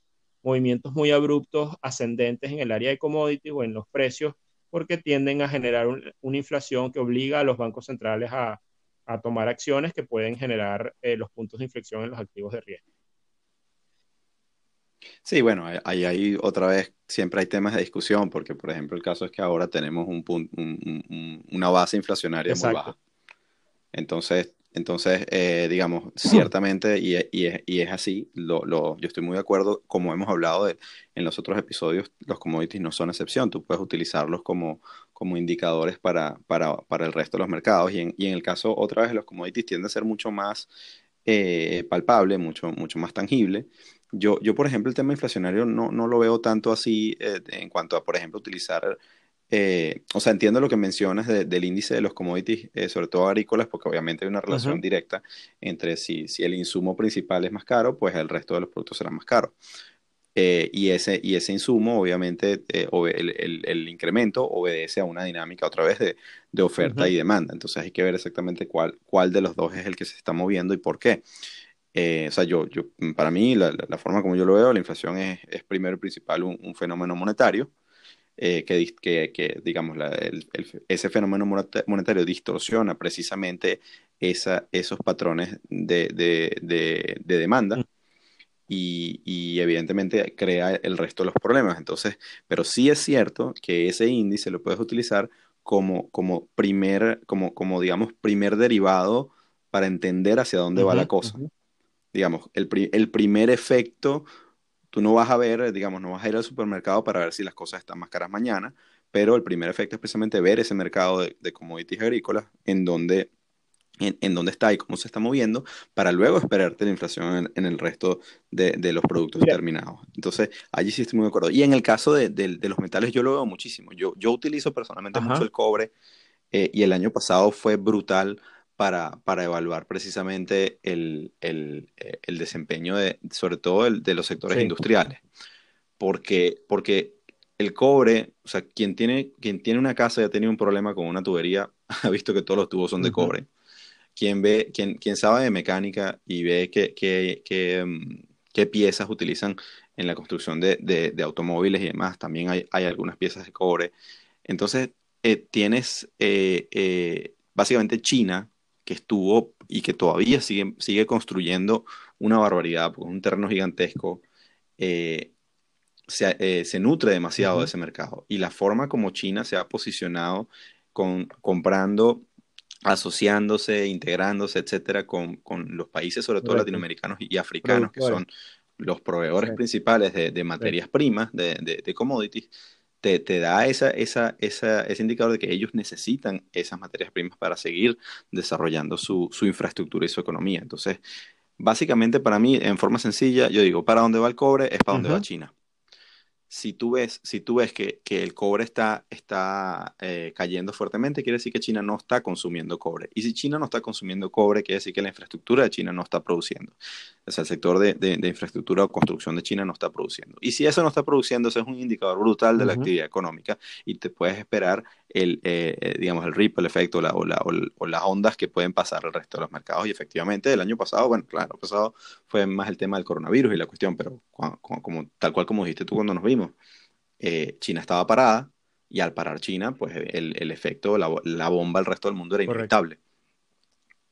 movimientos 0.41 0.93
muy 0.93 1.11
abruptos, 1.11 1.75
ascendentes 1.81 2.51
en 2.51 2.59
el 2.59 2.71
área 2.71 2.89
de 2.89 2.97
commodities 2.97 3.53
o 3.53 3.63
en 3.63 3.73
los 3.73 3.87
precios, 3.89 4.33
porque 4.71 4.97
tienden 4.97 5.43
a 5.43 5.49
generar 5.49 5.87
una 6.21 6.37
inflación 6.37 6.91
que 6.91 6.99
obliga 6.99 7.41
a 7.41 7.43
los 7.43 7.57
bancos 7.57 7.85
centrales 7.85 8.31
a, 8.31 8.59
a 9.05 9.21
tomar 9.21 9.47
acciones 9.47 9.93
que 9.93 10.03
pueden 10.03 10.37
generar 10.37 10.95
eh, 11.01 11.17
los 11.17 11.29
puntos 11.29 11.59
de 11.59 11.65
inflexión 11.65 12.03
en 12.03 12.09
los 12.09 12.19
activos 12.19 12.53
de 12.53 12.61
riesgo. 12.61 12.91
Sí, 15.23 15.41
bueno, 15.41 15.65
ahí 15.83 16.05
hay 16.05 16.37
otra 16.41 16.67
vez, 16.67 16.93
siempre 17.07 17.41
hay 17.41 17.47
temas 17.47 17.73
de 17.73 17.81
discusión, 17.81 18.29
porque 18.29 18.55
por 18.55 18.69
ejemplo 18.69 18.95
el 18.95 19.03
caso 19.03 19.25
es 19.25 19.31
que 19.31 19.41
ahora 19.41 19.67
tenemos 19.67 20.07
un, 20.07 21.43
una 21.51 21.69
base 21.69 21.97
inflacionaria 21.97 22.53
muy 22.55 22.73
baja. 22.73 22.97
Entonces, 23.91 24.55
entonces 24.73 25.25
eh, 25.31 25.67
digamos, 25.69 26.13
ciertamente, 26.15 26.99
y, 26.99 27.15
y, 27.31 27.79
es, 27.79 27.91
así, 27.91 28.29
lo, 28.33 28.63
lo, 28.65 28.97
yo 28.97 29.07
estoy 29.07 29.23
muy 29.23 29.35
de 29.35 29.41
acuerdo, 29.41 29.83
como 29.87 30.13
hemos 30.13 30.29
hablado 30.29 30.65
de, 30.65 30.77
en 31.15 31.23
los 31.25 31.37
otros 31.39 31.57
episodios, 31.57 32.11
los 32.19 32.39
commodities 32.39 32.81
no 32.81 32.91
son 32.91 33.09
excepción, 33.09 33.49
tú 33.49 33.63
puedes 33.65 33.81
utilizarlos 33.81 34.43
como, 34.43 34.81
como 35.13 35.37
indicadores 35.37 35.99
para, 35.99 36.37
para, 36.47 36.77
para 36.77 37.05
el 37.05 37.13
resto 37.13 37.37
de 37.37 37.43
los 37.43 37.49
mercados, 37.49 37.91
y 37.91 37.99
en, 37.99 38.15
y 38.17 38.27
en 38.27 38.33
el 38.33 38.43
caso, 38.43 38.75
otra 38.77 39.03
vez, 39.03 39.13
los 39.13 39.25
commodities 39.25 39.65
tienden 39.65 39.85
a 39.87 39.89
ser 39.89 40.05
mucho 40.05 40.31
más 40.31 40.67
eh, 41.25 41.85
palpable, 41.89 42.37
mucho, 42.37 42.71
mucho 42.71 42.99
más 42.99 43.13
tangible. 43.13 43.67
Yo, 44.11 44.39
yo, 44.41 44.55
por 44.55 44.67
ejemplo, 44.67 44.89
el 44.89 44.95
tema 44.95 45.13
inflacionario 45.13 45.65
no, 45.65 45.91
no 45.91 46.07
lo 46.07 46.19
veo 46.19 46.41
tanto 46.41 46.71
así 46.71 47.15
eh, 47.19 47.41
en 47.49 47.69
cuanto 47.69 47.95
a, 47.95 48.03
por 48.03 48.15
ejemplo, 48.15 48.39
utilizar, 48.39 48.97
eh, 49.51 50.03
o 50.13 50.19
sea, 50.19 50.31
entiendo 50.31 50.59
lo 50.59 50.69
que 50.69 50.77
mencionas 50.77 51.27
del 51.27 51.63
índice 51.63 51.93
de 51.93 52.01
los 52.01 52.13
commodities, 52.13 52.69
eh, 52.73 52.89
sobre 52.89 53.07
todo 53.07 53.27
agrícolas, 53.27 53.67
porque 53.67 53.89
obviamente 53.89 54.25
hay 54.25 54.29
una 54.29 54.41
relación 54.41 54.81
directa 54.81 55.21
entre 55.59 55.97
si, 55.97 56.27
si 56.27 56.43
el 56.43 56.55
insumo 56.55 56.95
principal 56.95 57.45
es 57.45 57.51
más 57.51 57.65
caro, 57.65 57.97
pues 57.97 58.15
el 58.15 58.29
resto 58.29 58.53
de 58.55 58.61
los 58.61 58.69
productos 58.69 58.97
serán 58.97 59.15
más 59.15 59.25
caros. 59.25 59.51
y, 60.33 60.89
ese, 60.89 61.19
y 61.21 61.35
ese 61.35 61.51
insumo, 61.51 61.99
obviamente, 61.99 62.63
el, 62.69 63.61
el, 63.65 63.89
incremento 63.89 64.45
obedece 64.45 65.01
a 65.01 65.03
una 65.03 65.25
dinámica 65.25 65.67
otra 65.67 65.83
vez 65.83 65.99
de, 65.99 66.15
de 66.51 66.61
oferta 66.63 67.09
y 67.09 67.15
demanda. 67.15 67.53
Entonces 67.53 67.83
hay 67.83 67.91
que 67.91 68.03
ver 68.03 68.15
exactamente 68.15 68.67
cuál, 68.67 68.97
cuál 69.05 69.31
de 69.33 69.41
los 69.41 69.55
dos 69.55 69.75
es 69.75 69.85
el 69.85 69.95
que 69.95 70.05
se 70.05 70.15
está 70.15 70.33
moviendo 70.33 70.73
y 70.73 70.77
por 70.77 70.99
qué. 70.99 71.21
Eh, 71.93 72.27
o 72.29 72.31
sea, 72.31 72.43
yo, 72.45 72.67
yo, 72.67 72.83
para 73.15 73.31
mí, 73.31 73.55
la, 73.55 73.73
la, 73.87 73.97
forma 73.97 74.21
como 74.21 74.35
yo 74.35 74.45
lo 74.45 74.53
veo, 74.53 74.71
la 74.71 74.79
inflación 74.79 75.17
es, 75.17 75.39
es 75.49 75.63
primero 75.63 75.97
y 75.97 75.99
principal 75.99 76.43
un, 76.43 76.75
fenómeno 76.75 77.15
monetario, 77.15 77.69
eh, 78.37 78.63
que, 78.65 78.95
que, 78.95 79.31
que, 79.31 79.61
digamos, 79.63 79.97
la, 79.97 80.09
el, 80.09 80.47
ese 80.87 81.09
fenómeno 81.09 81.45
monetario 81.87 82.25
distorsiona 82.25 82.97
precisamente 82.97 83.81
esa, 84.19 84.67
esos 84.71 84.99
patrones 84.99 85.59
de, 85.69 86.09
de, 86.13 86.57
de, 86.61 87.17
de 87.23 87.37
demanda. 87.37 87.77
Mm. 87.77 87.83
Y, 88.67 89.21
y, 89.25 89.59
evidentemente 89.59 90.33
crea 90.33 90.75
el 90.75 90.97
resto 90.97 91.23
de 91.23 91.25
los 91.25 91.35
problemas. 91.41 91.77
Entonces, 91.77 92.17
pero 92.47 92.63
sí 92.63 92.89
es 92.89 92.99
cierto 92.99 93.53
que 93.61 93.89
ese 93.89 94.07
índice 94.07 94.49
lo 94.49 94.61
puedes 94.61 94.79
utilizar 94.79 95.29
como, 95.61 96.09
como 96.09 96.47
primer, 96.55 97.21
como, 97.25 97.53
como 97.53 97.81
digamos, 97.81 98.13
primer 98.13 98.55
derivado 98.55 99.31
para 99.71 99.87
entender 99.87 100.39
hacia 100.39 100.59
dónde 100.59 100.83
va 100.83 100.95
la 100.95 101.07
cosa 101.07 101.37
digamos, 102.13 102.49
el, 102.53 102.69
el 102.91 103.09
primer 103.09 103.49
efecto, 103.49 104.25
tú 104.91 105.01
no 105.01 105.13
vas 105.15 105.31
a 105.31 105.37
ver, 105.37 105.73
digamos, 105.73 106.01
no 106.01 106.11
vas 106.11 106.23
a 106.23 106.29
ir 106.29 106.35
al 106.35 106.43
supermercado 106.43 107.03
para 107.03 107.21
ver 107.21 107.33
si 107.33 107.43
las 107.43 107.55
cosas 107.55 107.79
están 107.79 107.97
más 107.97 108.09
caras 108.09 108.29
mañana, 108.29 108.75
pero 109.09 109.35
el 109.35 109.43
primer 109.43 109.69
efecto 109.69 109.95
es 109.95 109.99
precisamente 109.99 110.39
ver 110.39 110.59
ese 110.59 110.75
mercado 110.75 111.21
de, 111.21 111.35
de 111.39 111.51
commodities 111.51 112.01
agrícolas 112.01 112.45
en 112.65 112.85
donde, 112.85 113.31
en, 113.99 114.17
en 114.21 114.35
dónde 114.35 114.51
está 114.51 114.71
y 114.73 114.77
cómo 114.77 114.97
se 114.97 115.07
está 115.07 115.19
moviendo, 115.19 115.63
para 115.93 116.11
luego 116.11 116.37
esperarte 116.37 116.85
la 116.85 116.91
inflación 116.91 117.51
en, 117.55 117.65
el 117.65 117.79
resto 117.79 118.19
de, 118.51 118.73
de 118.77 118.93
los 118.93 119.03
productos 119.03 119.41
terminados. 119.41 120.01
Entonces, 120.15 120.49
allí 120.71 120.91
sí 120.91 121.01
estoy 121.01 121.17
muy 121.17 121.25
de 121.25 121.29
acuerdo. 121.29 121.49
Y 121.49 121.63
en 121.63 121.73
el 121.73 121.81
caso 121.81 122.13
de, 122.13 122.29
de 122.29 122.69
los 122.69 122.79
metales, 122.79 123.11
yo 123.11 123.23
lo 123.23 123.31
veo 123.31 123.45
muchísimo. 123.45 123.91
Yo, 123.93 124.13
yo 124.17 124.31
utilizo 124.31 124.73
personalmente 124.73 125.19
mucho 125.19 125.43
el 125.43 125.51
cobre 125.51 125.93
eh, 126.51 126.69
y 126.73 126.83
el 126.83 126.91
año 126.91 127.11
pasado 127.11 127.51
fue 127.51 127.77
brutal 127.77 128.41
para, 128.81 129.11
para 129.23 129.43
evaluar 129.43 129.85
precisamente 129.85 130.79
el, 130.81 131.35
el, 131.39 131.91
eh, 131.97 132.17
el, 132.23 132.39
desempeño 132.39 132.95
de, 132.95 133.19
sobre 133.29 133.57
todo 133.57 133.85
el, 133.85 134.01
de 134.01 134.15
los 134.15 134.25
sectores 134.25 134.59
industriales. 134.59 135.19
Porque, 135.99 136.63
porque 136.67 137.13
el 137.59 137.75
cobre, 137.75 138.33
o 138.41 138.47
sea, 138.47 138.63
quien 138.63 138.95
tiene, 138.95 139.33
quien 139.39 139.61
tiene 139.61 139.77
una 139.77 139.93
casa 139.93 140.21
y 140.21 140.23
ha 140.23 140.29
tenido 140.29 140.49
un 140.49 140.57
problema 140.57 140.95
con 140.95 141.05
una 141.05 141.21
tubería, 141.21 141.69
ha 142.01 142.09
visto 142.09 142.33
que 142.33 142.41
todos 142.41 142.57
los 142.57 142.69
tubos 142.69 142.89
son 142.89 143.03
de 143.03 143.11
cobre. 143.11 143.45
Quien, 144.15 144.41
ve, 144.41 144.71
quien, 144.73 144.95
quien 144.95 145.15
sabe 145.15 145.43
de 145.43 145.51
mecánica 145.51 146.19
y 146.25 146.41
ve 146.41 146.71
qué 146.71 146.95
que, 146.95 147.43
que, 147.45 147.85
mm, 147.85 148.23
qué 148.51 148.65
piezas 148.65 149.11
utilizan 149.11 149.57
en 149.95 150.07
la 150.07 150.15
construcción 150.15 150.59
de, 150.59 150.79
de, 150.81 151.11
de, 151.11 151.21
automóviles 151.21 151.83
y 151.83 151.85
demás, 151.85 152.17
también 152.17 152.49
hay, 152.49 152.65
hay 152.71 152.85
algunas 152.85 153.15
piezas 153.15 153.45
de 153.45 153.51
cobre. 153.51 153.91
Entonces, 154.43 154.89
eh, 155.21 155.35
tienes 155.35 156.09
eh, 156.17 157.35
básicamente 157.53 158.01
China 158.01 158.50
que 158.91 158.95
estuvo 158.95 159.53
y 159.69 159.81
que 159.81 159.93
todavía 159.93 160.41
sigue, 160.41 160.75
sigue 160.79 161.05
construyendo 161.05 161.85
una 162.19 162.37
barbaridad, 162.37 162.91
porque 162.91 163.09
es 163.09 163.15
un 163.15 163.21
terreno 163.21 163.47
gigantesco, 163.47 164.21
eh, 164.77 165.31
se, 166.09 166.35
eh, 166.39 166.65
se, 166.65 166.81
nutre 166.81 167.13
demasiado 167.13 167.59
de 167.59 167.65
ese 167.65 167.77
mercado. 167.77 168.25
Y 168.27 168.37
la 168.39 168.51
forma 168.51 168.89
como 168.89 169.11
China 169.11 169.45
se 169.45 169.55
ha 169.55 169.69
posicionado 169.69 170.49
con, 170.91 171.27
comprando, 171.39 172.21
asociándose, 172.83 173.87
integrándose, 173.87 174.59
etcétera, 174.59 175.07
con, 175.07 175.37
con 175.37 175.77
los 175.77 175.87
países, 175.87 176.25
sobre 176.25 176.41
todo 176.41 176.57
latinoamericanos 176.57 177.17
y, 177.21 177.37
africanos, 177.37 177.93
que 177.93 178.01
son 178.01 178.27
los 178.77 178.99
proveedores 178.99 179.51
principales 179.51 180.11
de, 180.11 180.31
de 180.31 180.43
materias 180.43 180.89
primas, 180.89 181.29
de, 181.31 181.55
de, 181.61 181.81
de 181.81 181.93
commodities, 181.93 182.49
te, 183.01 183.19
te 183.19 183.39
da 183.39 183.67
esa, 183.67 183.89
esa, 183.91 184.35
esa, 184.39 184.81
ese 184.83 185.01
indicador 185.03 185.33
de 185.33 185.39
que 185.39 185.51
ellos 185.51 185.71
necesitan 185.73 186.47
esas 186.53 186.79
materias 186.79 187.11
primas 187.11 187.37
para 187.37 187.57
seguir 187.57 187.97
desarrollando 188.31 188.97
su, 188.97 189.29
su 189.31 189.45
infraestructura 189.47 190.05
y 190.05 190.09
su 190.09 190.21
economía. 190.21 190.59
Entonces, 190.61 190.99
básicamente 191.57 192.19
para 192.19 192.39
mí, 192.39 192.57
en 192.57 192.77
forma 192.77 192.99
sencilla, 192.99 193.49
yo 193.49 193.61
digo, 193.61 193.85
para 193.85 194.01
dónde 194.01 194.19
va 194.19 194.27
el 194.27 194.35
cobre 194.35 194.73
es 194.75 194.83
para 194.83 194.95
dónde 194.97 195.09
va 195.09 195.21
China. 195.21 195.53
si 196.47 196.73
tú 196.73 196.91
ves, 196.91 197.21
si 197.23 197.39
tú 197.39 197.55
ves 197.55 197.71
que, 197.73 198.01
el 198.09 198.33
cobre 198.33 198.65
está, 198.65 199.05
está 199.09 199.95
eh, 200.01 200.33
cayendo 200.35 200.73
fuertemente, 200.73 201.23
quiere 201.23 201.37
decir 201.37 201.53
que 201.53 201.61
China 201.61 201.81
no 201.81 201.95
está 201.97 202.21
consumiendo 202.21 202.77
cobre. 202.77 203.09
Y 203.15 203.21
si 203.21 203.33
China 203.33 203.57
no 203.57 203.65
está 203.65 203.79
consumiendo 203.81 204.29
cobre, 204.31 204.61
quiere 204.63 204.77
decir 204.77 204.93
que 204.93 205.01
la 205.01 205.09
infraestructura 205.09 205.63
de 205.63 205.69
China 205.69 205.93
no 205.93 206.03
está 206.03 206.21
produciendo. 206.23 206.73
O 207.23 207.31
sea, 207.31 207.43
el 207.43 207.47
sector 207.47 207.77
de, 207.77 208.27
infraestructura 208.27 208.83
o 208.83 208.89
construcción 208.89 209.35
de 209.35 209.43
China 209.43 209.63
no 209.63 209.73
está 209.73 209.91
produciendo. 209.91 210.37
Y 210.41 210.53
si 210.53 210.65
eso 210.65 210.81
no 210.81 210.87
está 210.87 211.03
produciendo, 211.03 211.49
ese 211.49 211.59
es 211.59 211.67
un 211.67 211.79
indicador 211.79 212.17
brutal 212.17 212.57
de 212.57 212.65
la 212.65 212.73
actividad 212.73 213.05
económica 213.05 213.59
y 213.85 213.95
te 213.95 214.09
puedes 214.09 214.39
esperar 214.39 214.83
el, 215.07 215.39
eh, 215.43 215.77
eh, 215.81 215.95
digamos, 215.99 216.25
el 216.25 216.33
ripple 216.33 216.65
efecto 216.67 216.97
o, 216.97 217.25
o, 217.77 217.87
las 217.87 218.01
ondas 218.03 218.35
que 218.35 218.47
pueden 218.47 218.73
pasar 218.73 219.05
al 219.05 219.13
resto 219.13 219.37
de 219.37 219.43
los 219.43 219.51
mercados. 219.51 219.85
Y 219.85 219.91
efectivamente, 219.91 220.51
el 220.51 220.61
año 220.61 220.77
pasado, 220.77 221.07
bueno, 221.07 221.23
claro, 221.27 221.53
el 221.53 221.59
pasado 221.59 221.93
fue 222.27 222.47
más 222.47 222.69
el 222.69 222.77
tema 222.77 222.97
del 222.97 223.05
coronavirus 223.05 223.53
y 223.53 223.57
la 223.57 223.67
cuestión, 223.67 223.95
pero 223.95 224.21
como, 224.31 225.07
tal 225.19 225.31
cual 225.31 225.45
como 225.45 225.63
dijiste 225.63 225.85
tú 225.85 225.95
cuando 225.95 226.15
nos 226.15 226.23
vimos, 226.23 226.51
eh, 227.19 227.57
China 227.59 227.81
estaba 227.81 228.07
parada 228.07 228.51
y 228.89 228.99
al 228.99 229.13
parar 229.13 229.39
China, 229.39 229.73
pues 229.73 229.95
el, 229.95 230.35
el 230.37 230.51
efecto, 230.51 230.97
la, 230.97 231.13
la, 231.23 231.49
bomba 231.49 231.79
al 231.79 231.85
resto 231.85 232.07
del 232.07 232.17
mundo 232.17 232.35
era 232.35 232.45
inevitable. 232.45 232.99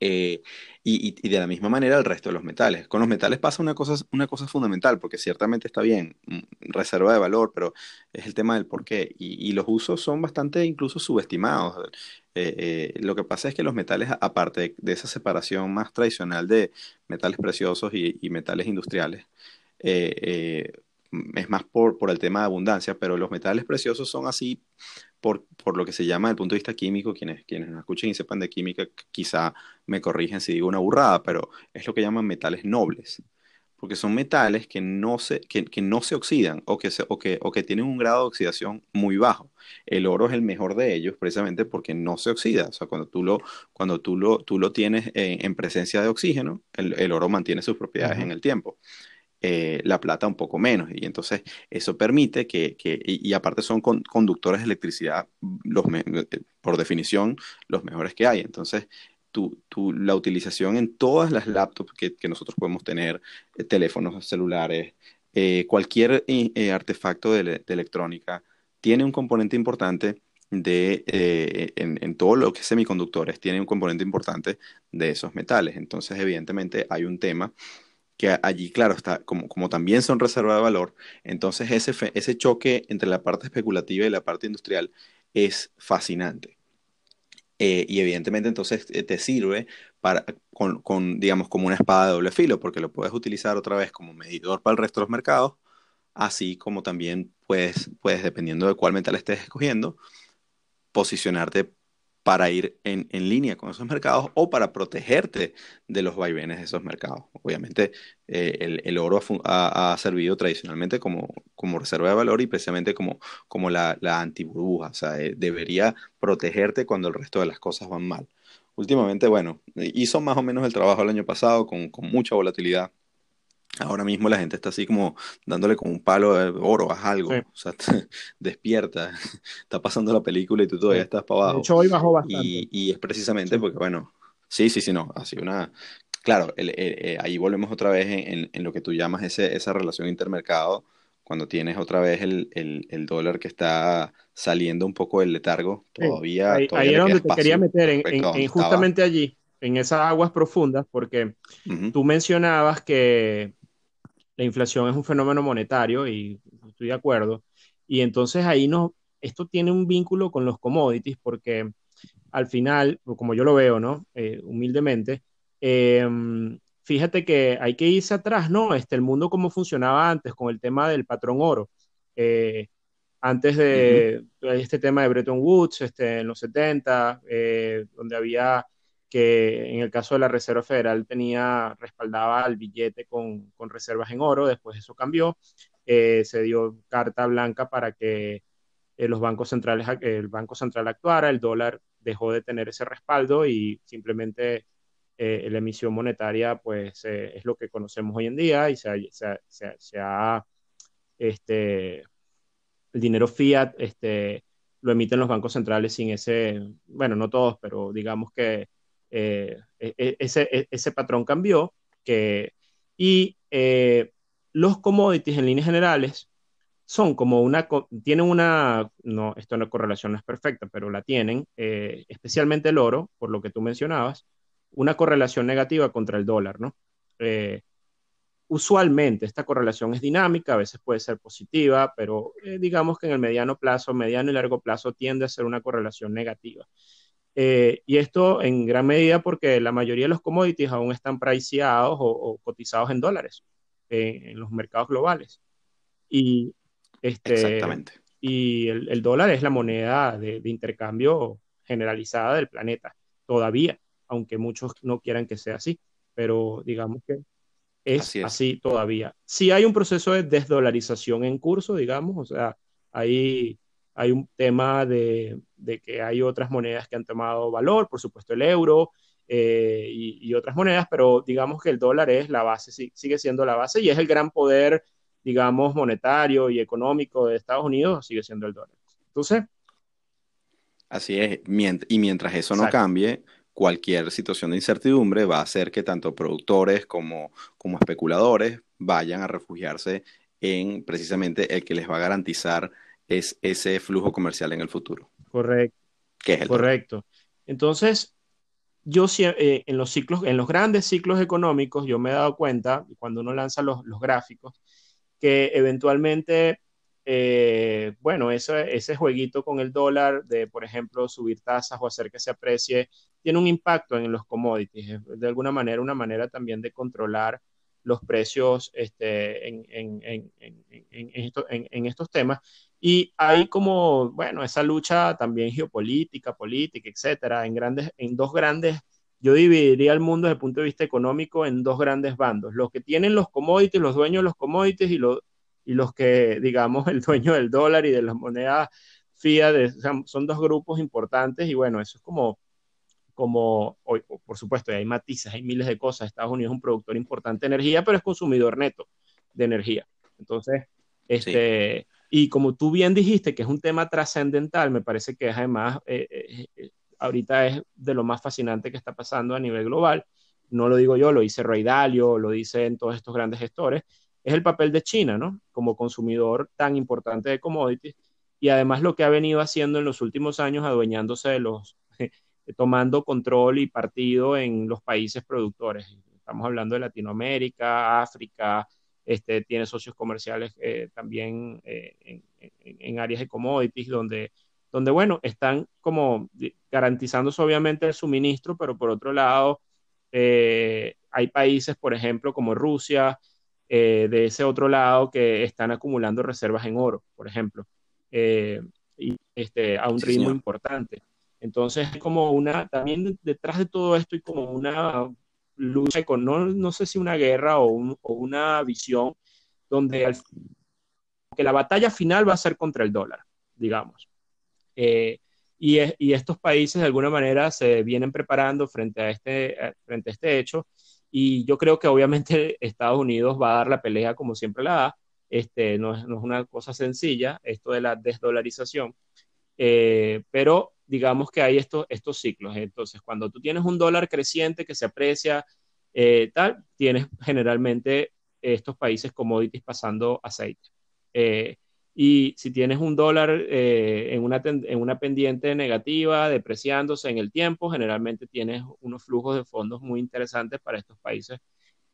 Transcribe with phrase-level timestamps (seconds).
[0.00, 0.42] Eh,
[0.82, 2.88] y, de la misma manera el resto de los metales.
[2.88, 7.12] Con los metales pasa una cosa, una cosa fundamental, porque ciertamente está bien, mm, reserva
[7.12, 7.74] de valor, pero
[8.12, 9.14] es el tema del por qué.
[9.18, 11.90] Y, los usos son bastante incluso subestimados.
[12.34, 16.72] Eh, lo que pasa es que los metales, aparte de, esa separación más tradicional de
[17.08, 19.26] metales preciosos y, metales industriales,
[19.80, 24.62] es más por, por el tema de abundancia, pero los metales preciosos son así
[25.20, 27.80] por, por, lo que se llama desde el punto de vista químico, quienes, quienes nos
[27.80, 29.54] escuchen y sepan de química, quizá
[29.86, 33.22] me corrigen si digo una burrada, pero es lo que llaman metales nobles,
[33.76, 37.18] porque son metales que no se, que, que no se oxidan o que, se, o,
[37.18, 39.50] que, o que tienen un grado de oxidación muy bajo.
[39.86, 43.08] El oro es el mejor de ellos precisamente porque no se oxida, o sea, cuando
[43.08, 43.40] tú lo,
[43.72, 47.76] cuando tú lo, tú lo tienes en, presencia de oxígeno, el, el, oro mantiene sus
[47.76, 48.78] propiedades en el tiempo.
[49.42, 50.90] Eh, la plata un poco menos.
[50.92, 55.28] Y entonces eso permite que, y, aparte son conductores de electricidad,
[55.64, 57.36] los eh, por definición,
[57.66, 58.40] los mejores que hay.
[58.40, 58.88] Entonces,
[59.32, 59.56] tu,
[59.94, 63.22] la utilización en todas las laptops que, nosotros podemos tener,
[63.56, 64.94] eh, teléfonos celulares,
[65.68, 66.24] cualquier
[66.72, 68.42] artefacto de, electrónica,
[68.80, 70.20] tiene un componente importante
[70.50, 71.04] de,
[71.76, 74.58] en, en, todo lo que es semiconductores, tiene un componente importante
[74.92, 75.76] de esos metales.
[75.76, 77.54] Entonces, evidentemente, hay un tema
[78.20, 80.94] que allí, claro, está, como, como también son reserva de valor,
[81.24, 84.92] entonces ese, ese choque entre la parte especulativa y la parte industrial
[85.32, 86.58] es fascinante.
[87.58, 89.66] Eh, y evidentemente entonces eh, te sirve
[90.00, 93.76] para, con, con, digamos, como una espada de doble filo, porque lo puedes utilizar otra
[93.76, 95.54] vez como medidor para el resto de los mercados,
[96.14, 99.96] así como también puedes, puedes dependiendo de cuál metal estés escogiendo,
[100.92, 101.72] posicionarte
[102.22, 105.54] para ir en, línea con esos mercados o para protegerte
[105.88, 107.24] de los vaivenes de esos mercados.
[107.42, 107.92] Obviamente,
[108.28, 113.70] eh, el, oro ha, servido tradicionalmente como, como reserva de valor y precisamente como, como
[113.70, 118.06] la, la antiburbuja, o sea, eh, debería protegerte cuando el resto de las cosas van
[118.06, 118.28] mal.
[118.76, 122.92] Últimamente, bueno, hizo más o menos el trabajo el año pasado con, con mucha volatilidad
[123.78, 125.16] Ahora mismo la gente está así como
[125.46, 127.72] dándole con un palo de oro, haz algo, o sea,
[128.38, 129.12] despierta,
[129.62, 131.56] está pasando la película y tú todavía estás para abajo.
[131.56, 132.38] De hecho, hoy bajó bastante.
[132.42, 134.12] Y, es precisamente porque, bueno,
[134.48, 135.72] sí, sí, sí, no, así una...
[136.22, 140.06] Claro, eh, ahí volvemos otra vez en, en, lo que tú llamas ese, esa relación
[140.06, 140.84] intermercado,
[141.24, 145.86] cuando tienes otra vez el, el, el, dólar que está saliendo un poco del letargo,
[145.94, 146.54] todavía...
[146.54, 150.84] ahí, ahí es donde te quería meter, en, en justamente allí, en esas aguas profundas,
[150.90, 151.34] porque
[151.92, 153.54] tú mencionabas que
[154.40, 157.44] la inflación es un fenómeno monetario y estoy de acuerdo.
[157.86, 161.70] Y entonces ahí no, esto tiene un vínculo con los commodities porque
[162.32, 164.06] al final, como yo lo veo, ¿no?
[164.14, 165.22] Eh, humildemente,
[165.60, 168.74] em, fíjate que hay que irse atrás, ¿no?
[168.74, 171.68] Este, el mundo como funcionaba antes con el tema del patrón oro.
[172.16, 172.68] Eh,
[173.20, 178.64] antes de este tema de Bretton Woods, este, en los 70, eh, donde había
[179.10, 184.20] que en el caso de la Reserva Federal tenía, respaldaba el billete con, reservas en
[184.20, 185.36] oro, después eso cambió,
[185.84, 188.44] eh, se dio carta blanca para que
[188.96, 193.46] eh, los bancos centrales, el Banco Central actuara, el dólar dejó de tener ese respaldo
[193.46, 194.66] y simplemente
[195.18, 198.88] eh, la emisión monetaria pues es lo que conocemos hoy en día y se,
[199.98, 200.46] ha,
[201.18, 201.98] este,
[202.92, 204.44] el dinero fiat este,
[204.82, 208.68] lo emiten los bancos centrales sin ese, bueno, no todos, pero digamos que
[209.10, 212.52] eh, e, e, ese, e, ese, patrón cambió que,
[212.96, 214.12] y eh,
[214.52, 216.30] los commodities en líneas generales
[216.84, 217.68] son como una,
[218.02, 222.78] tienen una, no, esto no correlación no es perfecta, pero la tienen, eh, especialmente el
[222.78, 224.26] oro, por lo que tú mencionabas,
[224.72, 226.74] una correlación negativa contra el dólar, ¿no?
[228.48, 233.18] usualmente esta correlación es dinámica, a veces puede ser positiva, pero digamos que en el
[233.18, 236.66] mediano plazo, mediano y largo plazo tiende a ser una correlación negativa.
[237.34, 241.96] Eh, y esto en gran medida porque la mayoría de los commodities aún están priceados
[242.00, 243.44] o, cotizados en dólares
[243.88, 245.40] en los mercados globales.
[246.08, 246.54] Y,
[247.02, 247.92] este, Exactamente.
[248.20, 252.94] y el, dólar es la moneda de, intercambio generalizada del planeta,
[253.26, 253.78] todavía,
[254.08, 255.80] aunque muchos no quieran que sea así,
[256.14, 257.18] pero digamos que...
[257.84, 259.14] es así, todavía.
[259.24, 262.56] Sí hay un proceso de desdolarización en curso, digamos, o sea,
[262.92, 263.58] hay,
[264.00, 265.42] hay un tema de,
[265.84, 268.92] que hay otras monedas que han tomado valor, por supuesto el euro
[269.28, 273.56] eh, y, otras monedas, pero digamos que el dólar es la base, sigue siendo la
[273.56, 274.82] base y es el gran poder,
[275.22, 278.74] digamos, monetario y económico de Estados Unidos, sigue siendo el dólar.
[279.08, 279.42] Entonces...
[280.88, 283.22] Así es, y mientras eso no cambie,
[283.52, 289.26] cualquier situación de incertidumbre va a hacer que tanto productores como, como especuladores vayan a
[289.26, 290.04] refugiarse
[290.40, 292.72] en precisamente el que les va a garantizar
[293.10, 295.10] es ese flujo comercial en el futuro.
[295.30, 295.76] Correcto.
[296.18, 297.04] ¿Qué es el Correcto.
[297.46, 298.14] Entonces,
[298.84, 302.86] yo eh, en los ciclos, en los grandes ciclos económicos, yo me he dado cuenta,
[302.98, 304.60] cuando uno lanza los, los gráficos,
[305.20, 306.60] que eventualmente
[307.04, 312.10] eh, bueno, ese, ese jueguito con el dólar de, por ejemplo, subir tasas o hacer
[312.10, 312.90] que se aprecie,
[313.22, 315.00] tiene un impacto en los commodities.
[315.04, 317.40] De alguna manera, una manera también de controlar
[317.82, 320.32] los precios este, en, en, en,
[320.90, 322.38] en, estos temas.
[322.80, 328.80] Y hay como, bueno, esa lucha también geopolítica, política, etcétera, en, grandes, en dos grandes,
[329.20, 332.54] yo dividiría el mundo desde el punto de vista económico en dos grandes bandos.
[332.54, 335.20] Los que tienen los commodities, los dueños de los commodities y los,
[335.66, 338.68] y los que, digamos, el dueño del dólar y de las monedas
[339.14, 339.54] fiat,
[340.06, 342.38] son dos grupos importantes y bueno, eso es como,
[343.14, 343.76] como
[344.24, 346.06] por supuesto, hay matices, hay miles de cosas.
[346.06, 348.88] Estados Unidos es un productor importante de energía, pero es consumidor neto
[349.34, 349.86] de energía.
[350.18, 350.64] Entonces,
[351.06, 355.36] este, y como tú bien dijiste, que es un tema trascendental, me parece que es
[355.36, 359.64] además, eh, eh, eh, ahorita es de lo más fascinante que está pasando a nivel
[359.64, 360.04] global.
[360.50, 363.84] No lo digo yo, lo dice Ray Dalio, lo dicen todos estos grandes gestores,
[364.24, 365.40] es el papel de China, ¿no?
[365.52, 367.94] Como consumidor tan importante de commodities
[368.40, 371.76] y además lo que ha venido haciendo en los últimos años, adueñándose de los,
[372.56, 375.96] tomando control y partido en los países productores.
[376.16, 378.66] Estamos hablando de Latinoamérica, África,
[379.10, 382.22] este, tiene socios comerciales eh, también eh,
[382.60, 384.30] en, áreas de commodities, donde,
[384.70, 386.30] donde, bueno, están como
[386.70, 389.60] garantizándose obviamente el suministro, pero por otro lado,
[390.12, 393.18] eh, hay países, por ejemplo, como Rusia,
[393.68, 397.66] eh, de ese otro lado que están acumulando reservas en oro, por ejemplo,
[398.12, 401.02] y, este, a un ritmo importante.
[401.40, 405.10] Entonces, es como una, también detrás de todo esto hay como una
[405.60, 409.14] lucha con, no, no sé si una guerra o, una visión
[409.68, 410.16] donde
[411.36, 413.20] que la batalla final va a ser contra el dólar,
[413.54, 414.08] digamos.
[414.74, 415.18] Eh,
[415.58, 420.12] y, y, estos países de alguna manera se vienen preparando frente a este, frente a
[420.12, 420.66] este hecho
[421.10, 424.72] y yo creo que obviamente Estados Unidos va a dar la pelea como siempre la
[424.74, 424.96] da.
[425.28, 428.94] Este, no, es, una cosa sencilla esto de la desdolarización,
[429.56, 432.56] eh, pero digamos que hay estos, estos ciclos.
[432.56, 435.46] Entonces, cuando tú tienes un dólar creciente que se aprecia,
[435.94, 438.12] eh, tal, tienes generalmente
[438.42, 440.68] estos países commodities pasando aceite.
[441.14, 441.56] Eh,
[441.94, 447.30] y si tienes un dólar eh, en, una en una pendiente negativa, depreciándose en el
[447.30, 451.38] tiempo, generalmente tienes unos flujos de fondos muy interesantes para estos países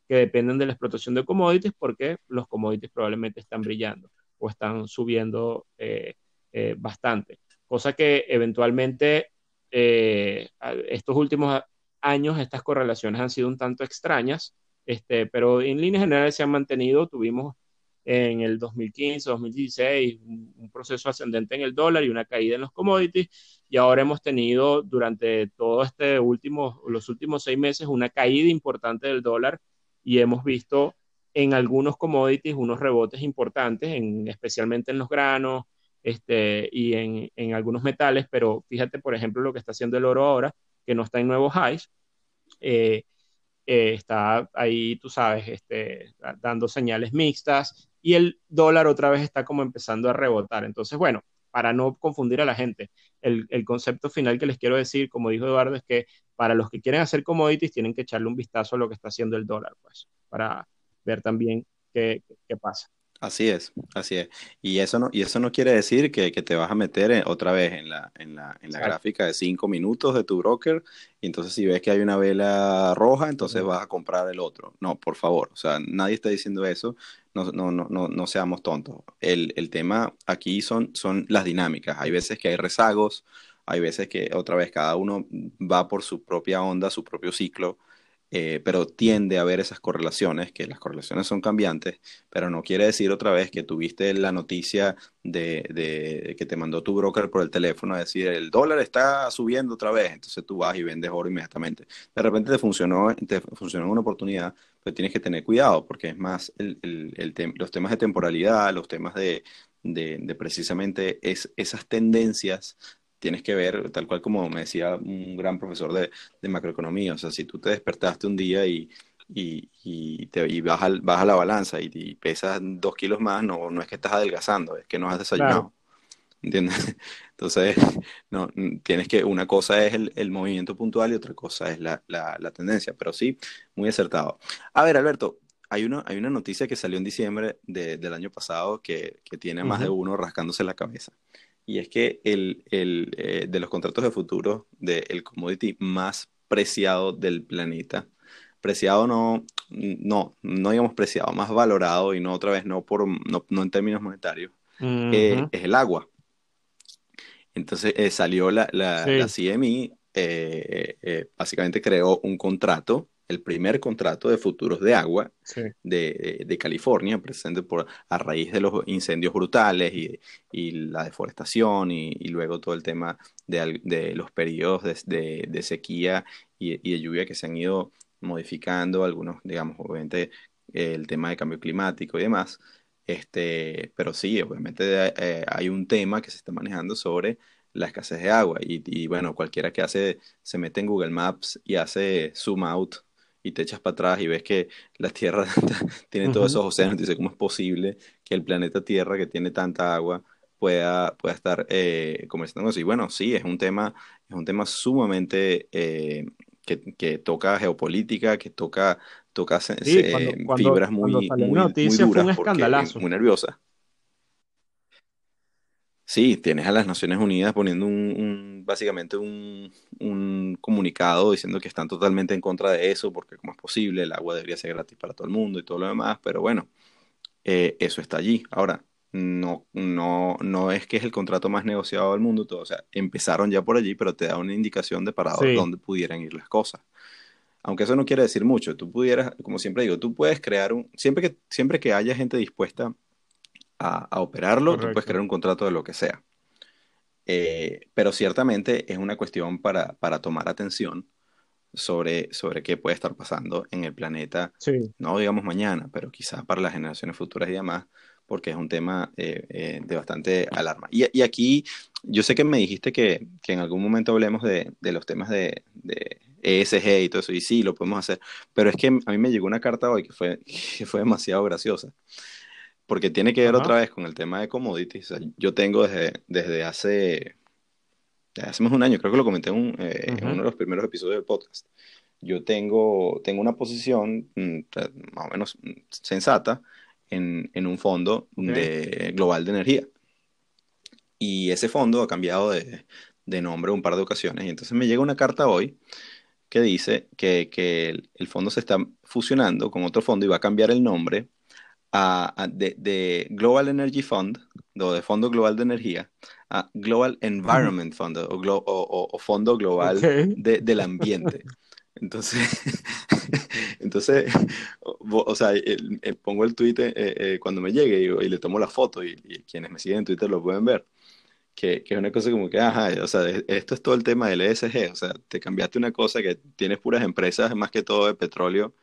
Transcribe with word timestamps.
que 0.07 0.15
dependen 0.15 0.57
de 0.57 0.65
la 0.65 0.71
explotación 0.71 1.13
de 1.13 1.25
commodities 1.25 1.73
porque 1.77 2.17
los 2.29 2.47
commodities 2.47 2.91
probablemente 2.91 3.41
están 3.41 3.61
brillando 3.61 4.09
o 4.39 4.49
están 4.49 4.87
subiendo 4.87 5.67
eh, 5.77 6.75
bastante. 6.77 7.39
Cosa 7.67 7.93
que 7.93 8.25
eventualmente 8.29 9.31
estos 9.69 11.15
últimos 11.15 11.61
años 12.01 12.39
estas 12.39 12.63
correlaciones 12.63 13.21
han 13.21 13.29
sido 13.29 13.47
un 13.47 13.57
tanto 13.57 13.83
extrañas, 13.83 14.55
este, 14.85 15.25
pero 15.27 15.61
en 15.61 15.81
líneas 15.81 16.03
generales 16.03 16.35
se 16.35 16.43
han 16.43 16.49
mantenido. 16.51 17.07
Tuvimos 17.07 17.55
en 18.05 18.41
el 18.41 18.57
2015, 18.57 19.29
2016, 19.29 20.19
un, 20.25 20.69
proceso 20.71 21.09
ascendente 21.09 21.55
en 21.55 21.61
el 21.61 21.75
dólar 21.75 22.03
y 22.03 22.09
una 22.09 22.23
caída 22.25 22.55
en 22.55 22.61
los 22.61 22.71
commodities. 22.71 23.27
Y 23.69 23.77
ahora 23.77 24.03
hemos 24.03 24.21
tenido 24.21 24.81
durante 24.81 25.47
todo 25.49 25.83
este 25.83 26.19
último, 26.19 26.81
los 26.87 27.09
últimos 27.09 27.43
seis 27.43 27.57
meses 27.57 27.87
una 27.87 28.09
caída 28.09 28.49
importante 28.49 29.07
del 29.07 29.21
dólar 29.21 29.59
y 30.03 30.19
hemos 30.19 30.43
visto 30.45 30.95
en 31.33 31.53
algunos 31.53 31.97
commodities 31.97 32.55
unos 32.55 32.79
rebotes 32.79 33.21
importantes, 33.21 33.89
en, 33.91 34.27
especialmente 34.29 34.91
en 34.91 34.99
los 34.99 35.09
granos 35.09 35.63
este, 36.07 36.69
y 36.71 36.93
en, 37.35 37.53
algunos 37.53 37.83
metales, 37.83 38.27
pero 38.31 38.63
fíjate, 38.69 38.99
por 38.99 39.13
ejemplo, 39.13 39.41
lo 39.41 39.51
que 39.51 39.59
está 39.59 39.71
haciendo 39.73 39.97
el 39.97 40.05
oro 40.05 40.23
ahora, 40.23 40.55
que 40.85 40.95
no 40.95 41.03
está 41.03 41.19
en 41.19 41.27
nuevos 41.27 41.53
highs. 41.53 41.91
Eh, 42.61 43.03
eh, 43.65 43.93
está 43.93 44.49
ahí, 44.53 44.97
tú 44.97 45.09
sabes, 45.09 45.49
este, 45.49 46.13
dando 46.39 46.69
señales 46.69 47.11
mixtas 47.13 47.89
y 48.01 48.13
el 48.13 48.39
dólar 48.47 48.87
otra 48.87 49.09
vez 49.09 49.21
está 49.21 49.43
como 49.45 49.63
empezando 49.63 50.09
a 50.09 50.13
rebotar. 50.13 50.63
Entonces, 50.63 50.97
bueno, 50.97 51.23
para 51.51 51.73
no 51.73 51.97
confundir 51.97 52.39
a 52.41 52.45
la 52.45 52.55
gente, 52.55 52.89
el, 53.21 53.45
el, 53.49 53.65
concepto 53.65 54.09
final 54.09 54.39
que 54.39 54.45
les 54.45 54.57
quiero 54.57 54.77
decir, 54.77 55.09
como 55.09 55.29
dijo 55.29 55.45
Eduardo, 55.45 55.75
es 55.75 55.83
que 55.87 56.05
para 56.37 56.55
los 56.55 56.69
que 56.69 56.81
quieren 56.81 57.01
hacer 57.01 57.23
commodities 57.23 57.73
tienen 57.73 57.93
que 57.93 58.03
echarle 58.03 58.27
un 58.27 58.35
vistazo 58.37 58.77
a 58.77 58.79
lo 58.79 58.87
que 58.87 58.95
está 58.95 59.09
haciendo 59.09 59.35
el 59.37 59.45
dólar, 59.45 59.73
pues, 59.81 60.07
para 60.29 60.67
ver 61.03 61.21
también 61.21 61.65
qué, 61.93 62.23
qué 62.47 62.57
pasa. 62.57 62.87
Así 63.19 63.49
es, 63.49 63.73
así 63.95 64.15
es. 64.15 64.29
Y 64.61 64.79
eso 64.79 64.99
no, 64.99 65.09
y 65.11 65.21
eso 65.21 65.39
no 65.39 65.51
quiere 65.51 65.73
decir 65.73 66.11
que, 66.11 66.31
te 66.31 66.55
vas 66.55 66.69
a 66.69 66.75
meter 66.75 67.23
otra 67.25 67.51
vez 67.51 67.73
en 67.73 67.89
la, 67.89 68.11
en 68.15 68.35
la, 68.35 68.57
en 68.61 68.71
la 68.71 68.79
gráfica 68.79 69.25
de 69.25 69.33
cinco 69.33 69.67
minutos 69.67 70.13
de 70.13 70.23
tu 70.23 70.37
broker, 70.37 70.83
y 71.19 71.25
entonces 71.27 71.53
si 71.53 71.65
ves 71.65 71.81
que 71.81 71.91
hay 71.91 71.99
una 71.99 72.17
vela 72.17 72.93
roja, 72.95 73.29
entonces 73.29 73.63
vas 73.63 73.81
a 73.81 73.87
comprar 73.87 74.29
el 74.29 74.39
otro. 74.39 74.75
No, 74.79 74.99
por 74.99 75.15
favor, 75.15 75.49
o 75.51 75.55
sea, 75.55 75.79
nadie 75.79 76.15
está 76.15 76.29
diciendo 76.29 76.65
eso, 76.65 76.95
no, 77.33 77.51
no, 77.51 77.71
no, 77.71 77.87
no, 77.89 78.07
no 78.07 78.27
seamos 78.27 78.61
tontos. 78.61 78.97
El, 79.19 79.53
el 79.55 79.69
tema 79.69 80.13
aquí 80.25 80.61
son, 80.61 80.91
son 80.93 81.25
las 81.29 81.43
dinámicas. 81.43 81.97
Hay 81.99 82.11
veces 82.11 82.37
que 82.37 82.49
hay 82.49 82.55
rezagos, 82.55 83.25
hay 83.65 83.79
veces 83.79 84.07
que 84.07 84.29
otra 84.33 84.55
vez 84.55 84.71
cada 84.71 84.95
uno 84.95 85.27
va 85.59 85.87
por 85.87 86.03
su 86.03 86.23
propia 86.23 86.61
onda, 86.61 86.89
su 86.89 87.03
propio 87.03 87.31
ciclo 87.31 87.77
eh, 88.31 88.61
pero 88.63 88.85
tiende 88.85 89.37
a 89.37 89.41
haber 89.41 89.59
esas 89.59 89.79
correlaciones, 89.79 90.51
que 90.51 90.67
las 90.67 90.79
correlaciones 90.79 91.27
son 91.27 91.41
cambiantes, 91.41 91.99
pero 92.29 92.49
no 92.49 92.61
quiere 92.61 92.85
decir 92.85 93.11
otra 93.11 93.31
vez 93.31 93.51
que 93.51 93.63
tuviste 93.63 94.13
la 94.13 94.31
noticia 94.31 94.95
de, 95.23 96.35
que 96.37 96.45
te 96.45 96.55
mandó 96.57 96.83
tu 96.83 96.95
broker 96.95 97.29
por 97.29 97.41
el 97.41 97.49
teléfono 97.49 97.95
a 97.95 97.99
decir 97.99 98.27
el 98.27 98.49
dólar 98.49 98.79
está 98.79 99.29
subiendo 99.31 99.75
otra 99.75 99.91
vez, 99.91 100.11
entonces 100.13 100.45
tú 100.45 100.57
vas 100.57 100.75
y 100.77 100.83
vendes 100.83 101.11
oro 101.13 101.29
inmediatamente. 101.29 101.87
De 102.15 102.21
repente 102.21 102.51
te 102.51 102.57
funcionó, 102.57 103.13
te 103.15 103.41
funcionó 103.41 103.89
una 103.89 104.01
oportunidad, 104.01 104.53
pero 104.83 104.93
tienes 104.93 105.13
que 105.13 105.19
tener 105.19 105.43
cuidado 105.43 105.85
porque 105.85 106.09
es 106.09 106.17
más 106.17 106.51
el, 106.57 107.13
los 107.55 107.71
temas 107.71 107.91
de 107.91 107.97
temporalidad, 107.97 108.73
los 108.73 108.87
temas 108.87 109.13
de, 109.15 109.43
de, 109.83 110.35
precisamente 110.35 111.19
es, 111.21 111.51
esas 111.55 111.85
tendencias 111.87 112.77
tienes 113.19 113.43
que 113.43 113.55
ver, 113.55 113.89
tal 113.91 114.07
cual 114.07 114.21
como 114.21 114.49
me 114.49 114.61
decía 114.61 114.95
un 114.95 115.37
gran 115.37 115.59
profesor 115.59 115.93
de, 115.93 116.11
macroeconomía, 116.47 117.13
o 117.13 117.17
sea, 117.17 117.31
si 117.31 117.45
tú 117.45 117.59
te 117.59 117.69
despertaste 117.69 118.27
un 118.27 118.35
día 118.35 118.65
y, 118.65 118.89
y, 119.27 120.27
te, 120.27 120.47
y 120.47 120.61
vas, 120.61 120.81
a 120.81 120.89
la 121.25 121.35
balanza 121.35 121.79
y, 121.81 122.15
pesas 122.15 122.59
dos 122.61 122.95
kilos 122.95 123.19
más, 123.19 123.43
no, 123.43 123.69
no 123.69 123.81
es 123.81 123.87
que 123.87 123.95
estás 123.95 124.13
adelgazando, 124.13 124.77
es 124.77 124.87
que 124.87 124.99
no 124.99 125.09
has 125.09 125.19
desayunado. 125.19 125.73
¿Entiendes? 126.41 126.95
Entonces, 127.31 127.75
no, 128.29 128.49
tienes 128.83 129.07
que, 129.07 129.23
una 129.23 129.47
cosa 129.47 129.85
es 129.85 129.93
el, 129.93 130.31
movimiento 130.31 130.77
puntual 130.77 131.11
y 131.11 131.15
otra 131.15 131.33
cosa 131.33 131.71
es 131.71 131.79
la, 131.79 132.01
tendencia, 132.53 132.93
pero 132.93 133.11
sí, 133.13 133.37
muy 133.75 133.89
acertado. 133.89 134.39
A 134.73 134.83
ver, 134.83 134.97
Alberto, 134.97 135.39
hay 135.69 135.83
una, 135.83 136.03
hay 136.07 136.17
una 136.17 136.29
noticia 136.29 136.67
que 136.67 136.75
salió 136.75 136.97
en 136.97 137.03
diciembre 137.03 137.59
del 137.63 138.13
año 138.13 138.31
pasado 138.31 138.81
que, 138.81 139.19
tiene 139.39 139.63
más 139.63 139.81
de 139.81 139.89
uno 139.89 140.15
rascándose 140.15 140.63
la 140.63 140.75
cabeza 140.75 141.11
y 141.67 141.79
es 141.79 141.89
que 141.89 142.21
el, 142.23 142.63
el 142.71 143.11
eh, 143.17 143.45
de 143.47 143.59
los 143.59 143.69
contratos 143.69 144.03
de 144.03 144.09
futuro 144.09 144.67
del 144.71 145.21
commodity 145.23 145.75
más 145.79 146.29
preciado 146.47 147.11
del 147.11 147.43
planeta, 147.43 148.07
preciado 148.61 149.05
no, 149.05 149.45
no, 149.69 150.37
no 150.41 150.71
digamos 150.71 150.93
preciado, 150.93 151.33
más 151.33 151.51
valorado 151.51 152.15
y 152.15 152.21
no 152.21 152.33
otra 152.33 152.51
vez 152.51 152.65
no, 152.65 152.85
por, 152.85 153.05
no, 153.05 153.45
no 153.49 153.63
en 153.63 153.69
términos 153.69 154.01
monetarios, 154.01 154.53
eh, 155.11 155.45
es 155.51 155.63
el 155.65 155.75
agua. 155.75 156.09
Entonces 157.53 157.93
eh, 157.97 158.11
salió 158.11 158.49
la, 158.49 158.69
la, 158.71 159.05
la 159.05 159.27
CME, 159.27 159.91
básicamente 161.37 161.81
creó 161.81 162.19
un 162.23 162.37
contrato 162.37 163.09
el 163.27 163.41
primer 163.41 163.79
contrato 163.79 164.29
de 164.29 164.37
futuros 164.37 164.79
de 164.79 164.95
agua 164.95 165.31
de, 165.83 166.57
California, 166.59 167.19
presente 167.21 167.63
por, 167.63 167.87
a 168.09 168.17
raíz 168.17 168.51
de 168.51 168.61
los 168.61 168.83
incendios 168.87 169.33
brutales 169.33 169.93
y, 169.93 170.71
la 170.71 171.03
deforestación 171.03 171.91
y, 171.91 172.13
luego 172.29 172.59
todo 172.59 172.73
el 172.73 172.83
tema 172.83 173.17
de, 173.47 174.13
los 174.15 174.31
periodos 174.31 174.83
de, 175.05 175.59
sequía 175.61 176.25
y, 176.59 176.77
de 176.77 177.01
lluvia 177.01 177.25
que 177.25 177.35
se 177.35 177.45
han 177.47 177.57
ido 177.57 177.91
modificando, 178.21 179.03
algunos, 179.03 179.37
digamos, 179.43 179.77
obviamente 179.79 180.31
el 180.73 181.07
tema 181.07 181.29
de 181.29 181.37
cambio 181.37 181.59
climático 181.59 182.17
y 182.19 182.23
demás. 182.23 182.59
Este, 183.05 183.93
pero 183.95 184.13
sí, 184.13 184.41
obviamente 184.41 185.13
eh, 185.17 185.45
hay 185.47 185.69
un 185.69 185.87
tema 185.87 186.21
que 186.21 186.29
se 186.31 186.37
está 186.37 186.51
manejando 186.51 186.95
sobre 186.95 187.37
la 187.73 187.87
escasez 187.87 188.21
de 188.21 188.29
agua 188.31 188.59
y, 188.61 188.83
y, 188.85 189.07
bueno, 189.07 189.35
cualquiera 189.35 189.71
que 189.71 189.81
hace, 189.81 190.19
se 190.43 190.57
mete 190.57 190.81
en 190.81 190.87
Google 190.87 191.11
Maps 191.11 191.59
y 191.63 191.75
hace 191.75 192.33
zoom 192.35 192.63
out 192.63 193.06
y 193.47 193.51
te 193.51 193.61
echas 193.61 193.79
para 193.79 193.93
atrás 193.93 194.21
y 194.21 194.27
ves 194.27 194.43
que 194.43 194.67
la 194.97 195.09
Tierra 195.09 195.45
tiene 196.09 196.29
todos 196.33 196.51
esos 196.51 196.65
océanos, 196.65 196.97
dice, 196.97 197.15
¿cómo 197.15 197.29
es 197.29 197.35
posible 197.35 197.97
que 198.23 198.35
el 198.35 198.43
planeta 198.43 198.83
Tierra, 198.83 199.17
que 199.17 199.27
tiene 199.27 199.51
tanta 199.51 199.95
agua, 199.95 200.23
pueda, 200.59 201.15
pueda 201.15 201.33
estar 201.33 201.65
eh, 201.69 202.25
comenzando 202.27 202.69
así? 202.69 202.83
Bueno, 202.83 203.09
sí, 203.09 203.35
es 203.35 203.43
un 203.43 203.57
tema, 203.57 203.93
es 204.29 204.35
un 204.35 204.45
tema 204.45 204.65
sumamente 204.65 205.69
eh, 205.71 206.25
que, 206.65 207.17
toca 207.19 207.57
geopolítica, 207.57 208.37
que 208.37 208.49
toca, 208.49 208.99
toca 209.31 209.59
fibras 209.59 210.91
muy, 210.91 211.11
muy, 211.11 211.29
muy, 211.29 211.97
duras, 211.97 212.35
porque, 212.35 212.99
muy 212.99 213.09
nerviosas. 213.09 213.55
Sí, 216.09 216.37
tienes 216.37 216.65
a 216.65 216.71
las 216.71 216.87
Naciones 216.87 217.17
Unidas 217.17 217.51
poniendo 217.53 217.85
un, 217.85 218.56
básicamente 218.67 219.17
un, 219.17 219.71
comunicado 220.61 221.31
diciendo 221.31 221.59
que 221.59 221.67
están 221.67 221.87
totalmente 221.87 222.33
en 222.33 222.41
contra 222.41 222.71
de 222.71 222.91
eso, 222.91 223.11
porque 223.11 223.37
como 223.37 223.53
es 223.53 223.57
posible, 223.57 224.03
el 224.03 224.11
agua 224.11 224.35
debería 224.35 224.57
ser 224.57 224.73
gratis 224.73 224.97
para 224.97 225.13
todo 225.13 225.25
el 225.25 225.33
mundo 225.33 225.59
y 225.59 225.63
todo 225.63 225.79
lo 225.79 225.87
demás, 225.87 226.19
pero 226.21 226.41
bueno, 226.41 226.67
eh, 227.45 227.77
eso 227.79 228.01
está 228.01 228.17
allí. 228.17 228.43
Ahora, 228.51 228.83
no, 229.13 229.65
no, 229.73 230.37
no 230.41 230.71
es 230.71 230.85
que 230.85 230.97
es 230.97 231.03
el 231.03 231.11
contrato 231.11 231.49
más 231.49 231.65
negociado 231.65 232.11
del 232.11 232.19
mundo, 232.19 232.45
todo, 232.45 232.59
o 232.59 232.65
sea, 232.65 232.83
empezaron 232.91 233.49
ya 233.49 233.61
por 233.63 233.77
allí, 233.77 233.95
pero 233.95 234.15
te 234.15 234.27
da 234.27 234.37
una 234.37 234.53
indicación 234.53 235.05
de 235.05 235.13
para 235.13 235.33
dónde 235.55 235.77
pudieran 235.77 236.21
ir 236.21 236.33
las 236.33 236.49
cosas. 236.49 236.81
Aunque 237.63 237.83
eso 237.83 237.95
no 237.95 238.05
quiere 238.05 238.23
decir 238.23 238.45
mucho, 238.45 238.75
tú 238.75 238.91
pudieras, 238.91 239.33
como 239.41 239.59
siempre 239.59 239.83
digo, 239.83 239.97
tú 239.97 240.13
puedes 240.13 240.41
crear 240.41 240.73
un, 240.73 240.89
siempre 240.95 241.29
que, 241.29 241.37
siempre 241.49 241.79
que 241.79 241.93
haya 241.93 242.15
gente 242.15 242.37
dispuesta 242.37 242.93
a, 243.79 244.21
operarlo, 244.21 244.77
tú 244.77 244.91
puedes 244.91 245.05
crear 245.05 245.21
un 245.21 245.27
contrato 245.27 245.65
de 245.65 245.71
lo 245.71 245.83
que 245.83 245.93
sea. 245.93 246.23
Eh, 247.29 247.81
pero 247.93 248.13
ciertamente 248.13 248.91
es 248.91 248.97
una 248.97 249.17
cuestión 249.17 249.61
para, 249.61 249.93
para, 249.99 250.21
tomar 250.21 250.47
atención 250.47 251.09
sobre, 251.73 252.33
sobre 252.33 252.63
qué 252.63 252.77
puede 252.77 252.93
estar 252.93 253.15
pasando 253.15 253.65
en 253.69 253.83
el 253.83 253.93
planeta, 253.93 254.53
no 254.97 255.17
digamos 255.19 255.43
mañana, 255.43 255.89
pero 255.91 256.09
quizás 256.09 256.45
para 256.45 256.61
las 256.61 256.71
generaciones 256.71 257.17
futuras 257.17 257.49
y 257.49 257.51
demás, 257.51 257.85
porque 258.25 258.51
es 258.51 258.55
un 258.55 258.69
tema 258.69 259.11
eh, 259.17 259.45
eh, 259.49 259.81
de 259.83 259.95
bastante 259.97 260.47
alarma. 260.51 260.87
Y, 260.89 261.05
y, 261.17 261.21
aquí, 261.21 261.65
yo 262.01 262.23
sé 262.23 262.33
que 262.33 262.45
me 262.45 262.59
dijiste 262.59 262.93
que, 262.93 263.27
que 263.41 263.53
en 263.53 263.59
algún 263.59 263.83
momento 263.83 264.13
hablemos 264.13 264.41
de, 264.41 264.71
de 264.79 264.91
los 264.93 265.05
temas 265.05 265.27
de, 265.27 265.63
de, 265.73 266.21
ESG 266.41 267.03
y 267.03 267.09
todo 267.09 267.19
eso, 267.19 267.33
y 267.33 267.41
sí, 267.41 267.61
lo 267.61 267.75
podemos 267.75 267.99
hacer, 267.99 268.21
pero 268.53 268.69
es 268.69 268.77
que 268.77 268.87
a 268.87 269.11
mí 269.11 269.17
me 269.17 269.31
llegó 269.31 269.47
una 269.47 269.59
carta 269.59 269.91
hoy 269.91 270.03
que 270.03 270.13
fue, 270.13 270.39
que 270.77 270.85
fue 270.85 271.01
demasiado 271.01 271.43
graciosa 271.43 271.91
porque 272.87 273.09
tiene 273.09 273.33
que 273.33 273.43
ver 273.43 273.53
otra 273.53 273.75
vez 273.75 273.89
con 273.89 274.05
el 274.05 274.15
tema 274.15 274.39
de 274.39 274.47
commodities. 274.47 275.13
yo 275.35 275.53
tengo 275.53 275.85
desde, 275.85 276.13
desde 276.27 276.63
hace, 276.63 277.35
hace 278.41 278.63
más 278.63 278.71
de 278.71 278.77
un 278.77 278.83
año, 278.83 278.97
creo 278.97 279.11
que 279.11 279.17
lo 279.17 279.25
comenté 279.25 279.49
en, 279.49 279.75
eh, 279.77 280.17
uno 280.21 280.37
de 280.37 280.43
los 280.43 280.55
primeros 280.55 280.85
episodios 280.85 281.17
del 281.17 281.25
podcast. 281.25 281.67
Yo 282.21 282.43
tengo, 282.43 283.21
tengo 283.23 283.41
una 283.41 283.57
posición 283.57 284.29
mm, 284.35 284.59
más 285.11 285.27
o 285.27 285.29
menos 285.29 285.57
sensata 285.89 286.61
en, 287.09 287.51
en 287.53 287.67
un 287.67 287.77
fondo 287.77 288.29
de, 288.31 289.11
global 289.13 289.43
de 289.43 289.51
energía. 289.51 289.87
Y 291.19 291.51
ese 291.51 291.67
fondo 291.67 292.01
ha 292.01 292.07
cambiado 292.07 292.51
de, 292.51 292.85
de, 293.25 293.41
nombre 293.41 293.71
un 293.71 293.81
par 293.81 293.97
de 293.97 294.01
ocasiones. 294.01 294.45
Y 294.45 294.49
entonces 294.49 294.73
me 294.73 294.87
llega 294.87 295.01
una 295.01 295.17
carta 295.17 295.47
hoy 295.47 295.77
que 296.47 296.61
dice 296.61 297.09
que, 297.17 297.49
que 297.51 297.89
el, 297.89 298.09
el 298.15 298.27
fondo 298.27 298.49
se 298.49 298.61
está 298.61 298.77
fusionando 299.03 299.69
con 299.71 299.83
otro 299.83 300.01
fondo 300.01 300.25
y 300.25 300.29
va 300.29 300.37
a 300.37 300.39
cambiar 300.39 300.71
el 300.71 300.81
nombre 300.81 301.27
de, 301.91 303.27
Global 303.29 303.67
Energy 303.67 304.01
Fund, 304.01 304.39
o 304.79 304.93
de 304.93 305.01
Fondo 305.01 305.29
Global 305.29 305.55
de 305.55 305.63
Energía, 305.63 306.11
a 306.49 306.69
Global 306.73 307.17
Environment 307.21 307.93
Fund, 307.93 308.17
o, 308.19 309.17
Fondo 309.19 309.57
Global 309.57 309.99
del 310.37 310.79
Ambiente. 310.79 311.43
Entonces, 312.01 312.83
entonces 313.79 314.31
o, 314.81 315.35
sea, 315.35 315.53
pongo 316.21 316.43
el 316.43 316.55
tweet 316.55 316.75
eh, 316.77 316.93
eh, 316.95 317.39
cuando 317.39 317.61
me 317.61 317.71
llegue 317.71 317.99
y, 317.99 318.29
le 318.29 318.37
tomo 318.37 318.59
la 318.59 318.67
foto 318.67 319.03
y, 319.03 319.15
quienes 319.49 319.71
me 319.71 319.79
siguen 319.79 319.99
en 319.99 320.05
Twitter 320.05 320.29
lo 320.29 320.41
pueden 320.41 320.65
ver. 320.65 320.85
Que, 321.55 321.83
que, 321.83 321.95
es 321.95 321.97
una 321.97 322.11
cosa 322.11 322.29
como 322.29 322.51
que, 322.51 322.59
ajá, 322.59 322.89
o 323.01 323.07
sea, 323.07 323.27
esto 323.47 323.73
es 323.73 323.81
todo 323.81 323.95
el 323.95 324.03
tema 324.03 324.29
del 324.29 324.41
ESG, 324.41 324.91
o 324.91 324.95
sea, 324.95 325.13
te 325.27 325.39
cambiaste 325.39 325.79
una 325.79 325.91
cosa 325.91 326.21
que 326.21 326.35
tienes 326.55 326.77
puras 326.77 327.03
empresas, 327.03 327.55
más 327.55 327.71
que 327.71 327.81
todo 327.81 328.05
de 328.05 328.13
petróleo, 328.13 328.75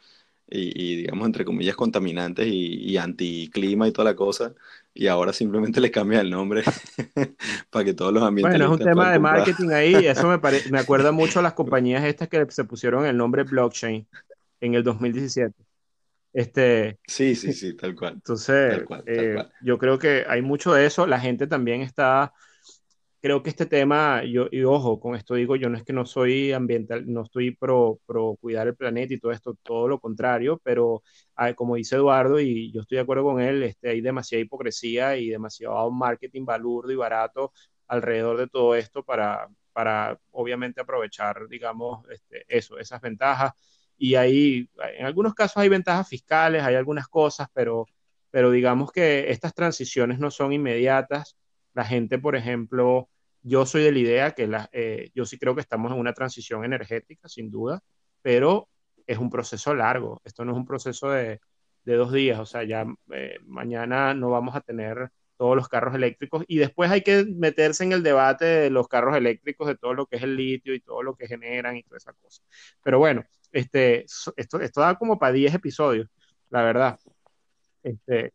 y, 0.47 0.97
digamos, 0.97 1.27
entre 1.27 1.45
comillas, 1.45 1.75
contaminantes 1.75 2.47
y, 2.47 2.91
y 2.91 2.97
anticlima 2.97 3.89
y 3.89 3.93
toda 3.93 4.11
la 4.11 4.17
cosa, 4.17 4.55
y 4.93 5.07
ahora 5.07 5.33
simplemente 5.33 5.81
le 5.81 5.91
cambia 5.91 6.21
el 6.21 6.31
nombre 6.31 6.63
para 7.71 7.85
que 7.85 7.95
todos 7.95 8.13
los 8.13 8.23
ambientes... 8.23 8.59
Bueno, 8.59 8.75
es 8.75 8.81
un 8.81 8.87
tema 8.87 9.11
de 9.11 9.19
marketing 9.19 9.71
ahí, 9.71 10.07
eso 10.07 10.29
me, 10.29 10.39
me 10.71 10.79
acuerda 10.79 11.13
mucho 11.13 11.41
a 11.41 11.43
las 11.43 11.55
compañías 11.55 12.05
estas 12.05 12.29
que 12.29 12.47
se 12.51 12.65
pusieron 12.65 13.07
el 13.07 13.17
nombre 13.17 13.43
blockchain 13.43 14.07
en 14.61 14.75
el 14.75 14.85
2017. 14.85 15.55
Este, 16.33 16.99
sí, 17.07 17.37
sí, 17.37 17.53
sí, 17.53 17.75
tal 17.75 17.95
cual. 17.95 18.15
Entonces, 18.15 18.83
eh, 19.07 19.37
yo 19.63 19.79
creo 19.79 19.99
que 20.01 20.25
hay 20.29 20.43
mucho 20.43 20.73
de 20.75 20.85
eso. 20.85 21.07
La 21.07 21.21
gente 21.21 21.47
también 21.47 21.81
está 21.81 22.33
creo 23.25 23.43
que 23.43 23.49
este 23.49 23.65
tema, 23.65 24.23
yo, 24.25 24.49
y 24.51 24.65
ojo, 24.65 25.01
con 25.01 25.15
esto 25.15 25.33
digo, 25.35 25.57
yo 25.57 25.71
no 25.71 25.79
es 25.79 25.83
que 25.85 25.95
no 25.95 26.05
soy 26.05 26.53
ambiental, 26.53 27.11
no 27.11 27.23
estoy 27.23 27.53
pro, 27.57 27.99
pro 28.05 28.37
cuidar 28.39 28.69
el 28.69 28.77
planeta 28.77 29.15
y 29.15 29.19
todo 29.19 29.33
esto, 29.33 29.55
todo 29.63 29.89
lo 29.89 29.99
contrario, 29.99 30.61
pero 30.63 31.03
ah, 31.35 31.55
como 31.55 31.77
dice 31.77 31.97
Eduardo, 31.97 32.39
y 32.39 32.71
yo 32.71 32.83
estoy 32.83 32.97
de 32.97 33.03
acuerdo 33.03 33.25
con 33.25 33.41
él, 33.41 33.63
este, 33.63 33.89
hay 33.89 34.03
demasiada 34.03 34.43
hipocresía 34.43 35.17
y 35.17 35.31
demasiado 35.31 35.91
marketing 35.91 36.45
balurdo 36.45 36.93
y 36.93 36.97
barato 36.97 37.55
alrededor 37.87 38.37
de 38.37 38.47
todo 38.47 38.75
esto 38.75 39.03
para, 39.03 39.49
para 39.73 40.21
obviamente 40.31 40.83
aprovechar, 40.83 41.49
digamos, 41.49 42.07
este, 42.11 42.45
eso, 42.47 42.79
esas 42.79 43.01
ventajas. 43.01 43.53
Y 43.97 44.17
ahí, 44.17 44.69
en 44.99 45.07
algunos 45.07 45.33
casos 45.33 45.57
hay 45.57 45.71
ventajas 45.71 46.07
fiscales, 46.11 46.63
hay 46.63 46.75
algunas 46.75 47.09
cosas, 47.09 47.49
pero, 47.55 47.87
pero 48.31 48.51
digamos 48.51 48.93
que 48.93 49.31
estas 49.31 49.55
transiciones 49.55 50.19
no 50.19 50.31
son 50.31 50.53
inmediatas. 50.53 51.39
La 51.73 51.87
gente, 51.87 52.19
por 52.19 52.37
ejemplo, 52.37 53.09
yo 53.45 53.67
soy 53.67 53.83
de 53.85 53.93
la 53.93 53.99
idea 53.99 54.31
que 54.33 54.47
la, 54.47 54.69
eh, 54.73 55.11
yo 55.15 55.27
sí 55.27 55.39
creo 55.39 55.55
que 55.55 55.61
estamos 55.61 55.93
en 55.93 55.99
una 55.99 56.15
transición 56.15 56.65
energética, 56.65 57.29
sin 57.29 57.51
duda, 57.51 57.83
pero 58.23 58.69
es 59.07 59.19
un 59.19 59.31
proceso 59.31 59.75
largo, 59.75 60.21
esto 60.25 60.45
no 60.45 60.53
es 60.53 60.59
un 60.59 60.67
proceso 60.67 61.11
de, 61.11 61.41
dos 61.85 62.13
días, 62.13 62.41
o 62.41 62.47
sea, 62.47 62.65
ya 62.65 62.87
eh, 63.13 63.39
mañana 63.45 64.15
no 64.15 64.31
vamos 64.31 64.57
a 64.57 64.63
tener 64.63 65.11
todos 65.37 65.57
los 65.57 65.69
carros 65.69 65.95
eléctricos 65.95 66.45
y 66.49 66.57
después 66.57 66.91
hay 66.91 67.03
que 67.03 67.25
meterse 67.27 67.85
en 67.85 67.93
el 67.93 68.03
debate 68.03 68.45
de 68.47 68.71
los 68.71 68.89
carros 68.89 69.17
eléctricos, 69.17 69.69
de 69.69 69.77
todo 69.77 69.93
lo 69.93 70.07
que 70.07 70.17
es 70.17 70.23
el 70.23 70.37
litio 70.37 70.75
y 70.75 70.81
todo 70.81 71.03
lo 71.03 71.15
que 71.17 71.27
generan 71.29 71.77
y 71.77 71.83
toda 71.83 71.99
esa 71.99 72.15
cosa. 72.15 72.43
Pero 72.83 72.99
bueno, 72.99 73.25
este, 73.53 74.05
esto, 74.37 74.61
esto 74.61 74.81
da 74.81 74.97
como 74.97 75.19
para 75.19 75.33
10 75.35 75.55
episodios, 75.55 76.09
la 76.51 76.63
verdad. 76.63 76.99
Este, 77.83 78.33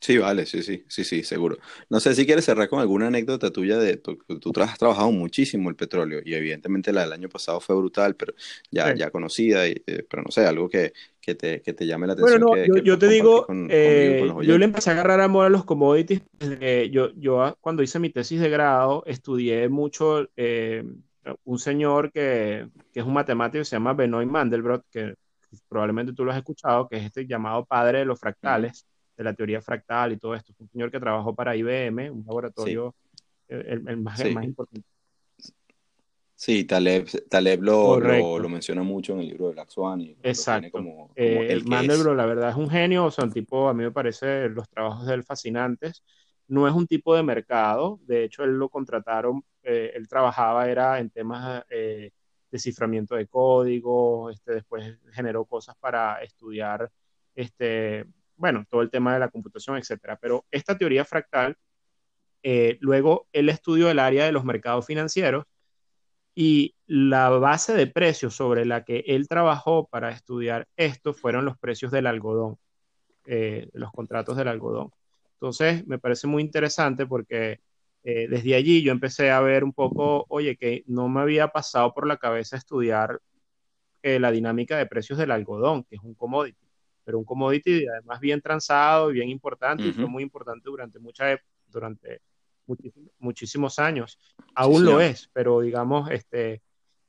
Sí, 0.00 0.16
vale, 0.16 0.46
sí, 0.46 0.62
sí, 0.62 0.84
sí, 0.86 1.02
sí, 1.02 1.24
seguro. 1.24 1.56
No 1.90 1.98
sé 1.98 2.14
si 2.14 2.24
quieres 2.24 2.44
cerrar 2.44 2.68
con 2.68 2.78
alguna 2.78 3.08
anécdota 3.08 3.50
tuya 3.50 3.78
de, 3.78 3.96
tú, 3.96 4.16
has 4.60 4.78
trabajado 4.78 5.10
muchísimo 5.10 5.68
el 5.70 5.76
petróleo 5.76 6.20
y 6.24 6.34
evidentemente 6.34 6.92
la 6.92 7.00
del 7.00 7.12
año 7.12 7.28
pasado 7.28 7.58
fue 7.58 7.74
brutal, 7.74 8.14
pero 8.14 8.32
ya, 8.70 8.94
ya 8.94 9.10
conocida, 9.10 9.66
y, 9.66 9.82
eh, 9.86 10.06
pero 10.08 10.22
no 10.22 10.30
sé, 10.30 10.46
algo 10.46 10.68
que, 10.68 10.92
que, 11.20 11.34
te, 11.34 11.62
que 11.62 11.72
te 11.72 11.84
llame 11.84 12.06
la 12.06 12.12
atención. 12.12 12.40
Bueno, 12.40 12.64
no, 12.64 12.82
yo, 12.82 12.96
te 12.96 13.08
digo, 13.08 13.46
eh, 13.70 14.32
yo 14.42 14.56
le 14.56 14.64
empecé 14.64 14.90
a 14.90 14.92
agarrar 14.92 15.20
amor 15.20 15.46
a 15.46 15.50
los 15.50 15.64
commodities. 15.64 16.22
yo, 16.90 17.12
yo 17.16 17.58
cuando 17.60 17.82
hice 17.82 17.98
mi 17.98 18.10
tesis 18.10 18.40
de 18.40 18.50
grado 18.50 19.02
estudié 19.04 19.68
mucho 19.68 20.28
eh, 20.36 20.84
un 21.42 21.58
señor 21.58 22.12
que, 22.12 22.68
que, 22.92 23.00
es 23.00 23.06
un 23.06 23.14
matemático 23.14 23.64
se 23.64 23.74
llama 23.74 23.94
Benoit 23.94 24.28
Mandelbrot, 24.28 24.84
que 24.92 25.16
probablemente 25.68 26.12
tú 26.12 26.24
lo 26.24 26.30
has 26.30 26.38
escuchado, 26.38 26.88
que 26.88 26.98
es 26.98 27.04
este 27.06 27.26
llamado 27.26 27.64
padre 27.64 27.98
de 27.98 28.04
los 28.04 28.20
fractales 28.20 28.86
de 29.18 29.24
la 29.24 29.34
teoría 29.34 29.60
fractal 29.60 30.12
y 30.12 30.16
todo 30.16 30.34
esto. 30.34 30.54
un 30.58 30.68
señor 30.68 30.90
que 30.92 31.00
trabajó 31.00 31.34
para 31.34 31.56
IBM, 31.56 32.10
un 32.10 32.24
laboratorio 32.24 32.94
el, 33.48 33.96
más, 33.96 34.20
importante. 34.24 34.86
Sí, 36.34 36.64
Taleb, 36.64 37.08
Taleb 37.28 37.62
lo, 37.62 37.98
lo, 37.98 38.48
menciona 38.48 38.84
mucho 38.84 39.14
en 39.14 39.20
el 39.20 39.28
libro 39.28 39.48
de 39.48 39.54
Black 39.54 39.70
Swan. 39.70 40.02
Exacto. 40.22 40.70
Como, 40.70 41.10
eh, 41.16 41.48
el 41.50 41.64
Mandelbrot, 41.64 42.16
la 42.16 42.26
verdad, 42.26 42.50
es 42.50 42.56
un 42.56 42.70
genio, 42.70 43.06
o 43.06 43.10
sea, 43.10 43.24
un 43.24 43.32
tipo, 43.32 43.68
a 43.68 43.74
mí 43.74 43.82
me 43.82 43.90
parece 43.90 44.48
los 44.48 44.68
trabajos 44.68 45.06
de 45.06 45.14
él 45.14 45.24
fascinantes. 45.24 46.04
No 46.46 46.68
es 46.68 46.74
un 46.74 46.86
tipo 46.86 47.16
de 47.16 47.24
mercado, 47.24 47.98
de 48.04 48.22
hecho, 48.22 48.44
él 48.44 48.52
lo 48.52 48.68
contrataron, 48.68 49.42
eh, 49.64 49.90
él 49.94 50.06
trabajaba, 50.06 50.70
era 50.70 51.00
en 51.00 51.10
temas 51.10 51.64
eh, 51.70 52.12
de 52.50 52.58
ciframiento 52.58 53.16
de 53.16 53.26
código, 53.26 54.30
este, 54.30 54.54
después 54.54 54.96
generó 55.12 55.44
cosas 55.44 55.74
para 55.80 56.22
estudiar 56.22 56.88
este, 57.34 58.06
bueno, 58.38 58.64
todo 58.70 58.82
el 58.82 58.90
tema 58.90 59.12
de 59.12 59.20
la 59.20 59.28
computación, 59.28 59.76
etcétera. 59.76 60.16
Pero 60.20 60.46
esta 60.50 60.78
teoría 60.78 61.04
fractal, 61.04 61.56
eh, 62.42 62.78
luego 62.80 63.28
él 63.32 63.48
estudió 63.48 63.90
el 63.90 63.98
área 63.98 64.24
de 64.24 64.32
los 64.32 64.44
mercados 64.44 64.86
financieros 64.86 65.44
y 66.34 66.76
la 66.86 67.30
base 67.30 67.74
de 67.74 67.88
precios 67.88 68.34
sobre 68.36 68.64
la 68.64 68.84
que 68.84 69.04
él 69.08 69.28
trabajó 69.28 69.88
para 69.88 70.10
estudiar 70.10 70.68
esto 70.76 71.12
fueron 71.14 71.44
los 71.44 71.58
precios 71.58 71.90
del 71.90 72.06
algodón, 72.06 72.58
eh, 73.26 73.68
los 73.72 73.90
contratos 73.92 74.36
del 74.36 74.48
algodón. 74.48 74.90
Entonces, 75.34 75.86
me 75.86 75.98
parece 75.98 76.28
muy 76.28 76.42
interesante 76.42 77.06
porque 77.06 77.60
eh, 78.04 78.28
desde 78.28 78.54
allí 78.54 78.82
yo 78.82 78.92
empecé 78.92 79.30
a 79.32 79.40
ver 79.40 79.64
un 79.64 79.72
poco, 79.72 80.26
oye, 80.28 80.56
que 80.56 80.84
no 80.86 81.08
me 81.08 81.20
había 81.20 81.48
pasado 81.48 81.92
por 81.92 82.06
la 82.06 82.18
cabeza 82.18 82.56
estudiar 82.56 83.20
la 84.00 84.30
dinámica 84.30 84.78
de 84.78 84.86
precios 84.86 85.18
del 85.18 85.32
algodón, 85.32 85.84
que 85.84 85.96
es 85.96 86.02
un 86.02 86.14
commodity 86.14 86.67
pero 87.08 87.18
un 87.18 87.24
commodity 87.24 87.88
además 87.88 88.20
bien 88.20 88.42
transado 88.42 89.10
y 89.10 89.14
bien 89.14 89.30
importante 89.30 89.82
y 89.82 89.92
fue 89.92 90.06
muy 90.06 90.22
importante 90.22 90.68
durante 90.68 90.98
mucha 90.98 91.40
durante 91.66 92.20
muchísimos 93.18 93.78
años. 93.78 94.18
Aún 94.54 94.84
lo 94.84 95.00
es, 95.00 95.30
pero 95.32 95.60
digamos, 95.60 96.10
este, 96.10 96.60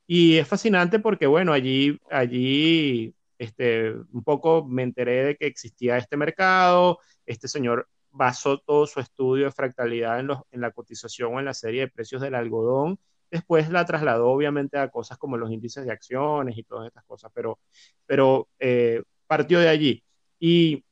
y 0.08 0.38
es 0.38 0.48
fascinante 0.48 1.00
porque, 1.00 1.28
bueno, 1.28 1.52
allí, 1.52 2.00
allí, 2.10 3.14
este, 3.38 3.92
un 3.92 4.24
poco 4.24 4.66
me 4.66 4.84
enteré 4.84 5.26
de 5.26 5.36
que 5.36 5.48
existía 5.48 5.98
este 5.98 6.16
mercado, 6.16 7.00
este 7.26 7.50
señor 7.50 7.90
basó 8.10 8.58
todo 8.58 8.88
su 8.88 9.02
estudio 9.02 9.48
de 9.48 9.52
fractalidad 9.52 10.22
en, 10.22 10.28
los, 10.28 10.40
en 10.52 10.62
la 10.62 10.72
cotización 10.72 11.36
o 11.36 11.40
en 11.40 11.46
la 11.46 11.54
serie 11.54 11.82
de 11.82 11.88
precios 11.90 12.22
del 12.22 12.36
algodón, 12.36 13.00
después 13.30 13.70
la 13.70 13.84
trasladó 13.84 14.30
obviamente 14.30 14.78
a 14.78 14.88
cosas 14.88 15.18
como 15.18 15.36
los 15.36 15.52
índices 15.52 15.84
de 15.84 15.92
acciones 15.92 16.58
y 16.58 16.64
todas 16.64 16.88
estas 16.88 17.04
cosas, 17.04 17.30
pero, 17.36 17.60
pero 18.06 18.48
eh, 18.60 19.04
partió 19.30 19.60
de 19.60 19.70
allí. 19.70 20.04
Y 20.40 20.84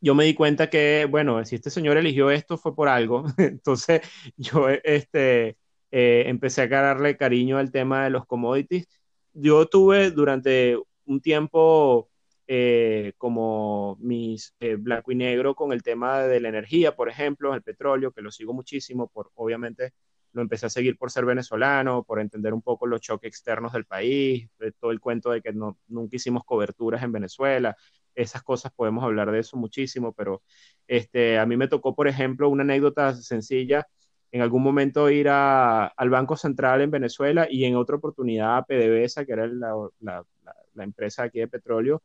yo 0.00 0.14
me 0.14 0.24
di 0.24 0.34
cuenta 0.34 0.70
que, 0.70 1.06
bueno, 1.10 1.44
si 1.44 1.56
este 1.56 1.70
señor 1.70 1.96
eligió 1.96 2.30
esto 2.30 2.58
fue 2.58 2.74
por 2.74 2.88
algo. 2.88 3.24
Entonces 3.38 4.02
yo 4.36 4.68
este, 4.68 5.56
eh, 5.90 6.24
empecé 6.26 6.62
a 6.62 6.64
agarrarle 6.64 7.16
cariño 7.16 7.58
al 7.58 7.72
tema 7.72 8.04
de 8.04 8.10
los 8.10 8.26
commodities. 8.26 8.86
Yo 9.32 9.66
tuve 9.66 10.10
durante 10.10 10.76
un 11.06 11.20
tiempo 11.20 12.10
eh, 12.46 13.14
como 13.18 13.96
mis 14.00 14.54
eh, 14.60 14.76
blanco 14.76 15.12
y 15.12 15.14
negro 15.16 15.54
con 15.54 15.72
el 15.72 15.82
tema 15.82 16.22
de 16.24 16.40
la 16.40 16.48
energía, 16.50 16.94
por 16.96 17.08
ejemplo, 17.08 17.54
el 17.54 17.62
petróleo, 17.62 18.12
que 18.12 18.22
lo 18.22 18.30
sigo 18.30 18.52
muchísimo, 18.52 19.08
por 19.08 19.30
obviamente 19.34 19.92
lo 20.32 20.42
empecé 20.42 20.66
a 20.66 20.70
seguir 20.70 20.96
por 20.96 21.10
ser 21.10 21.24
venezolano, 21.24 22.04
por 22.04 22.20
entender 22.20 22.54
un 22.54 22.62
poco 22.62 22.86
los 22.86 23.00
choques 23.00 23.28
externos 23.28 23.72
del 23.72 23.84
país, 23.84 24.48
todo 24.78 24.90
el 24.90 25.00
cuento 25.00 25.30
de 25.30 25.42
que 25.42 25.52
no, 25.52 25.78
nunca 25.88 26.16
hicimos 26.16 26.44
coberturas 26.44 27.02
en 27.02 27.12
Venezuela. 27.12 27.76
Esas 28.14 28.42
cosas 28.42 28.72
podemos 28.72 29.04
hablar 29.04 29.30
de 29.30 29.40
eso 29.40 29.56
muchísimo, 29.56 30.12
pero 30.12 30.42
este, 30.86 31.38
a 31.38 31.46
mí 31.46 31.56
me 31.56 31.68
tocó, 31.68 31.94
por 31.94 32.08
ejemplo, 32.08 32.48
una 32.48 32.62
anécdota 32.62 33.14
sencilla, 33.14 33.86
en 34.32 34.42
algún 34.42 34.62
momento 34.62 35.10
ir 35.10 35.28
al 35.28 36.10
Banco 36.10 36.36
Central 36.36 36.82
en 36.82 36.90
Venezuela 36.90 37.48
y 37.50 37.64
en 37.64 37.76
otra 37.76 37.96
oportunidad 37.96 38.58
a 38.58 38.64
PDVSA, 38.64 39.24
que 39.24 39.32
era 39.32 39.46
la, 39.48 39.74
la, 40.00 40.24
la 40.74 40.84
empresa 40.84 41.24
aquí 41.24 41.40
de 41.40 41.48
petróleo, 41.48 42.02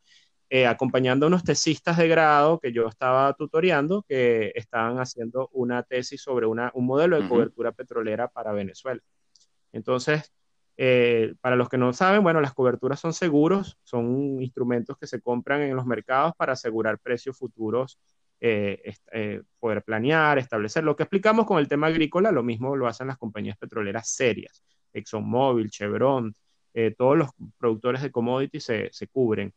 eh, 0.48 0.64
acompañando 0.64 1.26
a 1.26 1.28
unos 1.28 1.42
tesistas 1.42 1.96
de 1.96 2.06
grado 2.06 2.60
que 2.60 2.72
yo 2.72 2.86
estaba 2.86 3.32
tutoreando 3.32 4.04
que 4.08 4.52
estaban 4.54 5.00
haciendo 5.00 5.48
una 5.52 5.82
tesis 5.82 6.22
sobre 6.22 6.46
una, 6.46 6.70
un 6.72 6.86
modelo 6.86 7.20
de 7.20 7.28
cobertura 7.28 7.72
petrolera 7.72 8.28
para 8.28 8.52
Venezuela. 8.52 9.02
Entonces, 9.72 10.32
eh, 10.76 11.34
para 11.40 11.56
los 11.56 11.68
que 11.68 11.78
no 11.78 11.92
saben, 11.92 12.22
bueno, 12.22 12.40
las 12.40 12.54
coberturas 12.54 13.00
son 13.00 13.12
seguros, 13.12 13.76
son 13.82 14.40
instrumentos 14.40 14.96
que 14.96 15.08
se 15.08 15.20
compran 15.20 15.62
en 15.62 15.74
los 15.74 15.84
mercados 15.84 16.32
para 16.36 16.52
asegurar 16.52 17.00
precios 17.00 17.36
futuros, 17.36 17.98
eh, 18.38 18.94
poder 19.58 19.82
planear, 19.82 20.38
establecer. 20.38 20.84
Lo 20.84 20.94
que 20.94 21.02
explicamos 21.02 21.44
con 21.44 21.58
el 21.58 21.66
tema 21.66 21.88
agrícola, 21.88 22.30
lo 22.30 22.44
mismo 22.44 22.76
lo 22.76 22.86
hacen 22.86 23.08
las 23.08 23.18
compañías 23.18 23.56
petroleras 23.58 24.08
serias, 24.10 24.62
ExxonMobil, 24.92 25.70
Chevron, 25.70 26.32
todos 26.96 27.16
los 27.16 27.30
productores 27.58 28.00
de 28.02 28.12
commodities 28.12 28.62
se, 28.62 28.90
se 28.92 29.08
cubren. 29.08 29.52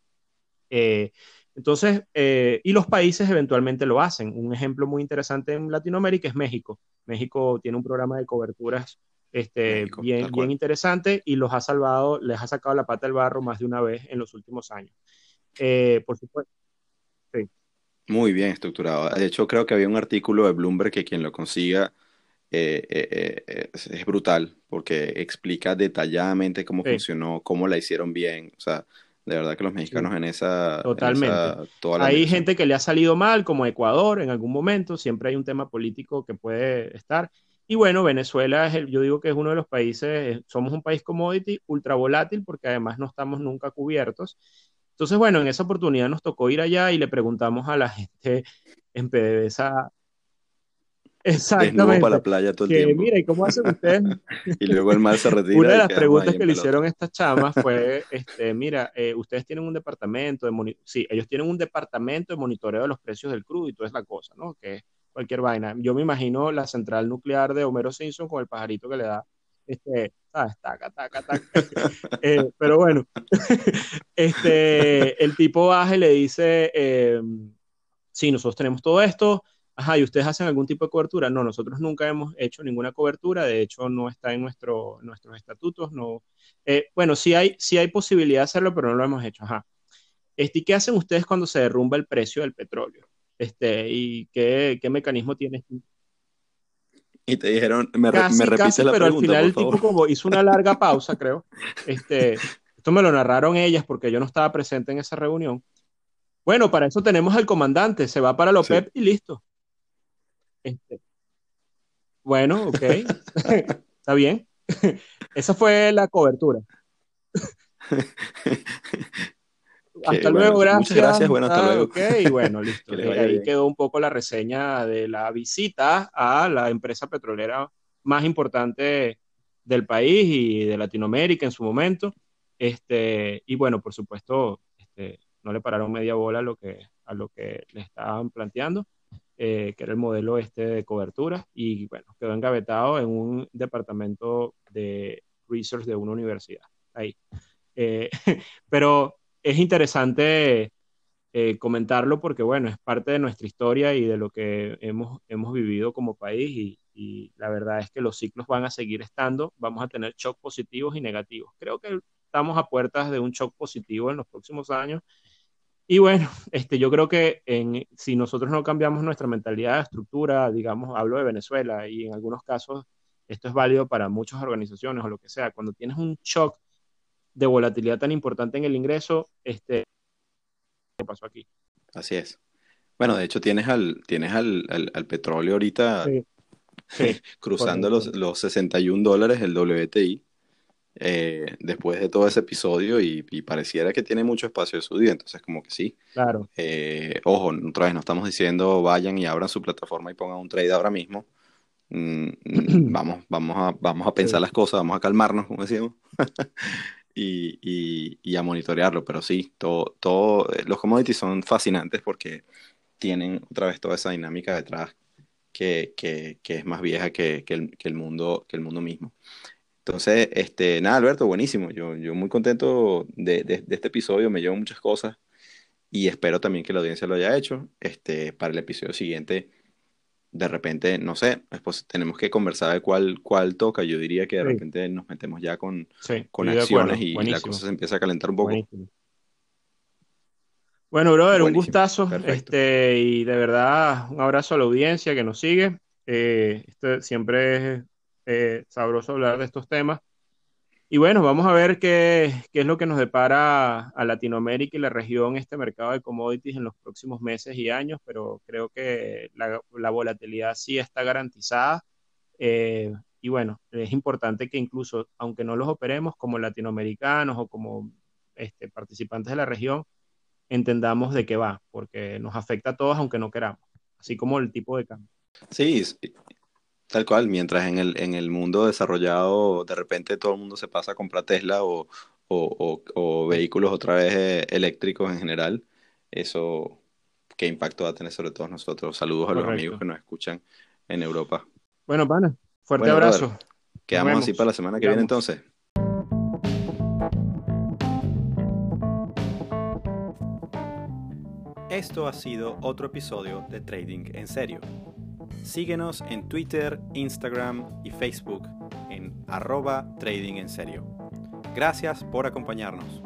Eh, 0.70 1.12
entonces, 1.56 2.04
eh, 2.14 2.62
y 2.64 2.72
los 2.72 2.88
países 2.88 3.30
eventualmente 3.30 3.86
lo 3.86 4.00
hacen. 4.00 4.32
Un 4.34 4.54
ejemplo 4.54 4.88
muy 4.88 5.02
interesante 5.02 5.54
en 5.54 5.72
Latinoamérica 5.72 6.28
es 6.28 6.36
México. 6.36 6.80
México 7.06 7.60
tiene 7.62 7.78
un 7.78 7.84
programa 7.84 8.18
de 8.18 8.26
coberturas 8.26 9.00
este, 9.32 9.88
bien, 10.02 10.32
bien 10.32 10.52
interesante 10.52 11.22
y 11.26 11.36
los 11.36 11.54
ha 11.54 11.62
salvado, 11.62 12.20
les 12.20 12.42
ha 12.42 12.48
sacado 12.48 12.76
la 12.76 12.86
pata 12.86 13.08
al 13.08 13.14
barro 13.14 13.42
más 13.42 13.60
de 13.60 13.66
una 13.66 13.82
vez 13.82 14.04
en 14.10 14.20
los 14.20 14.34
últimos 14.34 14.72
años. 14.72 14.96
Eh, 15.60 16.04
por 16.06 16.18
supuesto. 16.18 16.52
Muy 18.08 18.34
bien 18.34 18.52
estructurado. 18.52 19.10
De 19.10 19.26
hecho, 19.26 19.48
creo 19.48 19.66
que 19.66 19.76
había 19.76 19.88
un 19.88 19.98
artículo 19.98 20.48
de 20.48 20.54
Bloomberg 20.54 20.92
que 20.92 21.06
quien 21.06 21.22
lo 21.22 21.32
consiga 21.32 21.94
es, 22.50 24.06
brutal 24.06 24.56
porque 24.68 25.14
explica 25.18 25.76
detalladamente 25.76 26.66
cómo 26.66 26.84
funcionó, 26.84 27.42
cómo 27.42 27.68
la 27.68 27.78
hicieron 27.78 28.12
bien. 28.12 28.52
O 28.58 28.60
sea, 28.62 28.86
de 29.30 29.36
verdad 29.36 29.58
que 29.58 29.64
los 29.64 29.74
mexicanos 29.74 30.14
en 30.16 30.26
esa... 30.26 30.82
Totalmente. 30.84 31.36
hay 32.00 32.28
gente 32.28 32.56
que 32.56 32.66
le 32.66 32.74
ha 32.74 32.80
salido 32.80 33.16
mal, 33.16 33.44
como 33.46 33.66
Ecuador 33.66 34.22
en 34.22 34.30
algún 34.30 34.52
momento, 34.52 34.98
siempre 34.98 35.30
hay 35.30 35.36
un 35.36 35.44
tema 35.44 35.70
político 35.70 36.26
que 36.26 36.34
puede 36.34 36.96
estar. 36.98 37.32
Y 37.68 37.76
bueno, 37.76 38.04
Venezuela, 38.04 38.66
es 38.66 38.74
el, 38.74 38.88
yo 38.88 39.02
digo 39.02 39.20
que 39.22 39.30
es 39.30 39.36
uno 39.36 39.52
de 39.52 39.56
los 39.56 39.68
países, 39.68 40.42
somos 40.48 40.74
un 40.74 40.82
país 40.82 41.04
commodity, 41.04 41.60
ultra 41.68 41.96
volátil, 41.96 42.44
porque 42.44 42.68
además 42.68 42.98
no 42.98 43.06
estamos 43.06 43.40
nunca 43.40 43.70
cubiertos. 43.72 44.38
Entonces, 44.92 45.18
bueno, 45.18 45.40
en 45.40 45.48
esa 45.48 45.64
oportunidad 45.64 46.10
nos 46.10 46.22
tocó 46.22 46.50
ir 46.50 46.62
allá 46.62 46.92
y 46.92 46.98
le 46.98 47.08
preguntamos 47.08 47.70
a 47.70 47.78
la 47.78 47.90
gente 47.90 48.44
en 48.94 49.10
PDVSA 49.10 49.92
Exactamente. 51.24 52.02
para 52.02 52.18
la 52.18 52.24
playa 52.24 52.54
todo 52.54 52.68
el 52.68 52.76
tiempo. 52.76 53.02
Mira, 53.02 53.20
¿y 53.20 53.26
cómo 53.26 53.46
hacen 53.46 53.68
ustedes? 53.68 54.04
y 54.60 54.66
luego 54.68 54.92
el 54.92 55.00
mar 55.00 55.18
se 55.18 55.30
retira. 55.30 55.58
Una 55.58 55.70
de 55.72 55.78
las 55.78 55.88
preguntas 55.90 56.36
que 56.36 56.46
le 56.46 56.54
hicieron 56.54 56.86
estas 56.86 57.12
chamas 57.12 57.54
fue, 57.62 58.04
este, 58.12 58.54
mira, 58.54 58.92
eh, 58.96 59.14
ustedes 59.14 59.46
tienen 59.46 59.66
un 59.66 59.74
departamento 59.74 60.46
de 60.46 60.78
sí, 60.84 61.06
ellos 61.10 61.28
tienen 61.28 61.50
un 61.50 61.58
departamento 61.58 62.34
de 62.34 62.38
monitoreo 62.40 62.84
de 62.84 62.88
los 62.88 63.00
precios 63.00 63.32
del 63.32 63.44
crudo 63.44 63.68
y 63.68 63.74
toda 63.74 63.90
esa 63.90 64.04
cosa, 64.04 64.34
¿no? 64.38 64.56
Que 64.62 64.76
es 64.76 64.84
cualquier 65.12 65.42
vaina. 65.42 65.76
Yo 65.78 65.94
me 65.94 66.02
imagino 66.02 66.52
la 66.52 66.66
central 66.68 67.10
nuclear 67.10 67.54
de 67.54 67.66
Homero 67.66 67.92
Simpson 67.92 68.28
con 68.28 68.42
el 68.42 68.48
pajarito 68.48 68.88
que 68.88 68.98
le 68.98 69.04
da, 69.04 69.26
este, 69.68 70.14
¿sabes? 70.32 70.54
Taca, 70.62 70.90
taca, 70.90 71.22
taca. 71.22 71.42
Eh, 72.22 72.50
pero 72.58 72.78
bueno, 72.78 73.06
este, 74.16 75.24
el 75.24 75.36
tipo 75.36 75.68
baja 75.68 75.96
y 75.96 76.00
le 76.00 76.10
dice, 76.10 76.72
eh, 76.74 77.22
sí, 78.12 78.32
nosotros 78.32 78.56
tenemos 78.56 78.82
todo 78.82 79.02
esto, 79.02 79.44
ajá, 79.80 79.98
¿y 79.98 80.04
ustedes 80.04 80.28
hacen 80.28 80.46
algún 80.46 80.66
tipo 80.66 80.86
de 80.86 80.90
cobertura? 80.90 81.30
No, 81.30 81.42
nosotros 81.42 81.80
nunca 81.80 82.06
hemos 82.06 82.36
hecho 82.38 82.64
ninguna 82.64 82.92
cobertura, 82.92 83.46
de 83.46 83.62
hecho 83.62 83.88
no 83.88 84.10
está 84.10 84.34
en 84.34 84.42
nuestro, 84.42 85.00
nuestros 85.02 85.38
estatutos, 85.38 85.94
no. 85.94 86.22
Eh, 86.66 86.88
bueno, 86.94 87.16
sí 87.16 87.34
hay, 87.34 87.56
sí 87.58 87.78
hay 87.78 87.88
posibilidad 87.88 88.42
de 88.42 88.44
hacerlo, 88.44 88.76
pero 88.76 88.90
no 88.90 88.96
lo 88.96 89.06
hemos 89.06 89.24
hecho, 89.24 89.46
ajá. 89.46 89.66
Este, 90.36 90.60
¿Y 90.60 90.64
qué 90.64 90.74
hacen 90.74 90.96
ustedes 90.96 91.26
cuando 91.26 91.48
se 91.48 91.60
derrumba 91.60 91.96
el 91.96 92.06
precio 92.06 92.42
del 92.42 92.54
petróleo? 92.54 93.08
Este, 93.38 93.90
¿Y 93.90 94.26
qué, 94.34 94.80
qué 94.82 94.90
mecanismo 94.90 95.38
tiene? 95.38 95.64
Y 97.26 97.38
te 97.38 97.48
dijeron, 97.48 97.90
me, 97.94 98.12
casi, 98.12 98.38
me 98.38 98.58
casi, 98.58 98.84
la 98.84 98.92
pero 98.92 99.06
al 99.06 99.18
final 99.18 99.46
el 99.46 99.56
tipo 99.56 99.78
como 99.80 100.08
hizo 100.08 100.28
una 100.28 100.44
larga 100.44 100.78
pausa, 100.80 101.16
creo. 101.16 101.46
Este, 101.88 102.34
esto 102.34 102.92
me 102.92 103.02
lo 103.02 103.14
narraron 103.14 103.56
ellas 103.56 103.86
porque 103.86 104.12
yo 104.12 104.20
no 104.20 104.26
estaba 104.26 104.52
presente 104.52 104.92
en 104.92 105.00
esa 105.00 105.16
reunión. 105.16 105.64
Bueno, 106.44 106.70
para 106.70 106.88
eso 106.88 107.02
tenemos 107.02 107.34
al 107.36 107.46
comandante, 107.46 108.10
se 108.10 108.20
va 108.20 108.36
para 108.36 108.52
la 108.52 108.60
OPEP 108.60 108.90
y 108.94 109.02
listo. 109.02 109.42
Este, 110.64 111.02
bueno, 112.24 112.68
ok. 112.68 112.82
Está 113.36 114.14
bien. 114.14 114.48
Esa 115.36 115.54
fue 115.54 115.92
la 115.92 116.08
cobertura. 116.08 116.60
hasta 120.06 120.30
luego, 120.30 120.60
gracias. 120.60 120.92
Muchas 120.92 120.98
gracias, 120.98 121.30
bueno, 121.30 121.48
hasta 121.48 121.60
ah, 121.60 121.74
luego. 121.74 121.84
Ok, 121.86 121.98
bueno, 122.30 122.62
listo. 122.62 122.94
Ahí 122.94 123.42
quedó 123.44 123.66
un 123.66 123.76
poco 123.76 124.00
la 124.00 124.10
reseña 124.10 124.86
de 124.86 125.08
la 125.08 125.32
visita 125.32 126.10
a 126.14 126.50
la 126.50 126.70
empresa 126.70 127.08
petrolera 127.08 127.70
más 128.04 128.24
importante 128.24 129.20
del 129.64 129.86
país 129.86 130.26
y 130.26 130.66
de 130.66 130.78
Latinoamérica 130.78 131.46
en 131.46 131.52
su 131.52 131.64
momento. 131.64 132.14
Este, 132.58 133.44
y 133.46 133.56
bueno, 133.56 133.82
por 133.82 133.94
supuesto, 133.94 134.62
este, 134.78 135.20
no 135.44 135.54
le 135.54 135.62
pararon 135.62 135.92
media 135.92 136.16
bola 136.16 136.40
a 136.40 136.44
lo 136.44 136.56
que, 136.56 136.80
a 137.06 137.14
lo 137.14 137.30
que 137.30 137.66
le 137.72 137.82
estaban 137.82 138.30
planteando, 138.30 138.86
eh, 139.42 139.74
que 139.78 139.86
era 139.86 139.94
el 139.94 139.98
modelo 139.98 140.38
este 140.38 140.66
de 140.68 140.84
cobertura, 140.84 141.48
y 141.54 141.88
bueno, 141.88 142.14
quedó 142.20 142.34
engavetado 142.34 143.00
en 143.00 143.08
un 143.08 143.48
departamento 143.54 144.54
de 144.70 145.24
research 145.48 145.86
de 145.86 145.96
una 145.96 146.12
universidad. 146.12 146.66
Ahí. 146.94 147.16
Eh, 147.74 148.10
pero 148.70 149.16
es 149.42 149.58
interesante 149.58 150.74
eh, 151.32 151.58
comentarlo 151.58 152.20
porque, 152.20 152.44
bueno, 152.44 152.68
es 152.68 152.78
parte 152.80 153.12
de 153.12 153.20
nuestra 153.20 153.48
historia 153.48 153.96
y 153.96 154.04
de 154.04 154.18
lo 154.18 154.30
que 154.30 154.78
hemos, 154.82 155.22
hemos 155.30 155.54
vivido 155.54 155.94
como 155.94 156.16
país 156.16 156.50
y, 156.50 156.80
y, 156.94 157.32
la 157.38 157.48
verdad 157.50 157.80
es 157.80 157.90
que 157.92 158.02
los 158.02 158.18
ciclos 158.18 158.46
van 158.46 158.66
a 158.66 158.72
seguir 158.72 159.02
estando, 159.02 159.54
vamos 159.58 159.82
a 159.82 159.88
tener 159.88 160.14
shock 160.18 160.38
positivos 160.42 160.98
y 160.98 161.02
negativos. 161.02 161.54
Creo 161.60 161.80
que 161.80 162.02
estamos 162.26 162.58
a 162.58 162.66
puertas 162.66 163.10
de 163.10 163.20
un 163.20 163.32
shock 163.32 163.56
positivo 163.56 164.12
en 164.12 164.18
los 164.18 164.28
próximos 164.28 164.70
años. 164.70 165.02
Y 165.92 165.98
bueno, 165.98 166.30
este, 166.52 166.78
yo 166.78 166.92
creo 166.92 167.10
que 167.10 167.42
en, 167.48 167.88
si 167.98 168.16
nosotros 168.16 168.52
no 168.52 168.64
cambiamos 168.64 169.04
nuestra 169.04 169.26
mentalidad 169.28 169.78
de 169.78 169.82
estructura, 169.82 170.52
digamos, 170.52 170.96
hablo 170.96 171.18
de 171.18 171.24
Venezuela 171.24 171.88
y 171.88 172.06
en 172.06 172.14
algunos 172.14 172.44
casos 172.44 172.86
esto 173.28 173.48
es 173.48 173.54
válido 173.56 173.88
para 173.88 174.08
muchas 174.08 174.42
organizaciones 174.42 175.04
o 175.04 175.10
lo 175.10 175.18
que 175.18 175.30
sea, 175.30 175.50
cuando 175.50 175.74
tienes 175.74 175.98
un 175.98 176.16
shock 176.24 176.58
de 177.34 177.46
volatilidad 177.48 177.98
tan 177.98 178.12
importante 178.12 178.60
en 178.60 178.66
el 178.66 178.76
ingreso, 178.76 179.30
este, 179.44 179.84
¿qué 180.96 181.06
pasó 181.06 181.26
aquí? 181.26 181.48
Así 181.96 182.16
es. 182.16 182.40
Bueno, 183.00 183.16
de 183.18 183.26
hecho 183.26 183.42
tienes 183.42 183.68
al, 183.68 184.02
tienes 184.06 184.34
al, 184.34 184.66
al, 184.70 185.06
petróleo 185.08 185.54
ahorita 185.54 186.06
cruzando 187.40 187.90
los, 187.90 188.16
los 188.16 188.40
61 188.40 189.02
dólares 189.10 189.42
el 189.42 189.58
WTI. 189.58 190.24
Eh, 191.02 191.56
después 191.60 192.00
de 192.00 192.10
todo 192.10 192.28
ese 192.28 192.42
episodio 192.42 193.00
y, 193.00 193.22
pareciera 193.42 193.94
que 193.94 194.04
tiene 194.04 194.24
mucho 194.24 194.48
espacio 194.48 194.78
de 194.78 194.82
subida, 194.82 195.12
entonces 195.12 195.42
como 195.42 195.64
que 195.64 195.72
sí. 195.72 195.98
Claro. 196.14 196.50
Eh, 196.58 197.22
ojo, 197.24 197.54
otra 197.68 197.86
vez 197.86 197.94
no 197.94 198.02
estamos 198.02 198.26
diciendo 198.26 198.82
vayan 198.82 199.18
y 199.18 199.26
abran 199.26 199.48
su 199.48 199.62
plataforma 199.62 200.12
y 200.12 200.14
pongan 200.16 200.38
un 200.38 200.50
trade 200.50 200.72
ahora 200.72 200.92
mismo. 200.92 201.26
Mm, 201.90 202.28
mm, 202.28 202.34
vamos, 202.92 203.24
vamos, 203.30 203.58
a, 203.58 203.78
vamos 203.80 204.08
a 204.08 204.14
pensar 204.14 204.42
las 204.42 204.52
cosas, 204.52 204.80
vamos 204.80 204.98
a 204.98 205.00
calmarnos, 205.00 205.48
como 205.48 205.62
decíamos. 205.62 205.94
y, 207.16 208.36
a 208.36 208.44
monitorearlo, 208.44 209.04
pero 209.06 209.22
sí, 209.22 209.54
todo, 209.58 209.96
todo, 210.00 210.52
eh, 210.54 210.64
los 210.66 210.80
commodities 210.80 211.18
son 211.18 211.44
fascinantes 211.44 212.02
porque 212.02 212.44
tienen 212.98 213.42
otra 213.50 213.68
vez 213.68 213.80
toda 213.80 213.96
esa 213.96 214.12
dinámica 214.12 214.56
detrás 214.56 214.96
que, 215.52 216.40
es 216.44 216.66
más 216.66 216.82
vieja 216.82 217.12
que, 217.12 217.44
el, 217.48 217.94
mundo, 217.94 218.46
que 218.48 218.58
el 218.58 218.64
mundo 218.64 218.82
mismo. 218.82 219.14
Entonces, 219.80 220.30
este, 220.34 220.82
nada, 220.82 220.98
Alberto, 220.98 221.26
buenísimo. 221.26 221.72
Yo, 221.72 221.96
yo 221.96 222.14
muy 222.14 222.30
contento 222.30 223.08
de, 223.16 223.44
de, 223.44 223.64
este 223.70 223.88
episodio, 223.88 224.30
me 224.30 224.42
llevo 224.42 224.56
muchas 224.56 224.80
cosas 224.80 225.18
y 225.90 226.08
espero 226.08 226.40
también 226.40 226.64
que 226.64 226.74
la 226.74 226.80
audiencia 226.80 227.08
lo 227.08 227.16
haya 227.16 227.36
hecho. 227.36 227.68
Este, 227.80 228.34
para 228.34 228.54
el 228.54 228.60
episodio 228.60 228.94
siguiente 228.94 229.50
de 230.32 230.48
repente, 230.48 230.98
no 230.98 231.16
sé, 231.16 231.44
pues 231.64 231.86
tenemos 231.88 232.18
que 232.18 232.30
conversar 232.30 232.74
de 232.74 232.82
cuál, 232.82 233.20
cuál 233.22 233.56
toca. 233.56 233.84
Yo 233.84 233.98
diría 233.98 234.28
que 234.28 234.38
de 234.38 234.44
repente 234.44 234.88
nos 234.90 235.08
metemos 235.10 235.42
ya 235.42 235.58
con, 235.58 235.88
con 236.32 236.50
acciones 236.50 237.02
y 237.02 237.14
la 237.14 237.42
cosa 237.42 237.62
se 237.62 237.70
empieza 237.70 237.96
a 237.96 238.00
calentar 238.00 238.30
un 238.30 238.36
poco. 238.36 238.68
Bueno, 240.92 241.14
brother, 241.14 241.42
un 241.42 241.54
gustazo. 241.54 242.10
Este, 242.26 243.00
y 243.00 243.24
de 243.24 243.36
verdad, 243.36 244.12
un 244.12 244.22
abrazo 244.22 244.56
a 244.56 244.58
la 244.58 244.64
audiencia 244.66 245.16
que 245.16 245.24
nos 245.24 245.40
sigue. 245.40 245.80
Eh, 246.06 246.64
este, 246.68 247.02
siempre 247.02 247.74
es 247.74 247.84
eh, 248.32 248.64
sabroso 248.70 249.14
hablar 249.14 249.40
de 249.40 249.46
estos 249.46 249.68
temas. 249.68 250.02
Y 250.88 250.98
bueno, 250.98 251.24
vamos 251.24 251.48
a 251.48 251.54
ver 251.54 251.80
qué, 251.80 252.32
qué, 252.52 252.62
es 252.62 252.66
lo 252.66 252.78
que 252.78 252.86
nos 252.86 253.00
depara 253.00 253.90
a 253.90 254.06
Latinoamérica 254.06 254.78
y 254.78 254.80
la 254.80 254.90
región 254.90 255.36
este 255.36 255.58
mercado 255.58 255.92
de 255.92 256.02
commodities 256.02 256.56
en 256.56 256.64
los 256.64 256.76
próximos 256.84 257.22
meses 257.22 257.56
y 257.58 257.70
años, 257.72 258.00
pero 258.06 258.42
creo 258.46 258.70
que 258.70 259.32
la, 259.34 259.60
la 259.72 259.90
volatilidad 259.90 260.54
sí 260.54 260.78
está 260.78 261.04
garantizada. 261.04 261.82
Eh, 262.38 262.94
y 263.22 263.30
bueno, 263.30 263.60
es 263.72 263.92
importante 263.92 264.48
que 264.48 264.60
incluso, 264.60 265.10
aunque 265.18 265.44
no 265.44 265.56
los 265.56 265.68
operemos 265.68 266.16
como 266.16 266.38
latinoamericanos 266.38 267.36
o 267.38 267.48
como 267.48 267.92
este, 268.36 268.70
participantes 268.70 269.32
de 269.32 269.38
la 269.38 269.46
región, 269.46 269.84
entendamos 270.50 271.16
de 271.16 271.26
qué 271.26 271.36
va, 271.36 271.64
porque 271.72 272.20
nos 272.20 272.36
afecta 272.36 272.72
a 272.72 272.76
todos 272.76 272.98
aunque 272.98 273.18
no 273.18 273.32
queramos, 273.32 273.62
así 273.98 274.16
como 274.16 274.38
el 274.38 274.52
tipo 274.52 274.78
de 274.78 274.86
cambio. 274.86 275.10
Sí, 275.50 275.84
Tal 276.90 277.06
cual, 277.06 277.28
mientras 277.28 277.68
en 277.68 277.78
el, 277.78 277.96
en 278.00 278.16
el 278.16 278.32
mundo 278.32 278.66
desarrollado 278.66 279.64
de 279.64 279.76
repente 279.76 280.18
todo 280.18 280.34
el 280.34 280.40
mundo 280.40 280.58
se 280.58 280.68
pasa 280.68 280.94
a 280.94 280.96
comprar 280.96 281.24
Tesla 281.24 281.64
o, 281.64 281.88
o, 282.28 283.28
vehículos 283.28 283.72
otra 283.72 283.94
vez 283.94 284.16
eh, 284.16 284.48
eléctricos 284.50 285.12
en 285.12 285.20
general, 285.20 285.64
eso 286.10 286.80
qué 287.38 287.46
impacto 287.46 287.84
va 287.84 287.92
a 287.92 287.94
tener 287.94 288.12
sobre 288.12 288.32
todos 288.32 288.50
nosotros. 288.50 288.98
Saludos 288.98 289.30
a 289.30 289.34
los 289.34 289.48
amigos 289.48 289.78
que 289.78 289.86
nos 289.86 289.98
escuchan 289.98 290.42
en 290.88 291.04
Europa. 291.04 291.46
Bueno, 291.86 292.08
pana, 292.08 292.36
fuerte 292.64 292.90
abrazo. 292.90 293.38
Quedamos 293.86 294.24
así 294.24 294.34
para 294.34 294.48
la 294.48 294.54
semana 294.54 294.80
que 294.80 294.88
viene 294.88 295.02
entonces. 295.02 295.44
Esto 301.70 302.08
ha 302.08 302.14
sido 302.14 302.58
otro 302.62 302.88
episodio 302.88 303.46
de 303.48 303.62
Trading 303.62 304.06
en 304.16 304.28
Serio. 304.28 304.60
Síguenos 305.44 306.04
en 306.10 306.28
Twitter, 306.28 306.80
Instagram 306.94 307.66
y 307.84 307.92
Facebook 307.92 308.48
en 308.90 309.26
arroba 309.28 309.88
trading 310.00 310.36
en 310.36 310.50
serio. 310.50 310.86
Gracias 311.56 312.04
por 312.04 312.26
acompañarnos. 312.26 313.02